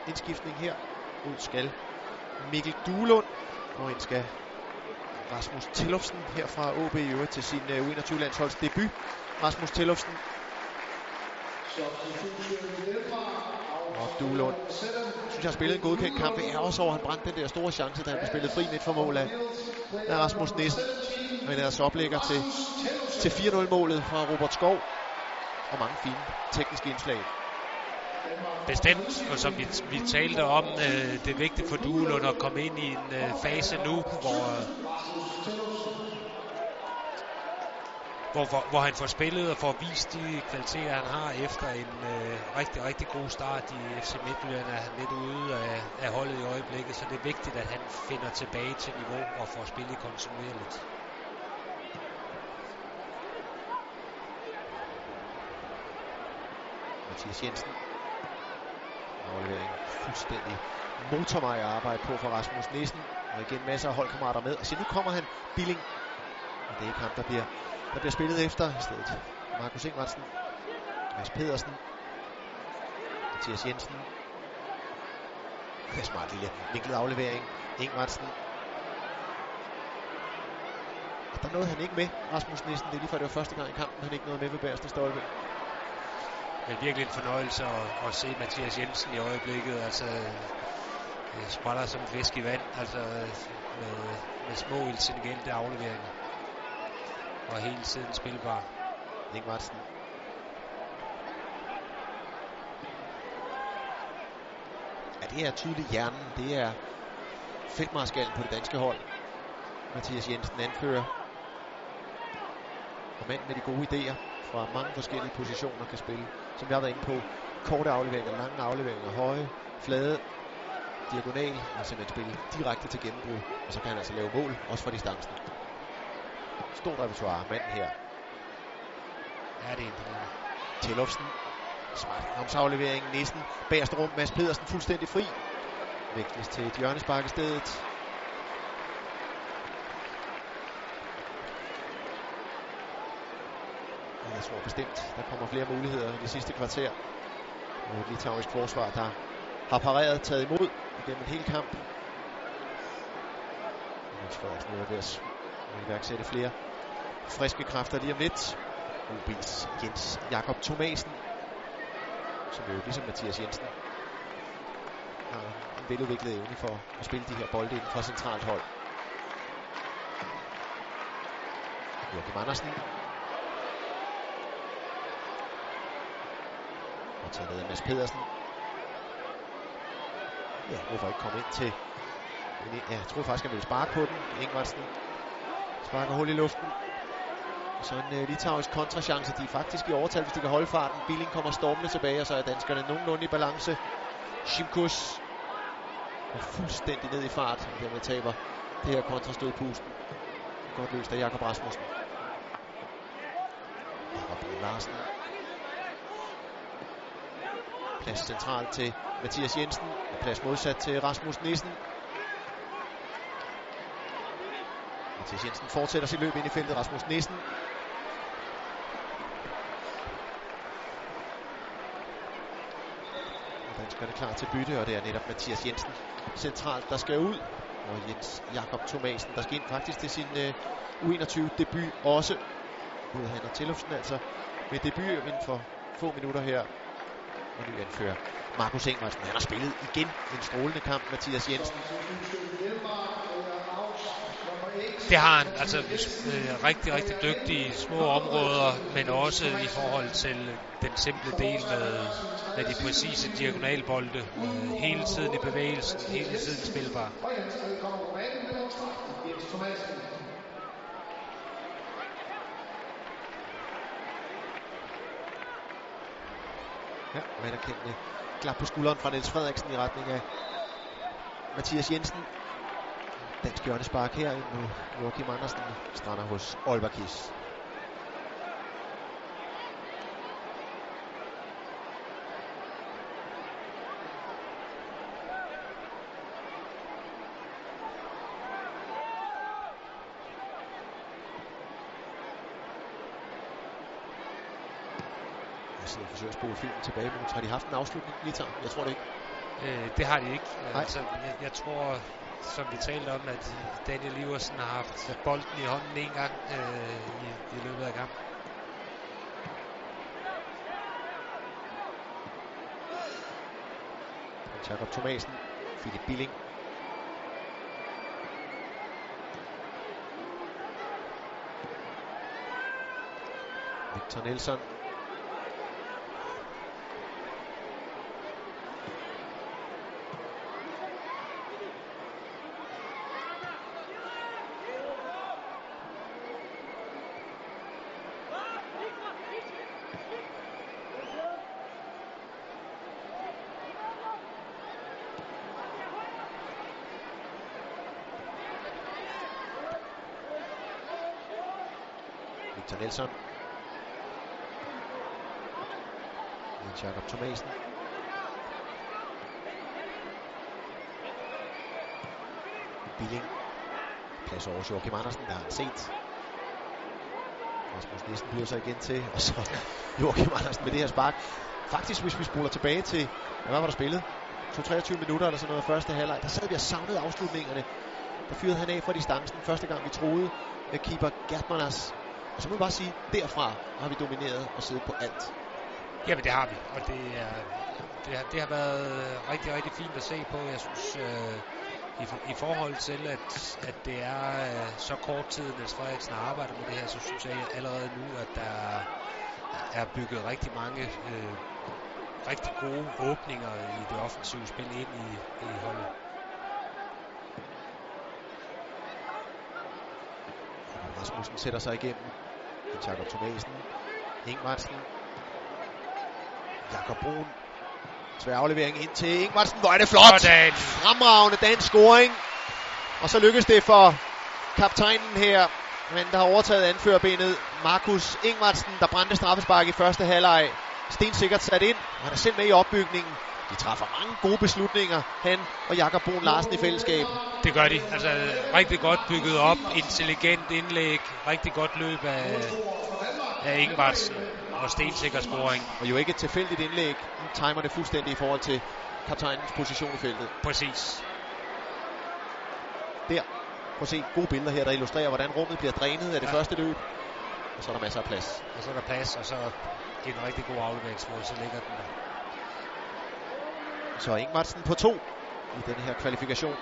[0.06, 0.74] indskiftning her.
[1.24, 1.72] Ud skal
[2.38, 3.26] Mikkel Duelund.
[3.74, 4.28] Og ind skal
[5.30, 8.90] Rasmus Tillofsen her fra OB i øvrigt til sin øh, U21-landsholds debut.
[9.42, 10.12] Rasmus Tillufsen.
[13.96, 14.56] Og Duelund
[15.30, 16.38] synes jeg har spillet en godkendt kamp.
[16.38, 18.50] Jeg er også over, at han brændte den der store chance, da han blev spillet
[18.50, 19.28] fri midt for mål af,
[20.08, 20.82] af Rasmus Nissen.
[21.42, 22.42] Men ellers oplægger til,
[23.22, 24.82] til 4-0-målet fra Robert Skov.
[25.70, 27.24] Og mange fine tekniske indslag.
[28.66, 32.64] Bestemt, og som vi, vi talte om, øh, det er vigtigt for Duelund at komme
[32.64, 34.40] ind i en øh, fase nu, hvor,
[38.34, 42.04] hvor, hvor, hvor han får spillet og får vist de kvaliteter, han har efter en
[42.04, 44.68] øh, rigtig, rigtig god start i FC Midtjylland.
[44.68, 47.80] Er han lidt ude af, af holdet i øjeblikket, så det er vigtigt, at han
[47.88, 50.88] finder tilbage til niveau og får spillet kontinuerligt.
[57.08, 57.74] Mathias Jensen
[59.24, 60.60] aflevering fuldstændig
[60.98, 63.06] motorvej at arbejde på for Rasmus Nissen.
[63.30, 64.56] Og igen masser af holdkammerater med.
[64.56, 65.84] Og se, nu kommer han Billing.
[66.68, 67.44] Og det er ikke ham, der bliver,
[67.94, 68.78] der bliver spillet efter.
[68.78, 69.22] I stedet
[69.58, 70.24] Markus Ingvartsen.
[71.16, 71.78] Mads Pedersen.
[73.32, 74.06] Mathias Jensen.
[75.90, 77.44] Det er smart lille vinklet aflevering.
[77.78, 78.26] Ingvartsen.
[81.32, 82.90] Og der nåede han ikke med, Rasmus Nissen.
[82.90, 84.58] Det er lige før det var første gang i kampen, han ikke nåede med ved
[84.58, 85.20] bagerste stolpe
[86.66, 89.80] det er virkelig en fornøjelse at, at se Mathias Jensen i øjeblikket.
[89.80, 90.32] Altså, øh,
[91.34, 93.34] øh, spræller som fisk i vand, altså øh,
[93.78, 94.16] med,
[94.46, 96.23] med små intelligente afleveringer.
[97.46, 98.64] Og hele tiden spilbar.
[99.32, 99.84] Ingvartsen.
[105.22, 106.32] Ja, det er tydeligt hjernen.
[106.36, 106.74] Det er
[107.66, 109.00] feltmarskallen på det danske hold.
[109.92, 111.04] Mathias Jensen anfører.
[113.18, 116.80] Og mand med de gode idéer fra mange forskellige positioner kan spille som jeg har
[116.80, 117.24] været inde på.
[117.62, 120.20] Korte afleveringer, lange afleveringer, høje, flade,
[121.10, 123.40] diagonal, og simpelthen spille direkte til gennembrud.
[123.66, 125.53] Og så kan han altså lave mål, også fra distancen.
[126.74, 127.90] Stort repertoire, manden her.
[129.60, 130.28] Ja, det er imponerende.
[130.80, 131.32] Tillufsen.
[131.94, 133.10] Smart aflevering.
[133.10, 134.10] Næsten bagerste rum.
[134.10, 135.34] Mads Pedersen fuldstændig fri.
[136.14, 137.84] Vægtes til et hjørnespark i stedet.
[144.34, 146.90] jeg tror bestemt, der kommer flere muligheder i det sidste kvarter.
[147.84, 149.10] Og et litauisk forsvar, der
[149.66, 151.76] har pareret, taget imod igennem en hel kamp.
[154.20, 155.22] Niels Frederiksen er ved at
[155.82, 156.50] iværksætte flere
[157.28, 158.58] friske kræfter lige om lidt.
[159.10, 161.16] OB's Jens Jakob Thomasen,
[162.50, 163.68] som jo ligesom Mathias Jensen
[165.24, 168.64] har en veludviklet evne for at spille de her bolde inden for centralt hold.
[172.12, 172.74] Joachim Andersen.
[177.22, 178.26] Og tager ned af Mads Pedersen.
[180.68, 181.74] Ja, hvorfor ikke komme ind til...
[182.60, 184.26] Ja, jeg troede faktisk, han ville sparke på den.
[184.36, 184.88] Ingvartsen
[185.84, 186.72] sparker hul i luften.
[187.82, 189.32] Så en uh, litauisk kontrachance.
[189.32, 191.00] De er faktisk i overtal, hvis de kan holde farten.
[191.06, 193.78] Billing kommer stormende tilbage, og så er danskerne nogenlunde i balance.
[194.44, 195.22] Shimkus
[196.32, 198.32] er fuldstændig ned i fart, og dermed taber
[198.84, 199.94] det her kontrastød pusten.
[200.74, 201.84] Godt løst af Jakob Rasmussen.
[204.14, 204.94] Jakob Larsen.
[207.98, 211.78] Plads centralt til Mathias Jensen, og plads modsat til Rasmus Nissen.
[215.24, 216.76] Mathias Jensen fortsætter sit løb ind i feltet.
[216.76, 217.40] Rasmus Nissen
[223.76, 225.94] danskerne klar til bytte, og det er netop Mathias Jensen
[226.36, 227.46] centralt, der skal ud.
[227.84, 230.54] Og Jens Jakob Thomasen, der skal ind faktisk til sin øh,
[231.02, 232.36] U21-debut også.
[233.12, 234.18] Ud han og Tillufsen altså
[234.70, 236.64] med debut inden for få minutter her.
[237.56, 238.16] Og ny anfører
[238.56, 241.76] Markus Engelsen, Han har spillet igen en strålende kamp, Mathias Jensen.
[245.14, 250.10] Det har han, altså øh, rigtig, rigtig dygtig i små områder, men også i forhold
[250.10, 252.08] til den simple del med,
[252.56, 254.18] med de præcise diagonalbolde.
[254.18, 257.12] Øh, hele tiden i bevægelsen, hele tiden spilbar.
[267.14, 267.98] Ja, man er kendt
[268.40, 270.22] klap på skulderen fra Niels Frederiksen i retning af
[271.56, 272.26] Mathias Jensen.
[273.44, 277.34] Dansk hjørnespark her nu Joachim Andersen strander hos Olberkis.
[295.80, 298.50] Jeg sidder og forsøger at spole filmen tilbage, men har de haft en afslutning tager?
[298.60, 299.02] Jeg tror det ikke.
[299.58, 300.46] Øh, det har de ikke.
[300.60, 300.80] Nej.
[300.80, 302.00] Altså, jeg, jeg tror,
[302.44, 303.54] som vi talte om, at
[303.86, 308.24] Daniel Iversen har haft bolden i hånden en gang øh, i, i løbet af kampen.
[314.68, 315.40] Jakob Thomasen,
[315.80, 316.32] Philip Billing.
[323.94, 324.60] Victor Nielsen.
[352.54, 353.10] Victor Nelson.
[356.64, 357.50] Jens Jakob Thomasen.
[362.98, 363.26] Billing.
[364.26, 365.92] Plads over Joachim Andersen, der har set.
[367.74, 369.34] Rasmus Nissen bliver sig igen til, og så
[370.00, 371.14] Joachim Andersen med det her spark.
[371.66, 373.08] Faktisk, hvis vi spoler tilbage til,
[373.44, 374.02] hvad var der spillet?
[374.58, 377.64] 2-23 minutter eller sådan noget første halvleg, der sad vi og savnede afslutningerne.
[378.28, 380.30] Der fyrede han af fra distancen første gang, vi troede,
[380.72, 382.03] at keeper Gertmanners
[382.36, 385.34] og så må vi bare sige, derfra har vi domineret og siddet på alt.
[386.06, 387.44] Jamen det har vi, og det, er,
[388.04, 390.48] det, har, det har været rigtig, rigtig fint at se på.
[390.48, 391.42] Jeg synes, øh,
[391.98, 396.20] i, i forhold til, at, at det er øh, så kort tid, Niels Frederiksen har
[396.20, 398.82] arbejdet med det her, så synes jeg allerede nu, at der
[399.72, 401.38] er bygget rigtig mange øh,
[402.26, 405.86] rigtig gode åbninger i det offensive spil ind i, i holdet.
[410.96, 412.23] Rasmussen sætter sig igennem.
[412.86, 413.52] Jakob Thomasen.
[414.26, 414.76] Ingvartsen.
[416.72, 417.26] Jakob Brun.
[418.18, 419.60] Svær aflevering ind til Ingvartsen.
[419.60, 420.20] Hvor er det flot!
[420.20, 420.52] Sådan.
[420.52, 422.12] Fremragende dansk scoring.
[423.02, 423.94] Og så lykkes det for
[424.56, 425.48] kaptajnen her,
[425.94, 430.50] men der har overtaget anførerbenet Markus Ingvartsen, der brændte straffespark i første halvleg.
[430.90, 431.76] Stensikkert sat ind.
[432.02, 433.14] Han er selv med i opbygningen.
[433.54, 437.06] De træffer mange gode beslutninger, han og Jakob Brun Larsen i fællesskab.
[437.44, 437.80] Det gør de.
[437.92, 438.08] Altså
[438.54, 442.50] rigtig godt bygget op, intelligent indlæg, rigtig godt løb af,
[443.42, 444.16] af Ingvartsen
[444.52, 445.62] og stensikker scoring.
[445.80, 446.96] Og jo ikke et tilfældigt indlæg.
[447.22, 448.60] Nu timer det fuldstændig i forhold til
[449.06, 450.28] kaptajnens position i feltet.
[450.42, 451.04] Præcis.
[453.08, 453.22] Der
[453.82, 456.32] at se gode billeder her, der illustrerer, hvordan rummet bliver drænet af det Ja.
[456.34, 456.76] første løb.
[457.56, 458.42] Og så er der masser af plads.
[458.56, 459.50] Og så er der plads, og så
[460.04, 462.03] en rigtig god afleveringsmål, så ligger den der.
[463.98, 465.02] Så Ingmarsen på to
[465.52, 466.58] i den her kvalifikation.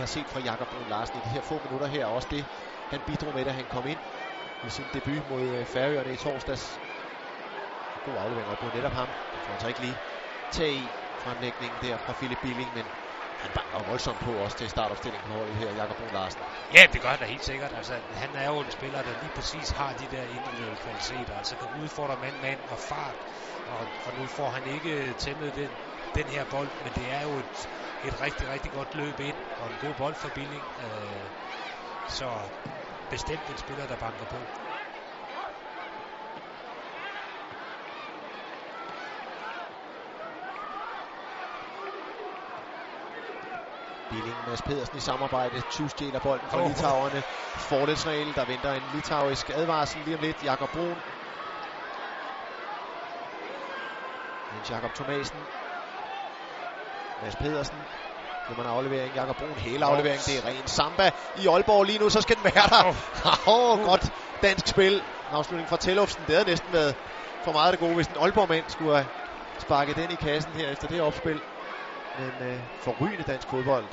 [0.00, 2.06] Har set fra Jakob Brun Larsen i de her få minutter her.
[2.06, 2.46] Også det,
[2.88, 4.00] han bidrog med, da han kom ind
[4.62, 6.80] i sin debut mod øh, Færøerne i torsdags.
[8.02, 9.10] God aflevering op på netop ham.
[9.34, 10.00] Det får han så ikke lige
[10.50, 12.86] tage i fremlægningen der fra Philip Billing, men
[13.36, 16.42] han banker voldsomt på også til startopstillingen på holdet her, Jakob Brun Larsen.
[16.72, 17.72] Ja, det gør han da helt sikkert.
[17.72, 21.34] Altså, han er jo en spiller, der lige præcis har de der individuelle kvaliteter.
[21.34, 23.16] Altså kan udfordre mand, mand og fart.
[23.64, 25.70] Og, og nu får han ikke tæmmet den,
[26.14, 27.66] den her bold, men det er jo et,
[28.02, 30.64] et rigtig, rigtig godt løb ind, og en god bold for Billing.
[30.78, 31.30] Øh,
[32.06, 32.48] så
[33.10, 34.48] bestemt en spiller, der banker på.
[44.10, 45.62] Billing Mads Pedersen i samarbejde.
[45.62, 46.68] 20 stjæler bolden fra oh.
[46.68, 47.22] litauerne.
[47.56, 50.42] Fordelsregel, der venter en litauisk advarsel lige om lidt.
[50.42, 51.02] Jakob Brun.
[54.52, 55.48] Jens Jakob Thomasen.
[57.20, 57.86] Mads Pedersen.
[58.48, 59.14] Nu man aflevering.
[59.14, 60.24] Jakob Brun hele aflevering.
[60.24, 62.10] Det er ren samba i Aalborg lige nu.
[62.10, 62.84] Så skal den være der.
[63.48, 65.04] Åh, oh, godt dansk spil.
[65.30, 66.26] Afslutning fra Tellufsen.
[66.26, 66.96] Det havde næsten været
[67.44, 69.08] for meget af det gode, hvis en Aalborg-mand skulle have
[69.58, 71.42] sparket den i kassen her efter det opspil.
[72.16, 73.88] Men øh, forrygende dansk fodbold.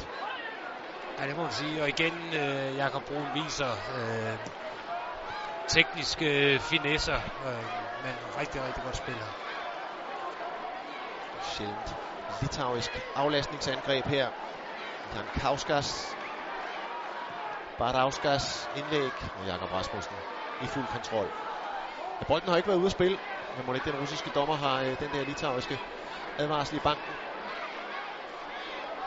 [1.20, 1.82] Ja, det må man sige.
[1.82, 4.38] Og igen, øh, Jakob Brun viser øh,
[5.68, 9.32] tekniske finesser, øh, men rigtig, rigtig godt spil her.
[11.40, 11.96] Sjældent.
[12.28, 14.30] Litauisk aflastningsangreb her.
[15.14, 16.18] Jan Kauskas.
[17.78, 19.32] Barauskas indlæg.
[19.36, 20.16] Og Jakob Rasmussen
[20.60, 21.32] i fuld kontrol.
[22.20, 23.18] Ja, bolden har ikke været ude at spille.
[23.56, 25.80] Men må ikke den russiske dommer har øh, den der litauiske
[26.38, 27.18] advarsel i banken.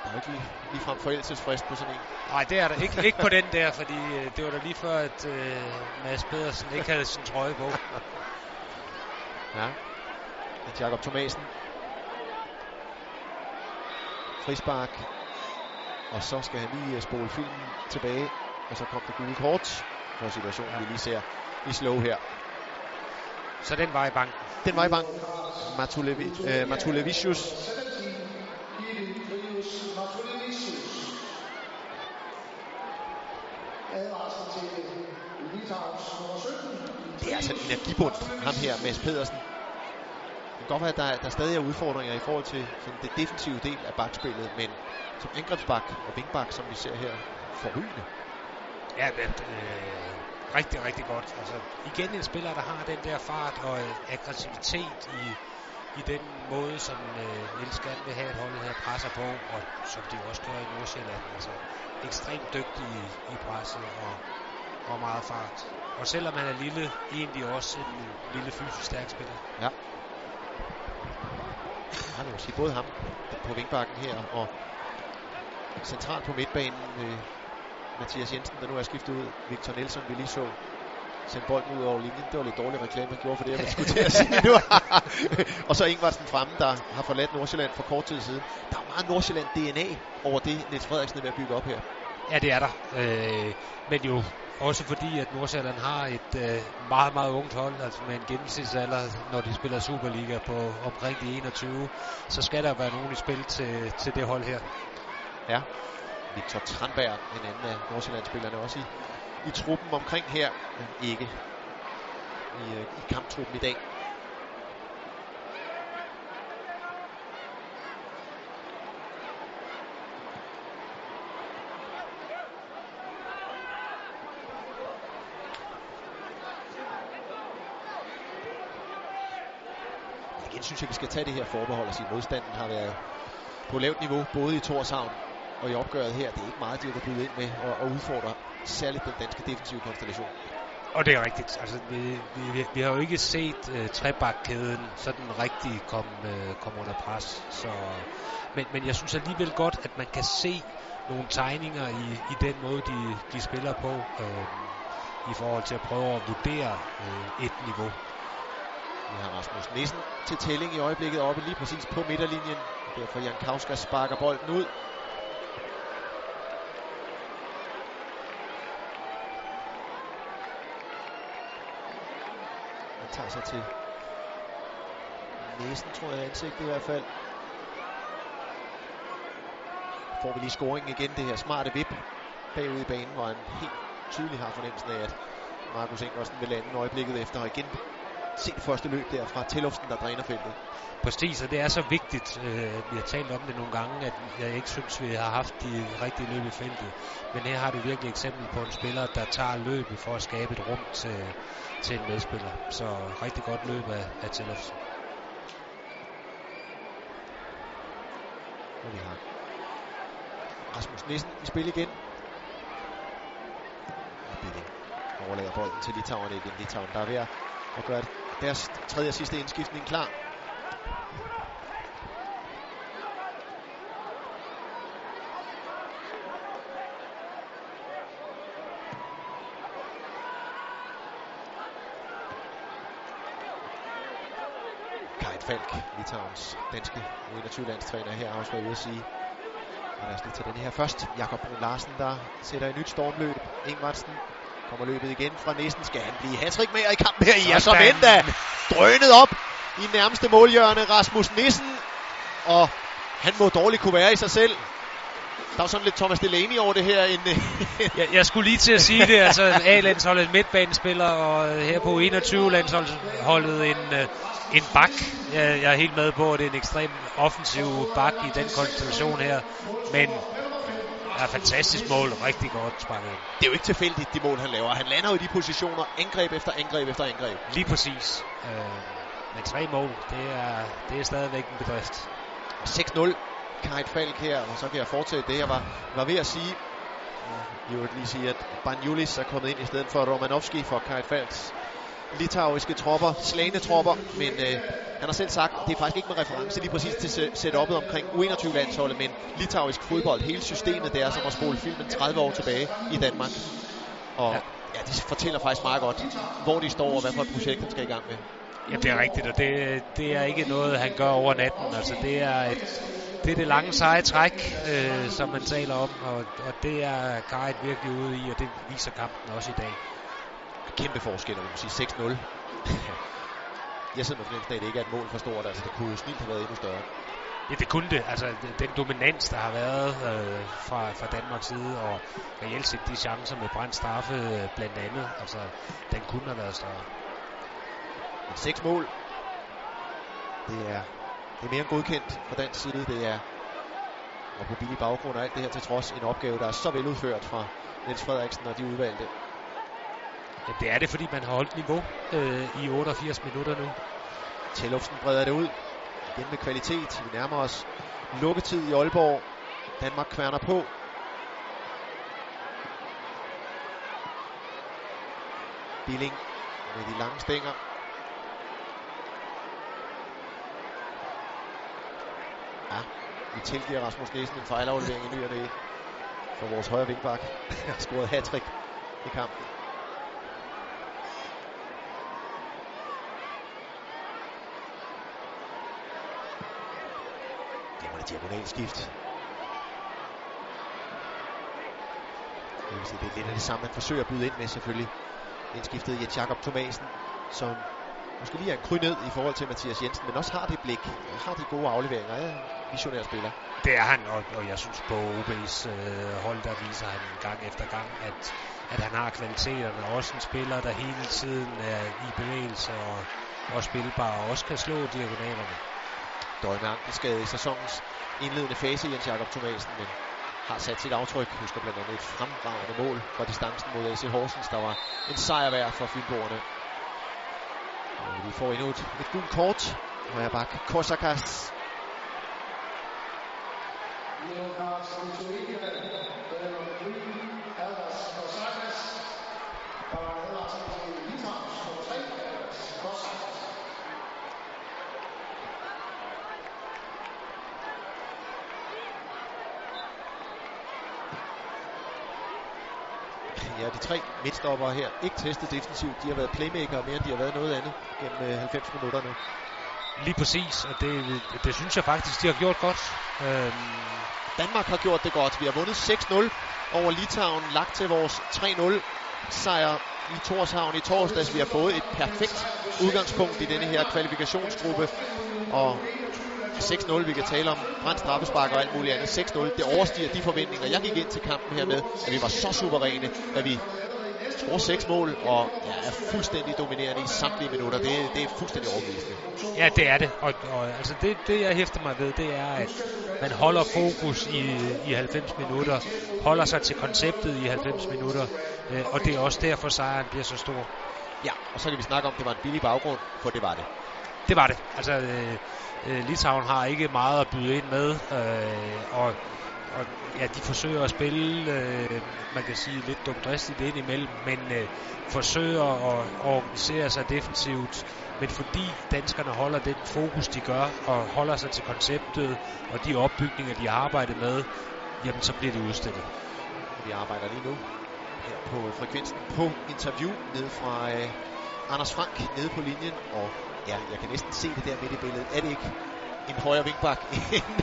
[0.04, 2.00] Der er ikke lige, lige frem forældelsesfrist på sådan en.
[2.26, 4.74] Nej, det er der ikke, ikke på den der, fordi øh, det var da lige
[4.74, 7.72] før, at øh, Mads Pedersen ikke havde sin trøje på.
[9.54, 9.72] Ja.
[10.66, 11.48] Jens Jakob Thomasen.
[14.50, 15.04] Frispark.
[16.12, 18.30] Og så skal han lige øh, spole filmen tilbage.
[18.70, 19.84] Og så kom det gule kort
[20.18, 21.20] for situationen, vi lige ser
[21.64, 22.16] i slow her.
[23.62, 24.46] Så den var i banken.
[24.64, 25.14] Den var i banken.
[25.76, 27.38] Matulevi, øh, Matulevicius.
[33.92, 34.68] Advarsel til
[35.52, 37.20] Litauens nummer 17.
[37.20, 39.36] Det er altså en energibund, ham her, Mads Pedersen.
[40.70, 43.60] Det godt være, at der, der stadig er udfordringer i forhold til sådan det defensive
[43.60, 44.70] del af bakspillet, men
[45.18, 47.18] som angrebsbak og vingbak, som vi ser her,
[47.54, 48.04] forrygende.
[48.96, 50.14] Ja, men, øh,
[50.54, 51.34] rigtig, rigtig godt.
[51.38, 55.36] Altså, igen en spiller, der har den der fart og øh, aggressivitet i,
[55.94, 59.62] i den måde, som øh, Niels gerne vil have, at holdet her presser på, og
[59.84, 61.22] som de også gør i Nordsjælland.
[61.34, 61.50] Altså,
[62.02, 64.16] ekstremt dygtig i, i presset og,
[64.86, 65.66] og meget fart.
[65.96, 68.00] Og selvom han er lille, egentlig også en
[68.32, 69.36] lille fysisk stærk spiller.
[69.60, 69.68] Ja
[72.20, 72.86] har det vil sige både ham
[73.42, 74.50] på vingbakken her og
[75.84, 77.20] centralt på midtbanen øh,
[77.98, 79.30] Mathias Jensen, der nu er skiftet ud.
[79.48, 80.52] Victor Nielsen, vi lige så
[81.26, 82.26] sendte bolden ud over linjen.
[82.26, 84.52] Det var lidt dårlig reklame, han gjorde for det, jeg skulle til at sige nu.
[85.68, 88.44] og så Ingvartsen fremme, der har forladt Nordsjælland for kort tid siden.
[88.72, 91.80] Der er meget Nordsjælland-DNA over det, Niels Frederiksen er ved at bygge op her.
[92.30, 92.70] Ja, det er der.
[92.92, 93.54] Øh,
[93.86, 94.24] men jo
[94.58, 99.10] også fordi, at Nordsjælland har et øh, meget, meget ungt hold, altså med en gennemsnitsalder,
[99.30, 101.90] når de spiller Superliga på omkring de 21,
[102.28, 104.60] så skal der være nogen i spil til, til det hold her.
[105.48, 105.62] Ja,
[106.34, 108.88] Victor Tranberg, en anden af Nordsjællandsspillerne, også i,
[109.42, 111.32] i truppen omkring her, men ikke
[112.52, 113.78] i, øh, i kamptruppen i dag.
[130.36, 132.96] Igen synes jeg, vi skal tage det her forbehold og sige, at modstanden har været
[133.68, 135.12] på lavt niveau, både i Torshavn
[135.60, 136.30] og i opgøret her.
[136.30, 138.34] Det er ikke meget, de har byde ind med og, og udfordre
[138.64, 140.30] særligt den danske defensive konstellation.
[140.94, 141.56] Og det er rigtigt.
[141.60, 146.78] Altså, vi, vi, vi har jo ikke set øh, trebakkæden sådan rigtig komme øh, kom
[146.78, 147.46] under pres.
[147.50, 148.02] Så,
[148.54, 150.64] men, men jeg synes alligevel godt, at man kan se
[151.08, 154.06] nogle tegninger i, i den måde, de, de spiller på.
[154.20, 154.46] øh,
[155.24, 157.92] i forhold til at prøve at vurdere øh, et niveau.
[159.10, 162.58] Vi har Rasmus Nissen til tælling i øjeblikket oppe lige præcis på midterlinjen.
[162.96, 164.66] Derfor Jan Kauska sparker bolden ud.
[172.96, 173.66] Han tager sig til
[175.38, 177.06] næsen, tror jeg, ansigtet i hvert fald.
[180.14, 181.94] Får vi lige scoringen igen, det her smarte vip
[182.54, 183.80] bagud i banen, hvor han helt
[184.10, 185.16] tydeligt har fornemmelsen af, at
[185.72, 187.72] Markus Ingersen vil lande øjeblikket efter, og igen
[188.36, 190.54] se det første løb der fra Tellufsen, der dræner feltet.
[191.02, 192.38] Præcis, og det er så vigtigt.
[192.38, 195.62] Øh, vi har talt om det nogle gange, at jeg ikke synes, vi har haft
[195.62, 196.92] de rigtige løb i feltet.
[197.32, 200.22] Men her har du virkelig et eksempel på en spiller, der tager løbet for at
[200.22, 201.34] skabe et rum til,
[201.80, 202.52] til en medspiller.
[202.70, 204.78] Så rigtig godt løb af, af Tellufsen.
[208.82, 209.18] Og vi har
[210.76, 211.88] Rasmus Nissen i spil igen.
[214.30, 214.66] Og Billing
[215.18, 216.54] overlader bolden til Litauen igen.
[216.56, 217.28] Litauen, der er ved at
[217.76, 218.00] og gør
[218.40, 220.12] deres tredje og sidste indskiftning klar.
[235.20, 239.04] Kajt Falk, Litauens danske 21-landstræner her, har også været ude at sige,
[239.98, 241.06] og lad os lige tage den her først.
[241.16, 243.36] Jakob Brun Larsen, der sætter et nyt stormløb.
[243.64, 244.20] Ingvartsen
[244.70, 245.84] kommer løbet igen fra næsten.
[245.84, 247.34] Skal han blive hattrick med i kampen her?
[247.48, 248.02] Ja, så vent
[248.70, 249.28] Drønet op
[249.78, 250.84] i nærmeste målhjørne.
[250.84, 251.76] Rasmus Nissen.
[252.44, 252.68] Og
[253.20, 254.56] han må dårligt kunne være i sig selv.
[255.56, 257.04] Der er sådan lidt Thomas Delaney over det her.
[257.04, 257.20] En,
[257.98, 259.20] jeg, jeg skulle lige til at sige det.
[259.20, 264.06] Altså A-landsholdet midtbanespiller, og her på 21-landsholdet en, øh,
[264.52, 264.90] en bak.
[265.32, 268.46] Jeg, jeg er helt med på, at det er en ekstrem offensiv bak i den
[268.56, 269.40] konstellation her.
[269.92, 270.08] Men
[271.22, 272.12] er fantastisk mål.
[272.12, 273.10] Rigtig godt sparket
[273.40, 274.74] Det er jo ikke tilfældigt, de mål, han laver.
[274.74, 277.40] Han lander jo i de positioner, angreb efter angreb efter angreb.
[277.48, 278.26] Lige præcis.
[278.44, 278.50] Øh,
[279.34, 282.08] men tre mål, det er, det er stadigvæk en bedrift.
[282.68, 283.14] 6-0.
[283.62, 285.64] Kajt Falk her, og så kan jeg fortsætte det, jeg var,
[285.94, 286.56] var ved at sige.
[287.68, 291.06] Jeg vil lige sige, at Banjulis er kommet ind i stedet for Romanovski for Kajt
[291.06, 291.54] Falks
[292.18, 294.60] litauiske tropper, slagende tropper, men øh,
[295.00, 298.06] han har selv sagt, det er faktisk ikke med reference lige præcis til setupet omkring
[298.08, 302.96] U21-landsholdet, men litauisk fodbold, hele systemet der, som at spole filmen 30 år tilbage i
[302.96, 303.30] Danmark.
[304.16, 304.40] Og ja.
[304.74, 306.02] ja, det fortæller faktisk meget godt,
[306.44, 308.16] hvor de står og hvad for et projekt han skal i gang med.
[308.70, 311.74] Ja, det er rigtigt, og det, det er ikke noget, han gør over natten.
[311.74, 312.58] Altså, det er et,
[313.24, 317.20] det er det lange seje træk, øh, som man taler om, og, og det er
[317.20, 319.78] Karit virkelig ude i, og det viser kampen også i dag
[320.82, 322.02] kæmpe forskel, og man sige 6-0.
[323.96, 325.46] jeg sidder med fornemmelsen af, at det ikke er et mål for stort.
[325.46, 326.82] Altså, det kunne snilt have været endnu større.
[327.50, 328.02] Ja, det kunne det.
[328.06, 328.26] Altså,
[328.58, 332.00] den dominans, der har været øh, fra, fra Danmarks side, og
[332.42, 335.50] reelt set de chancer med brændt straffe øh, blandt andet, altså,
[335.92, 336.82] den kunne have været større.
[338.28, 338.90] Men seks mål,
[340.48, 340.82] det er,
[341.40, 342.86] det er mere end godkendt fra dansk side.
[342.86, 343.18] Det er,
[344.38, 346.70] og på billig baggrund og alt det her til trods, en opgave, der er så
[346.70, 347.48] veludført fra
[347.86, 349.08] Niels Frederiksen og de udvalgte.
[350.50, 353.74] Ja, det er det, fordi man har holdt niveau øh, i 88 minutter nu.
[354.52, 355.50] Tellufsen breder det ud.
[356.06, 357.04] Igen med kvalitet.
[357.04, 357.66] Vi nærmer os
[358.12, 359.24] lukketid i Aalborg.
[359.80, 360.70] Danmark kværner på.
[365.84, 366.20] Billing
[366.74, 367.54] med de lange stænger.
[372.70, 372.82] Ja,
[373.32, 375.52] vi tilgiver Rasmus Nielsen en fejlaflevering i ny og det
[376.38, 377.22] for vores højre vingbak.
[377.66, 378.34] har scoret hat
[379.04, 379.59] i kampen.
[388.10, 388.90] Diagonalskift.
[392.68, 394.48] Det, vil sige, det er lidt af det samme, man forsøger at byde ind med
[394.48, 394.90] selvfølgelig.
[395.52, 396.90] Indskiftet Jens Jakob Thomasen,
[397.28, 397.58] som
[398.20, 400.60] måske lige er en kry ned i forhold til Mathias Jensen, men også har det
[400.60, 400.88] blik,
[401.24, 402.16] har de gode afleveringer.
[402.16, 402.34] Ja,
[402.70, 403.30] visionær spiller.
[403.64, 407.44] Det er han, og, og jeg synes på OB's øh, hold, der viser han gang
[407.44, 408.34] efter gang, at,
[408.70, 409.84] at han har kvaliteterne.
[409.84, 413.06] Også en spiller, der hele tiden er i bevægelse og,
[413.48, 415.58] og spilbar, og også kan slå diagonalerne.
[416.42, 417.82] Døje ankelskade i sæsonens
[418.20, 419.88] indledende fase, Jens Jakob Thomasen, men
[420.44, 421.34] har sat sit aftryk.
[421.34, 424.78] Husker blandt andet et fremragende mål fra distancen mod AC Horsens, der var
[425.08, 426.42] en sejr værd for Fynborgerne.
[427.98, 429.76] Og vi får endnu et, et gult kort.
[430.08, 431.54] Højre bak, Kosakas.
[453.70, 456.02] De tre midtstoppere her, ikke testet defensivt.
[456.02, 459.00] De har været playmaker mere, end de har været noget andet gennem 90 øh, minutter
[459.00, 459.14] nu.
[459.96, 462.96] Lige præcis, og det, det synes jeg faktisk, de har gjort godt.
[463.20, 463.54] Øhm...
[464.38, 465.40] Danmark har gjort det godt.
[465.40, 466.28] Vi har vundet 6-0
[466.72, 468.80] over Litauen, lagt til vores 3-0
[469.30, 469.78] sejr
[470.16, 471.34] i Torshavn i torsdags.
[471.34, 472.46] Vi har fået et perfekt
[472.84, 474.88] udgangspunkt i denne her kvalifikationsgruppe.
[475.50, 475.78] Og
[476.60, 479.18] 6-0, vi kan tale om brændt straffespark og alt muligt andet.
[479.18, 482.28] 6-0, det overstiger de forventninger, jeg gik ind til kampen her med, at vi var
[482.28, 483.58] så suveræne, at vi
[484.38, 487.78] scorer seks mål og ja, er fuldstændig dominerende i samtlige minutter.
[487.78, 489.16] Det, det er fuldstændig overbevisende.
[489.56, 490.10] Ja, det er det.
[490.20, 492.70] Og, og altså det, det, jeg hæfter mig ved, det er, at
[493.20, 494.40] man holder fokus i,
[494.86, 495.80] i 90 minutter,
[496.22, 498.26] holder sig til konceptet i 90 minutter,
[498.70, 500.66] øh, og det er også derfor, sejren bliver så stor.
[501.24, 503.42] Ja, og så kan vi snakke om, at det var en billig baggrund, for det
[503.42, 503.64] var det.
[504.28, 504.56] Det var det.
[504.76, 505.38] Altså, øh,
[505.86, 509.16] øh, Litauen har ikke meget at byde ind med, øh, og
[509.70, 509.86] og
[510.18, 512.02] ja, de forsøger at spille, øh,
[512.32, 514.68] man kan sige lidt dumdristigt ind imellem, men øh,
[515.08, 517.84] forsøger at organisere sig defensivt.
[518.18, 522.94] Men fordi danskerne holder den fokus, de gør, og holder sig til konceptet og de
[522.94, 524.44] opbygninger, de har arbejdet med,
[525.04, 526.04] jamen så bliver de udstillet.
[526.84, 527.58] Vi arbejder lige nu
[528.18, 531.12] her på frekvensen på interview ned fra øh,
[531.68, 533.32] Anders Frank nede på linjen, og
[533.70, 535.28] ja, jeg kan næsten se det der midt i billedet.
[535.30, 535.72] Er det ikke
[536.26, 537.60] en højre vinkbak, en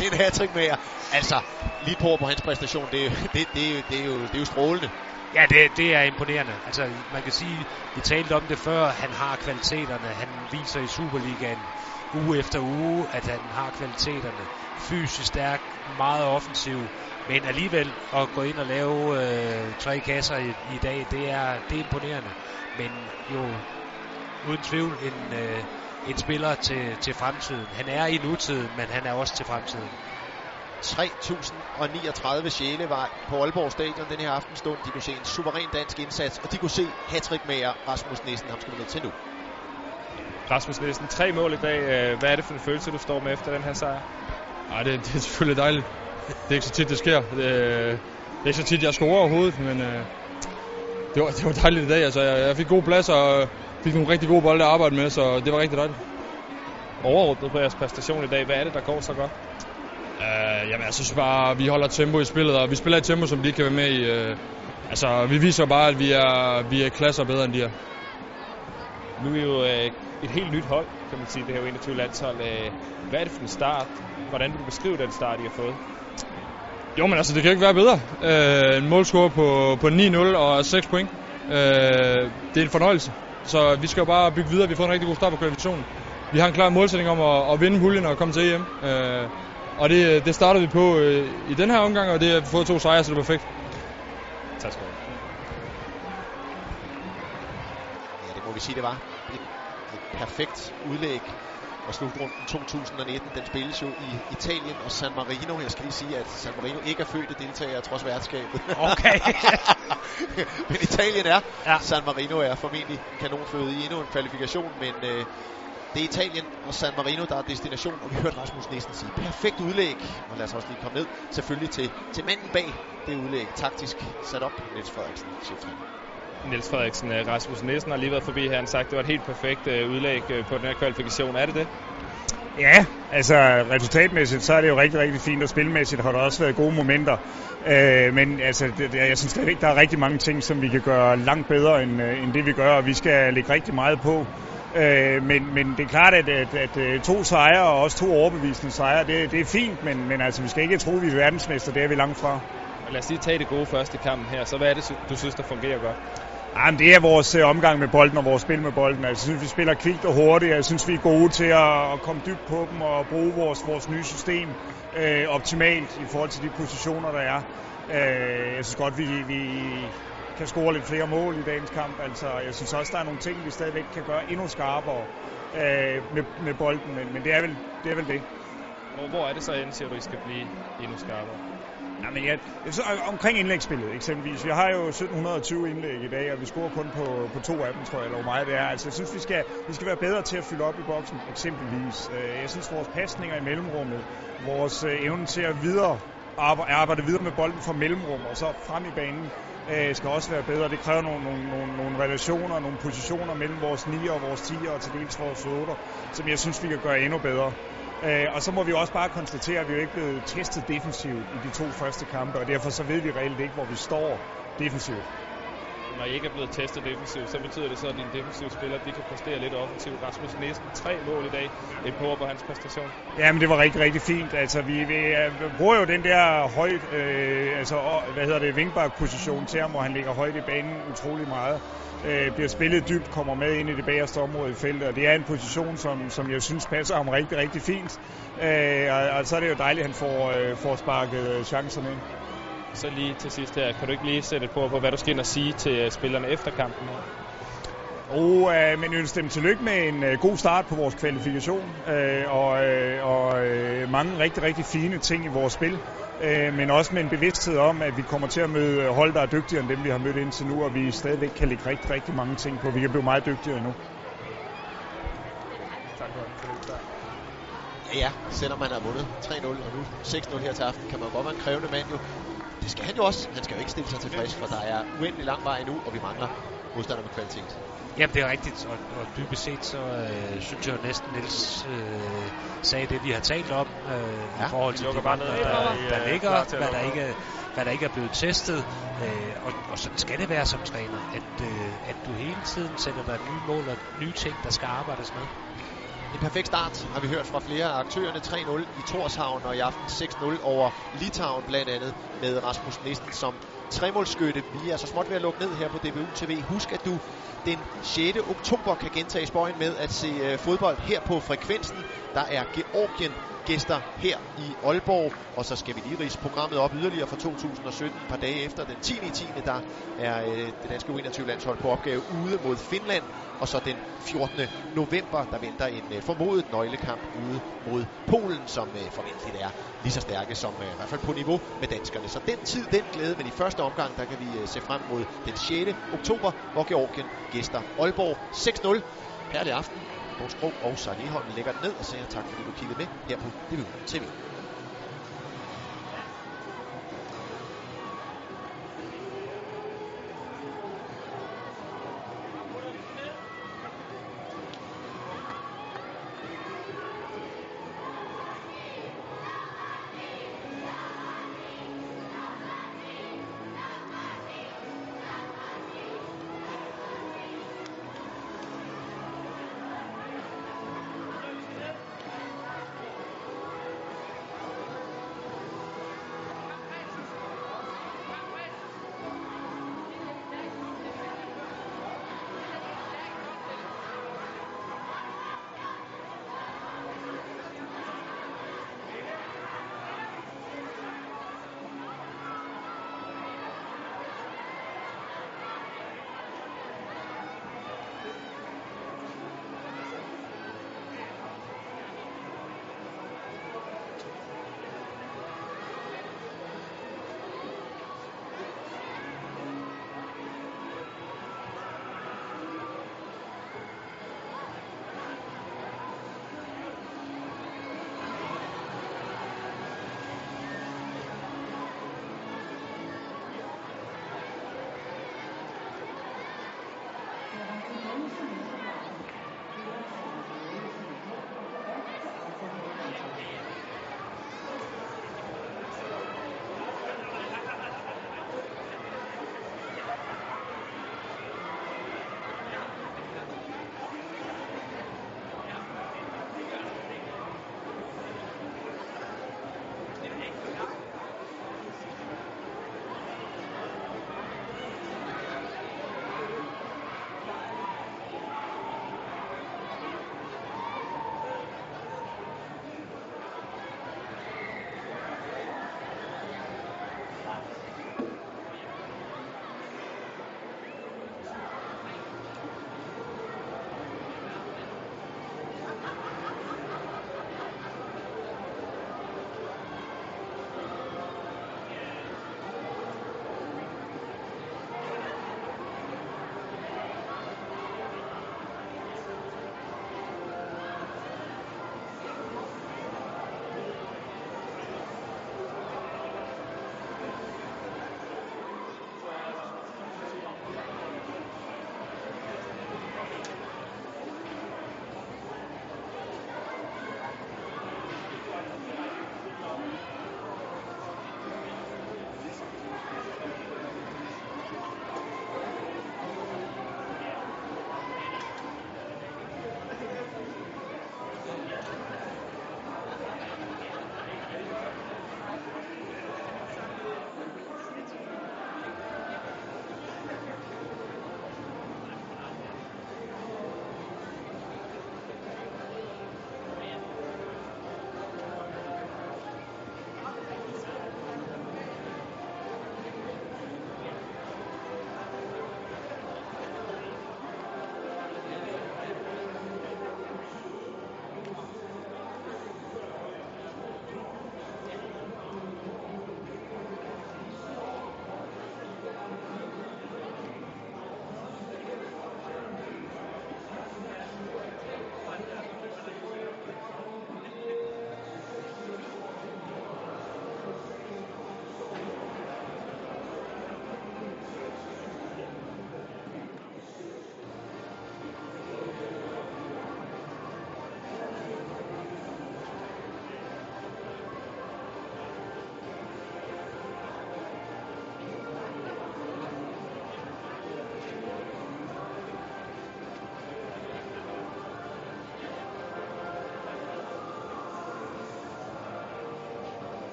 [0.06, 0.76] en hat med jer.
[1.12, 1.40] Altså,
[1.80, 4.90] lige på på hans præstation, det, det, det, det, er, jo, det er jo strålende.
[5.34, 6.58] Ja, det, det er imponerende.
[6.66, 10.08] Altså, man kan sige, vi talte om det før, han har kvaliteterne.
[10.08, 11.58] Han viser i Superligaen
[12.12, 14.46] uge efter uge, at han har kvaliteterne.
[14.78, 15.60] Fysisk stærk,
[15.96, 16.90] meget offensiv,
[17.28, 21.60] men alligevel at gå ind og lave øh, tre kasser i, i dag, det er,
[21.70, 22.32] det er imponerende.
[22.74, 23.60] Men jo
[24.42, 25.64] uden tvivl en, øh,
[26.04, 27.66] en spiller til, til fremtiden.
[27.72, 29.90] Han er i nutiden, men han er også til fremtiden.
[30.84, 34.78] 3.039 sjæle var på Aalborg Stadion den her aftenstund.
[34.84, 38.50] De kunne se en suveræn dansk indsats, og de kunne se hattrick med Rasmus Nissen.
[38.50, 39.12] Ham skal vi ned til nu.
[40.50, 41.78] Rasmus Nissen, tre mål i dag.
[41.80, 44.00] Øh, hvad er det for en følelse, du står med efter den her sejr?
[44.70, 45.86] Ja, det, det er selvfølgelig dejligt.
[46.26, 47.20] Det er ikke så tit, det sker.
[47.20, 50.04] Det, det er ikke så tit, jeg scorer overhovedet, men øh,
[51.14, 52.04] det, var, det var dejligt i dag.
[52.04, 53.48] Altså, jeg, jeg fik god plads, og
[53.84, 55.98] fik nogle rigtig gode bolde at arbejde med, så det var rigtig dejligt.
[57.02, 59.30] Overordnet på jeres præstation i dag, hvad er det, der går så godt?
[60.20, 63.26] Uh, jamen, jeg synes bare, vi holder tempo i spillet, og vi spiller et tempo,
[63.26, 64.30] som de kan være med i.
[64.30, 64.36] Uh,
[64.90, 67.70] altså, vi viser bare, at vi er, vi er klasser bedre, end de er.
[69.22, 69.68] Nu er I jo uh,
[70.22, 72.36] et helt nyt hold, kan man sige, det her 21 landshold.
[72.36, 72.72] Uh,
[73.08, 73.86] hvad er det for en start?
[74.28, 75.76] Hvordan vil du beskrive den start, I har fået?
[76.98, 78.00] Jo, men altså, det kan ikke være bedre.
[78.72, 81.10] Uh, en målscore på, på 9-0 og 6 point.
[81.48, 83.12] Uh, det er en fornøjelse.
[83.44, 84.68] Så vi skal jo bare bygge videre.
[84.68, 85.86] Vi har fået en rigtig god start på kvalifikationen.
[86.30, 88.66] Vi har en klar målsætning om at, at vinde puljen og komme til EM.
[88.82, 89.28] Øh,
[89.76, 92.66] og det, det starter vi på øh, i den her omgang, og det har fået
[92.66, 93.46] to sejre, så det er perfekt.
[94.58, 95.18] Tak skal du have.
[98.22, 99.00] Ja, det må vi sige, det var.
[99.28, 99.40] Et,
[99.88, 101.36] et perfekt udlæg
[101.88, 105.60] og slutrunden 2019, den spilles jo i Italien og San Marino.
[105.60, 108.60] Jeg skal lige sige, at San Marino ikke er fødte deltagere trods værtskabet.
[108.76, 109.20] Okay.
[110.68, 111.40] men Italien er.
[111.66, 111.78] Ja.
[111.82, 115.26] San Marino er formentlig kanonføde i endnu en kvalifikation, men øh,
[115.94, 119.12] det er Italien og San Marino, der er destination, og vi hørte Rasmus Nielsen sige,
[119.16, 123.16] perfekt udlæg, og lad os også lige komme ned, selvfølgelig til, til manden bag det
[123.16, 125.97] udlæg, taktisk sat op, Niels Frederiksen, cheftræner.
[126.44, 129.06] Niels Frederiksen, øh, Rasmus Nielsen har lige været forbi her, han sagt, det var et
[129.06, 131.36] helt perfekt øh, udlæg øh, på den her kvalifikation.
[131.36, 131.68] Er det det?
[132.58, 133.34] Ja, altså
[133.70, 136.74] resultatmæssigt, så er det jo rigtig, rigtig fint, og spilmæssigt har der også været gode
[136.74, 137.16] momenter.
[137.66, 140.80] Øh, men altså, det, jeg synes stadigvæk, der er rigtig mange ting, som vi kan
[140.80, 144.26] gøre langt bedre, end, end det vi gør, og vi skal lægge rigtig meget på.
[144.76, 148.72] Øh, men, men det er klart, at, at, at to sejre og også to overbevisende
[148.72, 151.14] sejre, det, det er fint, men, men altså, vi skal ikke tro, at vi er
[151.14, 152.40] verdensmester, det er vi langt fra.
[152.90, 155.34] Lad os lige tage det gode første kamp her, så hvad er det, du synes,
[155.34, 155.96] der fungerer godt?
[156.56, 159.04] Jamen, det er vores øh, omgang med bolden og vores spil med bolden.
[159.04, 160.52] Altså, jeg synes, vi spiller kvikt og hurtigt.
[160.52, 163.66] Jeg synes, vi er gode til at, at komme dybt på dem og bruge vores,
[163.66, 164.48] vores nye system
[164.96, 167.42] øh, optimalt i forhold til de positioner, der er.
[167.90, 169.40] Øh, jeg synes godt, vi, vi
[170.36, 172.00] kan score lidt flere mål i dagens kamp.
[172.00, 175.06] Altså, jeg synes også, der er nogle ting, vi stadigvæk kan gøre endnu skarpere
[175.54, 178.22] øh, med, med bolden, men, men det, er vel, det er vel det.
[178.96, 180.46] Og hvor er det så, end siger du, I skal blive
[180.80, 181.47] endnu skarpere?
[182.04, 182.38] Ja, men jeg,
[182.70, 184.44] så, øh, omkring indlægsspillet eksempelvis.
[184.44, 187.74] Vi har jo 1720 indlæg i dag, og vi scorer kun på, på to af
[187.74, 188.66] dem, tror jeg, eller hvor meget det er.
[188.72, 191.22] Altså, jeg synes, vi skal, vi skal være bedre til at fylde op i boksen,
[191.28, 192.10] eksempelvis.
[192.12, 194.04] Øh, jeg synes, vores pasninger i mellemrummet,
[194.44, 196.00] vores øh, evne til at videre
[196.68, 199.32] arbejde, videre med bolden fra mellemrum og så frem i banen,
[199.70, 200.68] øh, skal også være bedre.
[200.68, 204.66] Det kræver nogle, nogle, nogle, nogle relationer, nogle positioner mellem vores 9 og vores 10
[204.68, 205.72] og til dels vores 8,
[206.12, 207.52] som jeg synes, vi kan gøre endnu bedre.
[208.02, 211.26] Øh, og så må vi også bare konstatere, at vi jo ikke blevet testet defensivt
[211.32, 214.30] i de to første kampe, og derfor så ved vi reelt ikke, hvor vi står
[214.58, 215.06] defensivt.
[215.98, 218.80] Når I ikke er blevet testet defensivt, så betyder det så, at dine defensive spillere
[218.84, 220.02] de kan præstere lidt offensivt.
[220.02, 221.50] Rasmus Nielsen, tre mål i dag.
[221.84, 222.92] Et på på hans præstation.
[223.16, 224.34] Ja, men det var rigtig, rigtig fint.
[224.34, 229.46] Altså, vi, vi øh, bruger jo den der høj, øh, altså, hvad hedder det, vingbak-position
[229.46, 231.60] til ham, hvor han ligger højt i banen utrolig meget.
[232.04, 235.06] Øh, bliver spillet dybt, kommer med ind i det bagerste område i feltet, og det
[235.06, 237.98] er en position, som, som jeg synes passer ham rigtig, rigtig fint.
[238.42, 241.44] Øh, og, og så er det jo dejligt, at han får, øh, får sparket øh,
[241.44, 242.00] chancerne ind.
[242.74, 245.10] Så lige til sidst her, kan du ikke lige sætte på, på hvad du skal
[245.10, 247.02] ind og sige til spillerne efter kampen her?
[248.08, 252.32] Og, øh, men ønsker dem tillykke med en øh, god start på vores kvalifikation, øh,
[252.32, 255.80] og, øh, og øh, mange rigtig, rigtig fine ting i vores spil,
[256.20, 259.20] øh, men også med en bevidsthed om, at vi kommer til at møde hold, der
[259.20, 261.90] er dygtigere end dem, vi har mødt indtil nu, og vi stadigvæk kan lægge rigtig,
[261.90, 262.70] rigtig mange ting på.
[262.70, 263.74] Vi kan blive meget dygtigere nu.
[265.98, 266.68] Tak for det.
[267.92, 271.10] Ja, ja, selvom man har vundet 3-0 og nu 6-0 her til aften, kan man
[271.10, 271.98] godt være en krævende mand jo.
[272.68, 273.28] Det skal han jo også.
[273.32, 275.92] Han skal jo ikke stille sig tilfreds, for der er uendelig lang vej endnu, og
[275.94, 276.28] vi mangler
[276.74, 277.58] modstander med kvalitet.
[277.96, 281.66] Jamen, det er rigtigt, og, og dybest set, så øh, synes jeg jo næsten, Niels
[281.66, 282.30] øh,
[282.62, 286.12] sagde det, vi har talt om, øh, ja, i forhold til de mangler, der, der
[286.12, 287.14] ligger, hvad der, ikke,
[287.54, 288.66] hvad der ikke er blevet testet.
[289.02, 292.78] Øh, og, og sådan skal det være som træner, at, øh, at du hele tiden
[292.78, 295.26] sætter dig nye mål og nye ting, der skal arbejdes med.
[296.12, 298.20] En perfekt start har vi hørt fra flere af aktørerne.
[298.26, 303.40] 3-0 i Torshavn og i aften 6-0 over Litauen blandt andet med Rasmus Nielsen som
[303.70, 304.44] tremålskytte.
[304.52, 306.42] Vi er så småt ved at lukke ned her på DBU TV.
[306.42, 307.00] Husk, at du
[307.46, 308.18] den 6.
[308.24, 311.84] oktober kan gentage spøjen med at se øh, fodbold her på Frekvensen.
[312.14, 313.16] Der er Georgien
[313.48, 318.00] gæster her i Aalborg, og så skal vi lige rise programmet op yderligere fra 2017,
[318.00, 318.98] et par dage efter den 10.
[319.06, 319.32] i 10.
[319.46, 319.60] der
[319.98, 323.04] er øh, det danske U21-landshold på opgave ude mod Finland,
[323.38, 324.48] og så den 14.
[324.72, 329.92] november, der venter en øh, formodet nøglekamp ude mod Polen, som øh, forventeligt er lige
[329.92, 332.08] så stærke som øh, i hvert fald på niveau med danskerne.
[332.08, 334.82] Så den tid, den glæde, men i første omgang, der kan vi øh, se frem
[334.88, 335.78] mod den 6.
[335.92, 338.82] oktober, hvor Georgien gæster Aalborg 6-0.
[339.32, 339.97] Herlig aften.
[340.18, 342.88] Bo Skro og Søren Eholm lægger den ned og siger tak, fordi du kiggede med
[343.08, 344.27] her på DBU TV.